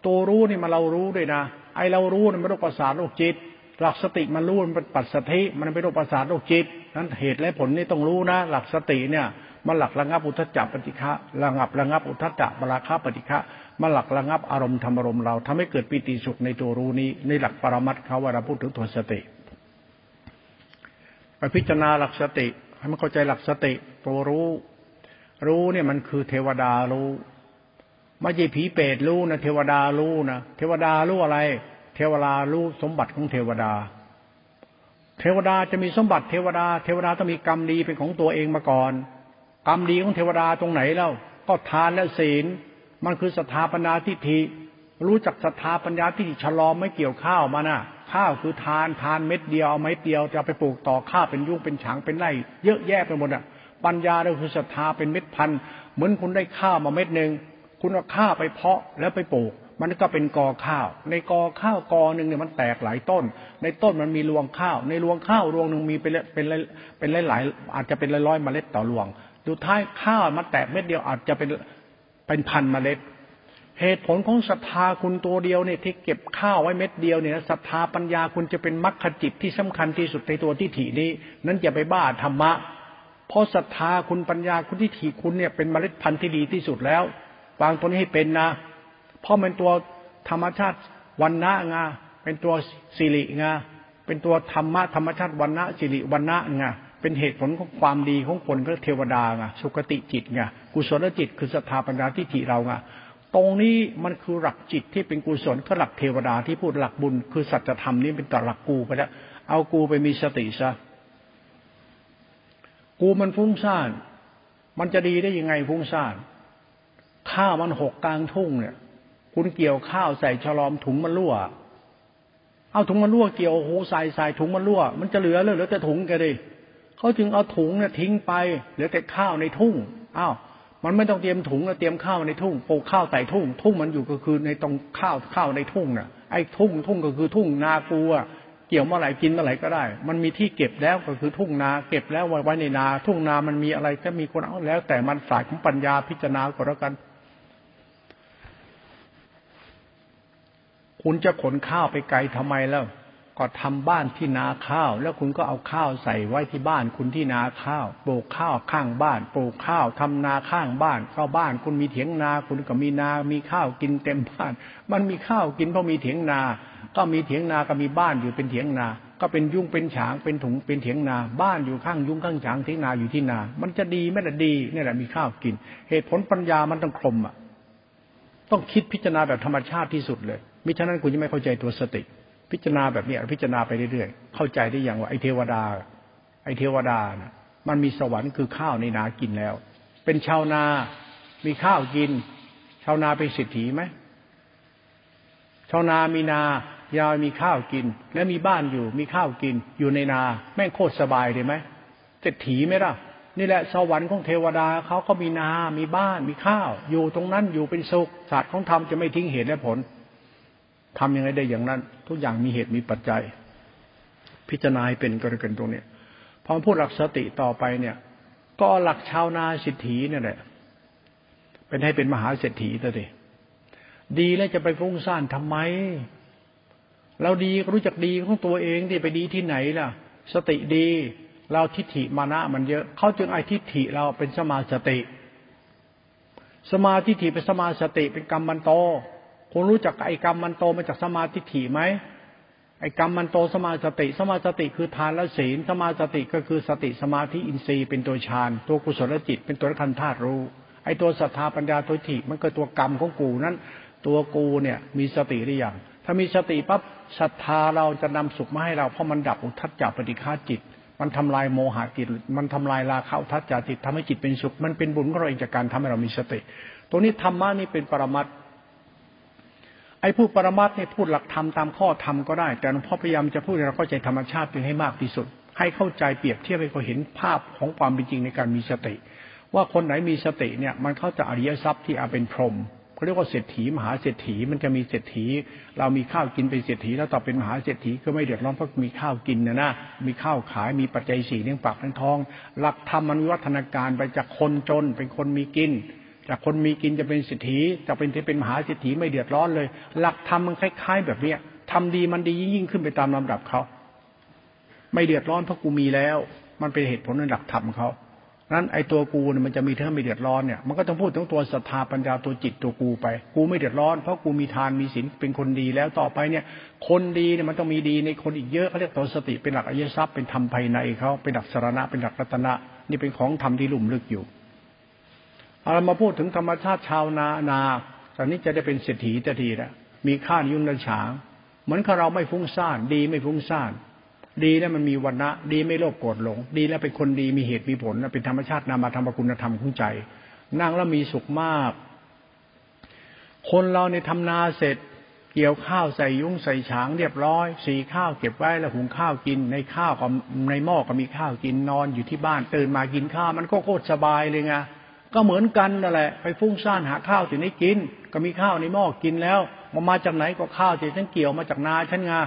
[0.06, 1.42] ตัวรู้นี่มาเรารู้ด้วยนะ
[1.76, 3.36] ไอเรารู้นี่มันโรคประสาทโรคจิต
[3.82, 6.66] หลักสติมันรู้มันเป็นปัจสถิมันเป็นโรคประสาทโรคจิต
[6.96, 9.26] นั้นเหตุและผลนี่ต้องรู้นะ หลักสติเนี่ย
[9.68, 11.12] มาหลักระงับอุทจจะปฏิฆะ
[11.44, 13.38] ระงับระงับอุทจจะบราคาปฏิฆะ
[13.82, 19.20] มาหลักระงับอารมณ์ธรรมอารมณ์เราทำให้เกิดปีติสุขในตัวรู้นี้ ในหลักปรมัตเขาว่าเราพูดถึงตัวสติ
[21.38, 22.48] ไปพิจารณาหลักสติ
[22.80, 23.74] ให้มันเข้าใจหลักสติ
[24.06, 24.48] ตัวรู้
[25.48, 27.08] รู้เนี่ยมันคือเทวดารู้
[28.22, 31.38] ไม่ใช่ผีเปรตรู้นะเทวดารู้นะเทวดารู้อะไร
[31.96, 33.72] เทวดารู้สมบัติของเทวดา
[35.20, 38.92] เทวดาจะมีสมบัติเทวดา เทวดาต้องมีกรรมดีเป็นของตัวเองมาก่อน
[39.68, 41.12] กรรมดีของเทวดาตรงไหนแล้ว
[41.48, 42.46] ก็ทานและศีล
[43.06, 44.40] มันคือศรัทธาปัญญาทิฏฐิ
[45.08, 47.80] รู้จักศรัทธาปัญญาทิฏฐิชะลอมไม่เกี่ยวข้าวมาน่ะ
[48.14, 52.32] ข้าวคือทานทานเม็ดเดียวเอาเม็ดเดียวจะไปปลูกต่อข้าวเป็นยุ่งเป็นฉางเป็นไร่
[52.66, 53.44] เยอะแยะไปหมดอะ
[53.86, 55.60] ปัญญาเราคือศรัทธาเป็นเม็ดพันธุ์
[55.96, 57.32] เหมือนคุณได้ข้าวมาเม็ดหนึ่ง
[57.82, 59.52] คุณเอาข้าวไปเพาะแล้วไปปลูก
[59.82, 63.24] มันก็เป็นกอข้าว ในกอข้าวกอหนึ่งเนี่ยมันแตกหลายต้น
[63.62, 66.46] ในต้นมันมีรวงข้าว ในรวงข้าวรวงหนึ่งมีเป็นเป็น
[67.00, 69.08] เป็นหลายๆอาจจะเป็นร้อยเมล็ดต่อรวง
[69.46, 71.50] ดูท้ายข้าวมันแตกเม็ดเดียวอาจจะเป็น
[72.28, 73.00] เป็นพันเมล็ด
[73.80, 81.10] เหตุผลของศรัทธาคุณตัวเดียวเนี่ยที่เก็บข้าวไว้เม็ดเดียวเนี่ยศรัทธาปัญญาคุณจะเป็นมรรคจิตที่สำคัญที่สุดในตัวทิฏฐินี้
[81.46, 82.52] นั้นอย่าไปบ้าธรรมะ
[83.28, 87.04] เพราะศรัทธาคุณปัญญาคุณทิฏฐิคุณเนี่ยเป็นเมล็ดพันธุ์ที่ดีที่สุดแล้ว
[87.62, 88.48] วางตัวนี้ให้เป็นนะ
[89.22, 89.72] เพราะมันตัว
[90.30, 90.78] ธรรมชาติ
[91.22, 91.84] วันนะงา
[92.24, 92.54] เป็นตัว
[92.98, 93.52] สิริงา
[94.06, 96.72] เป็นตัวธรรมะธรรมชาติวันนะสิริวันนะงา
[97.02, 100.42] เป็นเหตุผลของความดีของคนก็เทวดาไงสุคติจิตไง
[100.74, 102.74] กุศลจิตคือศรัทธาปัญญาทิฏฐิเราไง
[103.36, 109.10] ตรงนี้มันคือหลักจิตที่เป็นกุศลก็หลักเทวดาที่พูดหลักบุญ คือสัจธรรมนี่เป็นต่หลักกูไปแล้ว
[109.50, 110.72] เอากูไปมีสติซะ
[113.02, 113.90] กูมันฟุ้งซ่าน
[114.80, 116.16] มันจะดีได้ยังไงฟุ้งซ่าน
[117.32, 118.76] ข้าวมันหกกลางทุ่งเนี่ย
[119.34, 121.34] คุณเกี่ยวข้าวใส่ฉลอมถุงมันรั่ว
[122.74, 126.32] เอาถุงมันรั่วเกี่ยวโอ้โหใส่ใส่ถุงมันรั่ว มันจะเหลือเลยเหลือแต่ถุงแกดิ
[127.02, 128.34] เขาจึงเอาถุงเนี่ยทิ้งไป
[128.74, 129.76] เหลือแต่ข้าวในทุ่ง
[130.18, 130.34] อ้าว
[130.84, 138.26] มันไม่ต้องเตรียมถุงเตรียมข้าวในทุ่งปลูกข้าวใส่ทุ่ง ทุ่งมันอยู่ก็คือในตรงข้าวข้าวในทุ่งน่ะไอ้ทุ่งทุ่งก็คือทุ่งนากูอะ
[138.70, 146.94] เกี่ยวเมื่อไหร่กินเมื่อไหร่ก็ได้ มันมีที่เก็บแล้วก็คือทุ่งนา เก็บแล้วไว้ในนา ทุ่งนามันมีอะไรก็มีคนเอาแล้ว แต่มันสายของปัญญาพิจารณาก็แล้วกัน
[151.04, 152.86] คุณจะขนข้าวไปไกลทำไมแล้ว
[153.42, 164.52] ก็ทำบ้านที่นาข้าว แล้วคุณก็เอาข้าวใส่ไว้ที่บ้านคุณที่นาข้าวปลูกข้าวข้างบ้าน ปลูกข้าวทำนาข้างบ้านเข้าบ้าน คุณมีเถียงนา คุณก็มีนา มีข้าวกินเต็มบ้าน
[164.92, 166.42] มันมีข้าวกินเพราะมีเถียงนา
[166.96, 168.88] ก็มีเถียงนาก็มีบ้านอยู่เป็นเถียงนา
[169.22, 175.54] ก็เป็นยุ่งเป็นฉางเป็นถุงเป็นเถียงนา บ้านอยู่ข้างยุ่งข้างฉางเถียงนาอยู่ที่นา มันจะดีไม่ละดีนี่แหละมีข้าวกิน
[175.90, 177.34] เหตุผลปัญญามันต้องคมอะ
[178.52, 182.02] ต้องคิดพิจารณาแบบธรรมชาติที่สุดเลยมิฉะนั้นคุณจะไม่เข้าใจตัวสติ
[182.52, 185.64] พิจารณาแบบนี้พิจารณาไปเรื่อยๆ เข้าใจได้อย่างว่าไอเทวดา
[186.46, 187.32] ไอเทวดานะ
[187.68, 189.54] มันมีสวรรค์คือข้าวในนากินแล้ว
[190.06, 190.64] เป็นชาวนา
[191.46, 192.12] มีข้าวกิน
[192.84, 193.82] ชาวนาเป็นเศรษฐีไหม
[195.70, 196.42] ชาวนามีนา
[196.98, 200.22] ยาวมีข้าวกิน และมีบ้านอยู่ มีข้าวกิน อยู่ในนา
[200.56, 201.54] แม่งโคตรสบายเลยไหม
[202.22, 202.94] เศรษฐีไหมล่ะ
[203.38, 209.78] นี่แหละสวรรค์ของเทวดาเขาก็มีนา มีบ้าน มีข้าว อยู่ตรงนั้นอยู่เป็นสุขศาสตร์ของธรรมจะไม่ทิ้งเหตุและผล
[211.00, 213.22] ทำยังไงได้อย่างนั้น ทุกอย่างมีเหตุมีปัจจัย
[214.50, 215.82] พิจารณาให้เป็นก็เลยกันตรงนี้
[216.46, 217.96] พอพูดหลักสติต่อไปเนี่ย
[218.62, 220.38] ก็หลักชาวนาสิทธีเนี่ยแหละ
[221.68, 223.12] เป็นให้เป็นมหาเศรษฐีตัวเอง
[224.20, 225.58] ดีแล้วจะไปฟุ้งซ่านทำไม
[227.22, 229.88] เราดีรู้จักดีของตัวเองที่ไปดีที่ไหนล่ะ
[230.34, 230.88] สติดี
[231.52, 235.00] เราทิฏฐิมานะมันเยอะเขาจึงไอทิฏฐิเราเป็นสมาสติ
[236.72, 238.72] สมาทิฏฐิเป็นสมาสติเป็นกรรมมันโต
[239.52, 241.82] คุณรู้จักไอ้กรรมมันโตมาจากสมาธิถี่ไหม
[242.82, 250.42] ไอ้กรรมมันโตสมาสติ สมาสติคือทานและศีล สมาสติก็คือสติสมาธิอินทรีย์เป็นตัวฌานตัวกุศลจิต เป็นตัวคันธาตุรู้
[250.86, 253.56] ไอ้ตัวศรัทธาปัญญาตัวถิมันก็ตัวกรรมของกูนั้น
[254.08, 255.76] ตัวกูเนี่ยมีสติหรือยัง
[256.06, 256.82] ถ้ามีสติปั๊บ
[257.20, 260.62] ศรัทธาเราจะนำสุขมาให้เราเพราะมันดับอุทัจจปฏิฆาจิต
[261.00, 266.40] มันทำลายโมหะจิต มันทำลายราคะอุทัจจจิตทำให้จิตเป็นสุข มันเป็นบุญของเราเองจากการทำให้เรามีสติ
[266.90, 268.26] ตัวนี้ธรรมะนี่เป็นปรมัต
[270.02, 275.26] ไอ้พูดปรมัตเนี่ยพูดหลักธรรมตามข้อธรรมก็ได้ แต่หลวงพ่อพยายามจะพูดให้เราเข้าใจธรรมชาติเพียงให้มากที่สุด
[275.58, 278.96] ให้เข้าใจเปรียบเทียบให้เขาเห็นภาพของความเป็นจริงในการมีสติ
[279.54, 282.56] ว่าคนไหนมีสติเนี่ยมันเข้าจะอริยทรัพย์ที่อาเป็นพรหม
[282.96, 285.26] เขาเรียกว่าเศรษฐีมหาเศรษฐีมันจะมีเศรษฐี
[285.78, 289.72] เรามีข้าวกินเป็นเศรษฐีแล้วต่อเป็นมหาเศรษฐีก็ไม่เดือดร้อนเพราะมีข้าวกินนะนะ
[290.06, 292.18] มีข้าวขายมีปัจจัยสี่เลี้ยงปากทั้งท้อง
[292.60, 295.72] หลักธรรมมันวิวัฒนาการไปจากคนจนเป็นคนมีกิน
[296.30, 299.68] จากคนมีกินจะเป็นเศรษฐีจะเป็นที่เป็นมหาเศรษฐีไม่เดือดร้อนเลย
[300.00, 301.38] หลักธรรมมันคล้าย ๆ แบบเนี้ย
[301.72, 303.62] ทำดีมันดียิ่งขึ้นไปตามลำดับเขา
[304.94, 306.18] ไม่เดือดร้อนเพราะกูมีแล้ว
[306.62, 307.90] มันเป็นเหตุผลในหลักธรรมเขา
[308.54, 316.44] นั้นไอ้ตัวกูเนี่ยมันจะมีเท่าไม่เดือดร้อนเนี่ยมันก็ต้องพูดถึงตัวศรัทธาปัญญาตัวจิตตัวกูไป กูไม่เดือดร้อนเพราะกูมีทานมีศีลเป็นคนดีแล้วต่อไปเนี่ย
[316.90, 322.54] คนดีเนี่ยมันต้องมีดีในคนอีกเยอะเขาเรียกตัวสติเป็นหลักอริยทรัพย์เป็นธรรมภายในเขาเป็นหลักสารณะเป็นหลักรัตนะ
[322.90, 324.24] นี่เป็นของธรรมที่ลุ่มลึกอยู่
[325.64, 327.62] เรามาพูดถึงธรรมชาติชาวนานา
[328.18, 329.72] ตอนนี้จะได้เป็นเศรษฐีจะทีละ
[330.08, 331.10] มีข้านิยุ่นฉาง
[331.66, 333.72] เหมือนเราไม่ฟุ้งซ่านดีไม่ฟุ้งซ่าน
[334.44, 339.84] ดีแล้วมันมีวันนะดีไม่โลภโกรธหลง ดีแล้วเป็นคนดีมีเหตุมีผลเป็นธรรมชาตินามาธรรมคุณธรรมของใจ
[340.60, 341.72] นั่งแล้วมีสุขมาก
[343.52, 344.78] คนเราในทำนาเสร็จ
[345.36, 350.08] เกี่ยวข้าวใส่ยุ้งใส่ฉางเรียบร้อยสีข้าวเก็บไว้แล้วหุงข้าวกิน ในข้าวก็
[350.50, 354.56] ในหม้อก็มีข้าวกินนอนอยู่ที่บ้านตื่นมากินข้าวมันก็โคตรสบายเลยไง
[355.14, 357.78] ก็เหมือนกันนั่นแหละ ไปฟุ้งซ่านหาข้าวที่ไหนกิน
[358.14, 359.40] ก็มีข้าวในหม้อกินแล้ว
[359.74, 362.22] มามาจากไหนก็ข้าวที่ฉันเกี่ยวมาจากนาฉันงา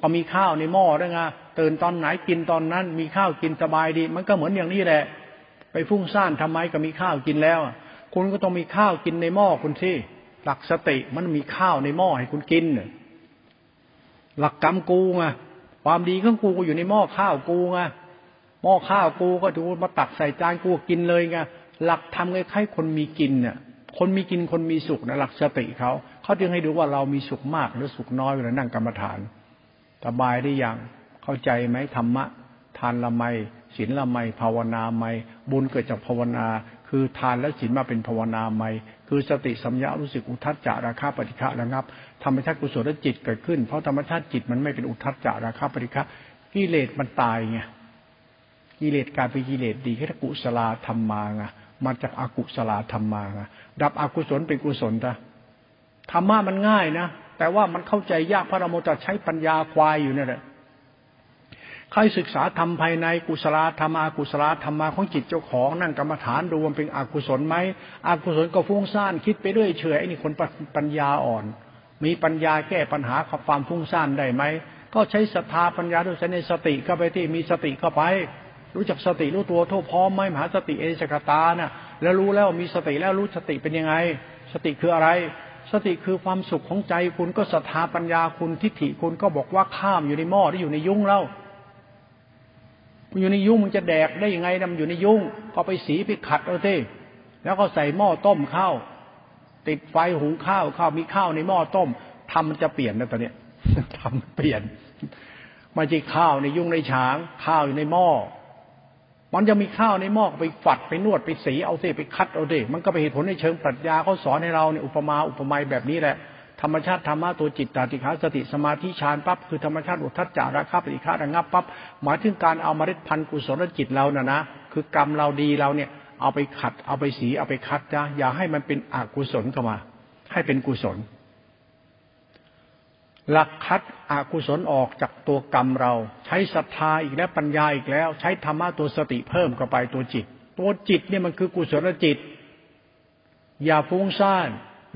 [0.00, 1.18] ก็มีข้าวในหม้อด้วยไง
[1.58, 5.02] ตื่นตอนไหนกินตอนนั้น มีข้าวกินสบายดี มันก็เหมือนอย่างนี้แหละ
[5.72, 7.60] ไปฟุ้งซ่านทำไมก็มีข้าวกินแล้ว
[8.14, 9.92] คุณก็ต้องมีข้าวกินในหม้อคุณสิ
[10.44, 12.64] หลักสติมันมีข้าวในหม้อให้คุณกิน
[14.38, 15.24] หลักกรรมกูไง
[15.84, 17.80] ความดีของกูอยู่ในหม้อข้าวกูไง
[18.62, 21.38] หม้อข้าวกูก็ดูมาตักใส่จานกูกินเลยไง
[21.84, 23.56] หลักทำไงใครคนมีกินเนี่ย
[23.98, 25.90] คนมีกินคนมีสุขนะหลักสติเขา
[26.22, 29.18] เขาจึงให้ดูว่าเรามีสุขมากหรือสุขน้อยเวลานั่งกรรมฐาน
[30.04, 30.76] สบายได้ยัง
[31.22, 32.24] เข้าใจไหมธรรมะ
[32.78, 33.24] ทานละไม
[33.76, 35.04] ศีลละไมภาวนาไม
[35.50, 36.46] บุญเกิดจากภาวนา
[36.88, 38.64] คือทานและศีลมาเป็นภาวนาไม
[39.08, 41.84] คือสติสัมยารู้สึกอุทัศจาราคาปฏิฆะระงับ
[42.24, 46.02] ธรรมชาติกุศลจิตเกิดขึ้น เพราะธรรมชาติจิตมันไม่เป็นอุทัศจาราคาปฏิฆะ
[46.54, 47.60] กิเลสมันตายไง
[48.80, 51.44] กิเลสกลายเป็นกิเลสดีแค่กุศลธรรมมาไง
[51.84, 53.22] มาจากอากุศลธรรมมา
[53.82, 55.12] ดับอกุศลเป็นกุศลจ้ะ
[56.12, 57.08] ธรรมะมันง่ายนะ
[57.38, 60.42] แต่ว่ามันเข้าใจยากพระรโมจะใช้ปัญญาควายอยู่นี่นแหละ
[61.92, 67.56] ใครศึกษาธรรมภายในกุศลธรรมอากุศลธรรมาของจิตเจ้าของนั่งกรรมฐานดูมันเป็นอกุศลไหม
[68.08, 70.32] อกุศลก็ฟุ้งซ่านคิดไปเรื่อยเฉยไอ้นี่คน
[70.76, 71.44] ปัญญาอ่อน
[72.04, 73.16] มีปัญญาแก้ปัญหา
[73.46, 74.42] ความฟุ้งซ่านได้ไหม
[74.94, 78.02] ก็ใช้ศรัทธาปัญญาด้วยใช้ในสติเข้าไปที่มีสติเข้าไป
[78.76, 81.70] รู้จักสติรู้ตัวโทษพร้อมไหมมหาสติเอสกตานะ่ะ
[82.02, 83.94] แล้วรู้แล้วมีสติแล้วรู้สติเป็นยังไง
[84.52, 85.08] สติคืออะไร
[85.72, 91.22] สติคือความสุขของใจคุณก็ศรัทธาปัญญาคุณทิฏฐิคุณก็บอกว่าข้ามอยู่ในหม้อที่อยู่ในยุ้งแล้ว
[93.20, 95.20] อยู่ในยุ้งมันจะแดกได้ยังไงนะมันอยู่ในยุ้ง
[95.54, 96.74] ก็ไปสีไปขัดเอาสิ
[97.44, 98.74] แล้วก็ใส่หม้อต้มข้าว
[99.68, 101.88] ติดไฟหุงข้าวข้าวมีข้าวในหม้อต้ม
[102.32, 103.34] ทำมันจะเปลี่ยนนะตอนเนี้ย
[103.98, 104.62] ทำเปลี่ยน
[105.74, 108.08] ไม่ใช่ข้าวในยุ้งในฉาง ข้าวอยู่ในหม้อ
[109.34, 116.16] มันจะมีข้าวในหม้อไปฝัดไปนวดไปสีเอาเสไปคัดเอาสิมันก็ไปเหตุผลในเชิงปรัชญาเขาสอนให้เราเนี่ยอุปมาอุปไมยแบบนี้แหละ
[116.62, 121.64] ธรรมชาติธรรมะตัวจิตตาติขาสติสมาธิฌานปั๊บคือธรรมชาติอุทัศจาระคาปฏิฆาระงับปั๊บ
[122.02, 124.40] หมายถึงการเอาเมล็ดพันธุ์กุศลจิตเราน่ะนะ
[124.72, 125.88] คือกรรมเราดีเราเนี่ย
[126.20, 129.76] เอาไปขัดเอาไปสีเอาไปคัดจ้าอย่าให้มันเป็นอกุศลเข้ามา
[130.32, 130.96] ให้เป็นกุศล
[133.30, 135.92] หลักคัดอกุศลออกจากตัวกรรมเรา
[136.26, 140.24] ใช้ศรัทธาอีกแล้วปัญญาอีกแล้ว ใช้ธรรมะตัวสติเพิ่มเข้าไปตัวจิต
[140.58, 142.16] ตัวจิตเนี่ยมันคือกุศลจิต
[143.64, 144.48] อย่าฟุ้งซ่าน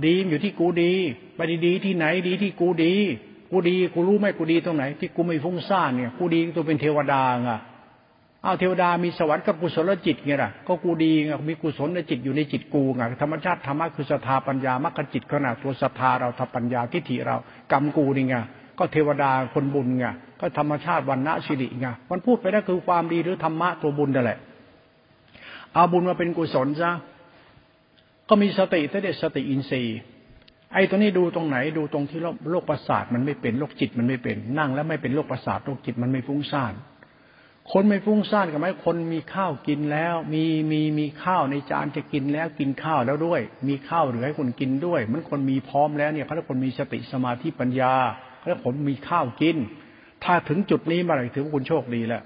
[0.05, 0.93] ดีอยู่ที่กูดี
[1.37, 2.95] ไปดีที่ไหนดีที่กูดี
[3.51, 7.51] กูดีกูรู้ไหมกูดีตรงไหน ที่กูไม่ฟุ้งซ่านเนี่ย กูดีตัวเป็นเทวดาไง
[8.45, 17.37] อ้าวเทวดามีสวรรค์กับกุศลจิตไงล่ะก็กูดีไงมีกุศลในจิตอยู่ในจิตกูไงธรรมชาติธรรมะคือศรัทธาปัญญามรรคจิตขนาดตัวศรัทธาเราทปัญญาทิฏฐิเรา
[17.73, 18.35] กรรมกูนี่ไง
[18.79, 20.07] ก็เทวดาคนบุญไง
[20.41, 24.39] ก็ธรรมชาติวันณะสิริไงมันพูดไปได้คือความดีหรือธรรมะตัวบุญนั่นแหละ
[25.73, 26.91] เอาบุญมาเป็นกุศลซะ
[28.29, 29.99] ก็มีสติแต่เด็ดสติอินทรีย์
[30.73, 32.21] ไอ้ตัวนี้ดูตรงไหนดูตรงที่
[32.51, 36.73] โรคประสาทมันไม่เป็นโรคจิตมันไม่เป็น นั่งแล้วไม่เป็นโรคประสาทโรคจิตมันไม่ฟุ้งซ่าน
[37.73, 47.95] คนไม่ฟุ้งซ่านกับไหมคนมีข้าวกินแล้ว มีมีมีข้าวในจานจะกินแล้วกินข้าวแล้วด้วย มีข้าวเหลือให้คนกินด้วย มันคนมีพร้อมแล้วเนี่ยเขาเรียกคนมีสติสมาธิปัญญา
[48.37, 49.57] เขาเรียกคนมีข้าวกิน
[50.25, 52.23] ถ้าถึงจุดนี้มาไหร่ถือว่าคุณโชคดีแล้ว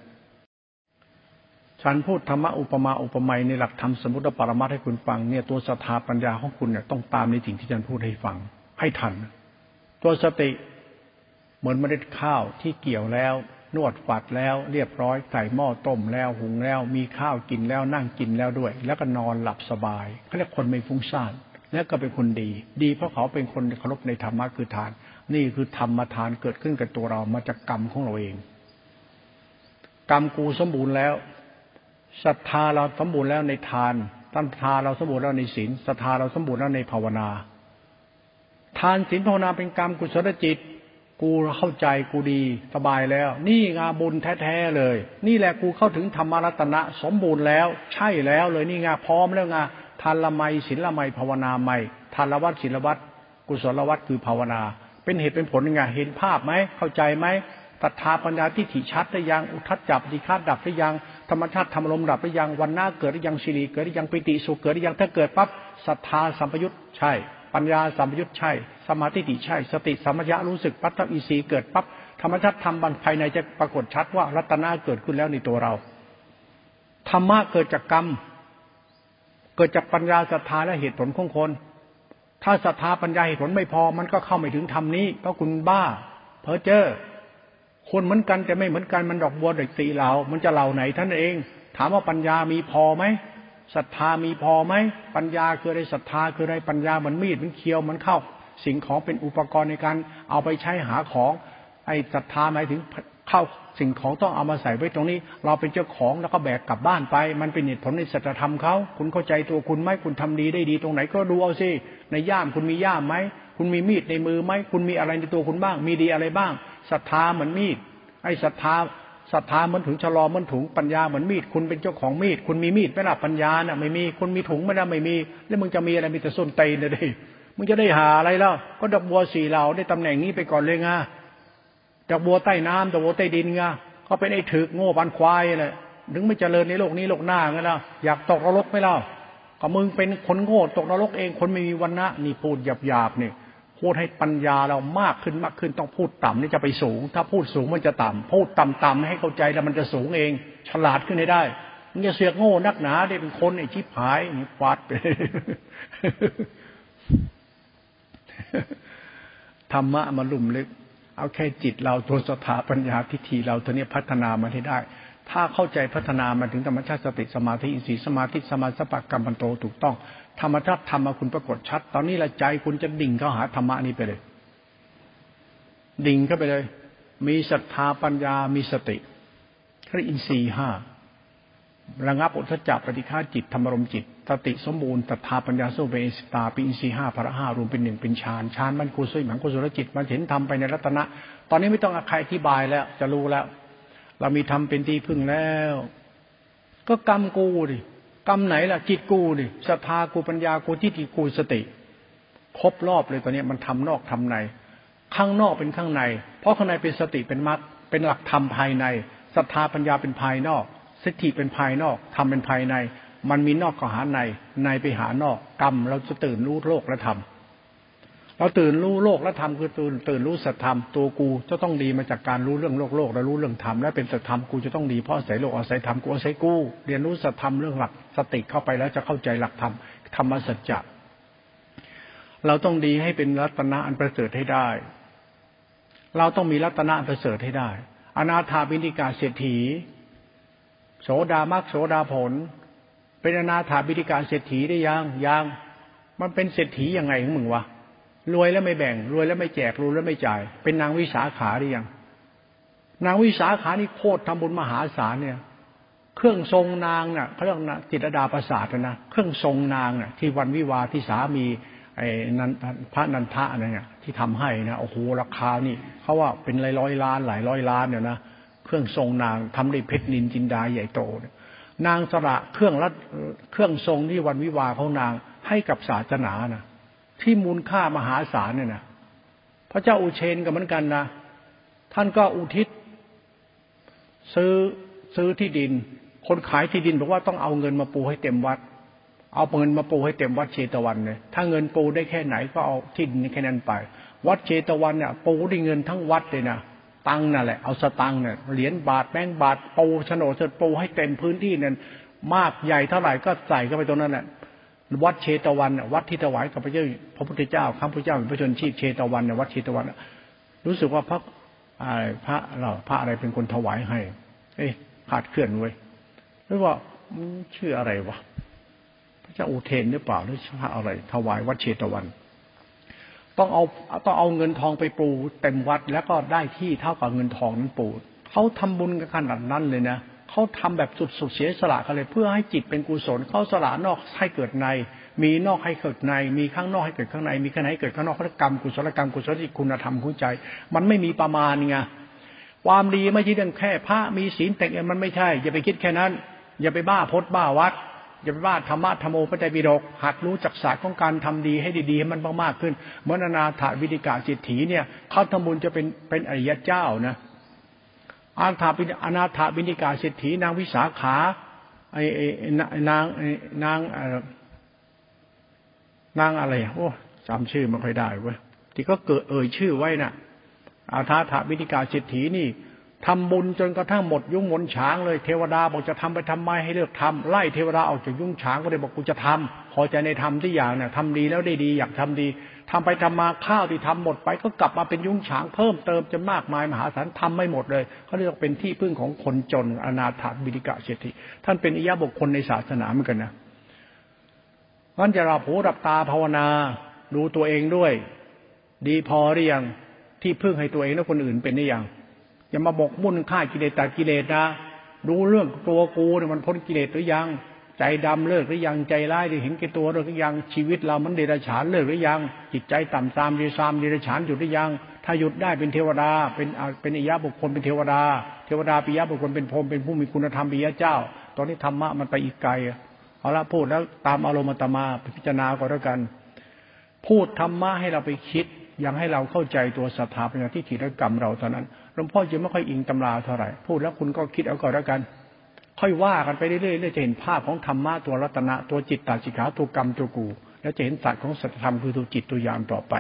[1.83, 8.37] ฉันพูดธรรมะอุปมาอุปไมยในหลักธรรมสมุติปรมัตให้คุณฟังเนี่ยตัวศรัทธาปัญญาของคุณเนี่ยต้องตามในสิ่งที่ฉันพูดให้ฟัง
[8.81, 9.15] ให้ทัน
[10.03, 10.51] ตัวสติ
[11.59, 13.35] เหมือนเมล็ดข้าวที่เกี่ยวแล้ว
[13.77, 21.33] นวดฝัดแล้วเรียบร้อยใส่หม้อต้มแล้วหุงแล้ว มีข้าวกินแล้วนั่งกินแล้วด้วย แล้วก็นอนหลับสบายเขาเรียกคนไม่ฟุ้งซ่าน
[21.73, 22.51] และก็เป็นคนดี
[22.83, 24.91] ดีเพราะเขาเป็นคนเคารพในธรรมะคือทาน
[25.35, 28.37] นี่คือธรรมทานเกิดขึ้นกับตัวเรามาจากกรรมของเราเอง
[30.11, 31.15] กรรมกูสมบูรณ์แล้ว
[32.25, 33.95] ศรัทธาเราสมบูรณ์แล้วในทาน
[34.35, 37.29] ตั้งทาเราสมบูรณ์แล้วในศีลศรัทธาเราสมบูรณ์แล้วในภาวนา
[38.81, 40.59] ทานศีลภาวนาเป็นกรรมกุศลจิต
[41.23, 42.43] กูเข้าใจกูดี
[42.75, 44.97] สบายแล้ว นี่งาบุญแท้ๆเลย
[45.27, 49.63] นี่แหละกูเข้าถึงธรรมรัตนะสมบูรณ์แล้ว ใช่แล้วเลยนี่งาพร้อมแล้วงา
[50.03, 51.71] ทานละไมศีลละไมภาวนาไม
[52.15, 52.99] ทานละวัดศีลวัด
[53.49, 54.61] กุศลวัดคือภาวนา
[55.05, 57.27] เป็นเหตุเป็นผลไงเห็นภาพไหมเข้าใจไหม
[57.83, 60.95] ศรัทธาปัญญาที่ถี่ชัดได้ยังอุทัศจับดีคาดดับได้ยัง
[61.31, 65.49] ธรรมชาติธรรมลมดับได้ยังวันหน้าเกิดได้ยังสิริเกิดได้ยังปิติสุขเกิดได้ยังถ้าเกิดปั๊บ
[65.87, 67.13] ศรัทธาสัมปยุตใช่
[67.55, 68.53] ปัญญาสัมยุตใช่
[68.89, 71.85] สมาธิติใช่ สติสัมปยะรู้สึกปัตตอีสีเกิดปั๊บ
[72.23, 75.73] ธรรมชาติธรรมบันภายในจะปรากฏชัดว่ารัตนาเกิดขึ้นแล้วในตัวเรา
[77.11, 78.07] ธรรมะเกิดจากกรรม
[79.57, 81.51] เกิดจากปัญญาศรัทธาและเหตุผลของคน
[82.45, 85.83] ถ้าศรัทธาปัญญาเหตุผลไม่พอมันก็เข้าไม่ถึงธรรมนี้เพราะคุณบ้า
[86.43, 86.85] เพอเจอ
[87.91, 91.35] คนเหมือนกันแต่ไม่เหมือนกันมันดอกบัวด็กสีเหลามันจะเหล่าไหนท่านเอง
[91.77, 93.05] ถามว่าปัญญามีพอไหม
[93.75, 94.75] ศรัทธามีพอไหม
[95.17, 98.19] ปัญญาคืออะไรศรัทธาคืออะไรปัญญาเหมือนมีดมันเคียวมันเข้า
[98.65, 99.97] สิ่งของเป็นอุปกรณ์ในการ
[100.31, 101.33] เอาไปใช้หาของ
[101.87, 102.81] ไอ้ศรัทธาหมายถึง
[103.29, 103.43] เข้า
[103.79, 111.71] สิ่งของต้องเอามาใส่ไว้ตรงนี้ เราเป็นเจ้าของแล้วก็แบกกลับบ้านไป มันเป็นเหตุผลในศัจธรรมเขาคุณเข้าใจตัวคุณไหมคุณทำดีได้ดีตรงไหนก็ดูเอาสิ
[112.11, 113.15] ในย่ามคุณมีย่ามไหม
[113.57, 116.53] คุณมีมีดในมือไหมคุณมีอะไรในตัวคุณบ้าง มีดีอะไรบ้าง
[116.91, 117.77] ศรัทธาเหมือนมีด
[118.25, 118.75] ไอ้ศรัทธา
[119.33, 127.09] ศรัทธาเหมือนถุงชะลอเหมือนถุงปัญญาเหมือนมีดคุณเป็นเจ้าของมีดคุณมีมีดไม่ละปัญญาน่ะไม่มีคุณมีถุงไม่ได้ไม่มี แล้วมึงจะมีอะไรมีแต่ส้นเตนเลย
[127.57, 130.89] มึงจะได้หาอะไรแล้ว ก็ดอกบัวสี่เหล่าได้ตำแหน่งนี้ไปก่อนเลยไง
[132.11, 133.63] ดอกบัวใต้น้ำดอกบัวใต้ดินไง
[134.09, 135.73] ก็เป็นไอ้ถึกโง่ปันควายเลย
[136.15, 138.97] ถึงไม่เจริญในโลกนี้โลกหน้าไงล่ะอยากตกนรกไม่เล่า
[139.61, 142.57] ก็มึงเป็นคนโง่ตกนรกเองคนไม่มีวันนะนี่พูด
[142.87, 143.31] หยาบๆนี่
[143.81, 150.33] พูดให้ปัญญาเรามากขึ้นมากขึ้นต้องพูดต่ำนี่จะไปสูง ถ้าพูดสูงมันจะต่ำพูดต่ำๆให้เข้าใจแล้วมันจะสูงเอง
[150.69, 151.43] ฉลาดขึ้นให้ได้
[151.93, 154.91] มึงจะเสือกโง่นักหนาได้เป็นคนไอ้ชิบหายนี่ฟาดไป
[159.73, 160.69] ธรรมะมาลุ่มลึก
[161.17, 164.79] เอาแค่จิตเราตัวสถาปัญญาทิฏฐิเราตัวนี้พัฒนามาให้ได้
[165.31, 169.95] ถ้าเข้าใจพัฒนามาถึงธรรมชาติสติสมาธิอินทรีย์สมาธิสมาสปะกรรมปันโตถูกต้อง
[170.41, 174.21] ธรรมชาติธรรมคุณปรากฏชัด ตอนนี้ละใจคุณจะดิ่งเข้าหาธรรมะนี้ไปเลย
[176.07, 176.63] ดิ่งเข้าไปเลย
[177.27, 178.97] มีศรัทธาปัญญามีสติ
[179.93, 180.69] เรีอินทรีย์ห้า
[182.09, 191.03] ระงับอุทจักปฏิฆาจิตธรรมรมจิตสติสมบูรณ์ศรัทธาปัญญาสุเบสตาปีอินทรีห้าพระห้ารวมเป็นหนึ่งเป็นฌานฌานมันกุศลหมังกุศลจิตมันเห็นทำไปในรัตนะ
[191.51, 193.45] ตอนนี้ไม่ต้องใครอธิบายแล้วจะรู้แล้ว
[194.21, 195.75] เรามีทำเป็นที่พึ่งแล้ว
[196.89, 197.79] ก็กรรมกูดิ
[198.29, 201.61] กรรมไหนล่ะจิตกูดิศรัทธากูปัญญากูทิฏฐิกูสติ
[202.61, 204.37] ครบรอบเลยตอนนี้มันทำนอกทำใน
[205.17, 206.03] ข้างนอกเป็นข้างใน
[206.41, 207.59] เพราะข้างในเป็นสติเป็นมรรค
[207.91, 208.85] เป็นหลักธรรมภายใน
[209.37, 210.65] ศรัทธาปัญญาเป็นภายนอก
[211.05, 212.75] สติเป็นภายนอกทำเป็นภายใน
[213.31, 214.19] มันมีนอกก็หาใน
[214.65, 217.19] ในไปหานอกกรรมเราจะตื่นรู้โลกและธรรม
[218.39, 226.55] เราตื่นรู้โลกและธรรมคือตื่นตื่นรู้สัจธรรมตัวกูจะต้องดีมาจากการรู้เรื่องโลกโลกและรู้เรื่องธรรมและเป็นสัจธรรมกูจะต้องดีเพราะอาศัยโลกอาศัยธรรมกูอาศัยกู
[226.87, 229.73] เรียนรู้สัจธรรมเรื่องหลักสติเข้าไปแล้วจะเข้าใจหลักธรรม
[230.17, 230.79] ธรรมสัจจะ
[232.47, 234.69] เราต้องดีให้เป็นรัตนะอันประเสริฐให้ได้
[236.19, 237.71] เราต้องมีรัตนะประเสริฐให้ได้
[238.19, 239.57] อนาถาบินิกาเศรษฐี
[241.03, 242.33] โสดามักโสดาผล
[243.23, 245.45] เป็นอนาถาบินิกาเศรษฐีได้ยังยัง
[246.21, 247.63] มันเป็นเศรษฐียังไงของมึงวะ
[248.35, 251.87] รวยแล้วไม่แบ่ง รวยแล้วไม่แจกรวยแล้วไม่จ่าย เป็นนางวิสาขาหรือยัง
[253.07, 255.39] นางวิสาขานี่โคตรทำบุญมหาศาลเนี่ย
[256.17, 261.47] เครื่องทรงนางน่ะเขาเรียกนะจิตดาประสาทนะเครื่องทรงนางน่ะ ที่วันวิวาที่สามี
[261.97, 262.51] ไอ้นัน
[262.95, 268.19] พระนันทะเนี่ยที่ทำให้นะโอ้โหราคานี่เขาว่าเป็นหลายร้อยล้านหลายร้อยล้านเนี่ยนะ
[268.65, 271.01] เครื่องทรงนางทำด้วยเพชรนินจินดาใหญ่โต
[271.87, 272.95] นางสระเครื่องรัด
[273.53, 275.13] เครื่องทรงที่วันวิวาเขานาง
[275.49, 276.63] ให้กับศาสนานะ
[277.23, 278.83] ที่มูลค่ามหาศาลเนี่ยนะ
[279.71, 281.05] พระเจ้าอุเชนก็เหมือนกันนะ
[281.95, 282.69] ท่านก็อุทิศ
[284.35, 284.53] ซื้อ
[285.17, 285.71] ซื้อที่ดิน
[286.27, 288.59] คนขายที่ดินบอกว่าต้องเอาเงินมาปูให้เต็มวัด
[289.35, 293.73] เอาเงินมาปูให้เต็มวัดเชตวันเลยถ้าเงินปูได้แค่ไหนก็เอาที่ดินแค่นั้นไป
[294.27, 296.59] วัดเชตวันเนี่ยปูได้เงินทั้งวัดเลยนะ
[297.09, 301.77] ตังนั่นแหละเอาสตังเนี่ยเหรียญบาทแบงบาทปูโฉนดเสร็จปูให้เต็มพื้นที่นั่น
[302.35, 304.25] มากใหญ่เท่าไหร่ก็ใส่เข้าไปตรงนั้นแหละ
[305.05, 306.85] วัดเชตวันวัดที่ถวายกับพระเจ้า
[307.17, 309.85] พระพุทธเจ้าข้าพระเจ้าเป็นพระชนชีพเชตวันวัดเชตวัน
[310.67, 311.21] รู้สึกว่าพระ
[311.83, 314.01] อะไรพระเราพระอะไรเป็นคนถวายให้
[314.57, 314.69] เอ้
[315.11, 315.75] ขาดเคลื่อนไว้ย
[316.47, 316.75] หรือว่า
[317.57, 318.17] ชื่ออะไรวะ
[319.25, 322.05] พระเจ้าอุเทนหรือเปล่าหรือพระอะไร ถวายวัดเชตวัน
[323.39, 323.65] ต้องเอา
[324.07, 325.09] ต้องเอาเงินทองไปปู
[325.43, 327.87] เต็มวัดแล้วก็ได้ที่เท่ากับเงินทองนั้นปู
[328.31, 329.99] เขาทำบุญกันขนาดนั้นเลยนะ
[330.31, 334.67] เขาทำแบบสุดๆเสียสละกันเลย เพื่อให้จิตเป็นกุศลเขาสละนอกให้เกิดใน
[335.23, 340.25] มีนอกให้เกิดใน มีข้างนอกให้เกิดข้างใน มีข้างในให้เกิดข้างนอกพระกรรมกุศลกรรมกุศลจิตคุณธรรมคุณใจ
[340.75, 341.77] มันไม่มีประมาณไง
[342.67, 346.11] ความดีไม่ใช่เรื่องแค่พระมีศีลแต่งมันไม่ใช่ อย่าไปคิดแค่นั้น
[346.61, 347.75] อย่าไปบ้าพดบ้าวัด
[348.25, 352.73] อย่าไปบ้าธรรมะธรรมโอพระใจปิฎกหัดรู้จักศาสตร์ของการทำดีให้ดีๆให้มันมากๆขึ้น
[353.05, 357.15] เมื่อนานาถาวิธิกาจิตถีเนี่ยเขาทำบุญจะเป็นเป็นอริยเจ้านะ
[358.41, 361.17] อาถาปิอนาถาบินิกาเศรษฐีนางวิสาขา
[361.93, 362.05] ไอ้
[362.59, 362.67] นา
[363.03, 363.05] ง
[363.65, 363.79] นาง
[366.21, 366.89] นางอะไรโอ้
[367.29, 368.37] จำชื่อไม่ค่อยได้เว้ย
[368.75, 370.13] ที่ก็เกิดเอ่ยชื่อไว้น่ะ
[370.93, 372.49] อาถาถาบินิกาเศรษฐีนี่
[373.07, 382.27] ทำบุญจนกระทั่งหมดยุ่งหมนฉางเลยเทวดาบอกจะทำไปทำไมให้เลิกทำไล่เทวดาออกจากยุ่งฉางก็เลยบอกกูจะทำพอใจในธรรมที่อย่างเนี่ยทำดีแล้วได้ดีอยากทำดี
[382.71, 391.11] ทำไปทำมาข้าวที่ทำหมดไปก็กลับมาเป็นยุ้งฉางเพิ่มเติมจะมากมายมหาศาลทำไม่หมดเลยเขาเรียกเป็นที่พึ่งของคนจนอนาถาบิดิกะเศรษฐี
[391.45, 393.33] ท่านเป็นอิยาบุคคลในศาสนาเหมือนกันนะ
[394.99, 396.47] งั้นจะรับหูรับตาภาวนา
[397.15, 397.93] ดูตัวเองด้วย
[398.89, 399.65] ดีพอหรือยัง
[400.23, 401.83] ที่พึ่งให้ตัวเองและคนอื่นเป็นหรือยัง
[402.51, 404.45] อย่ามาบกมุ่นฆ่ากิเลสตัดกิเลสนะ
[405.09, 407.27] ดูเรื่องตัวกูเนี่ยมันพ้นกิเลสหรือยัง
[407.79, 412.21] ใจดำเลิกหรือยังใจร้ายหรือเห็นแก่ตัวเลิกหรือยังชีวิตเรามันเดรัจฉานเลิกหรือยัง
[412.53, 414.71] จิตใจต่ำตามดรัจฉานเดรัจฉานหยุดหรือยัง
[415.05, 416.49] ถ้าหยุดได้เป็นเทวดา เป็น
[416.81, 418.03] เป็นอิยะบุคคลเป็นเทวดา
[418.47, 420.97] เทวดาปิยะบุคคลเป็นพรหมเป็นผู้มีคุณธรรมปิยะเจ้า
[421.37, 422.53] ตอนนี้ธรรมะมันไปอีกไกล
[423.21, 424.85] เอาละพูดแล้วตามอารมณ์ตมา
[425.17, 425.99] พิจารณาก็แล้วกัน
[427.07, 428.47] พูดธรรมะให้เราไปคิด
[428.85, 431.65] ยังให้เราเข้าใจตัวสถาปัญญาที่ถิและกรรมเราเท่านั้น
[431.95, 435.01] หลวงพ่อจะไม่ค่อยอิงตำราเท่าไหร่พูดแล้วคุณก็คิดเอาก่อนแล้วกัน
[435.79, 440.27] ค่อยว่ากันไปเรื่อยๆจะเห็นภาพของธรรมะตัวรัตนะตัวจิตตาจิขาตัวกรรมตัวกู
[440.63, 442.95] แล้วจะเห็นสัตว์ของสัจธรรมคือตัวจิตตัวยามต่อไป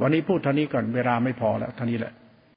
[0.00, 2.12] วันนี้พูดเท่านี้ก่อนเวลาไม่พอแล้วเท่านี้แหละ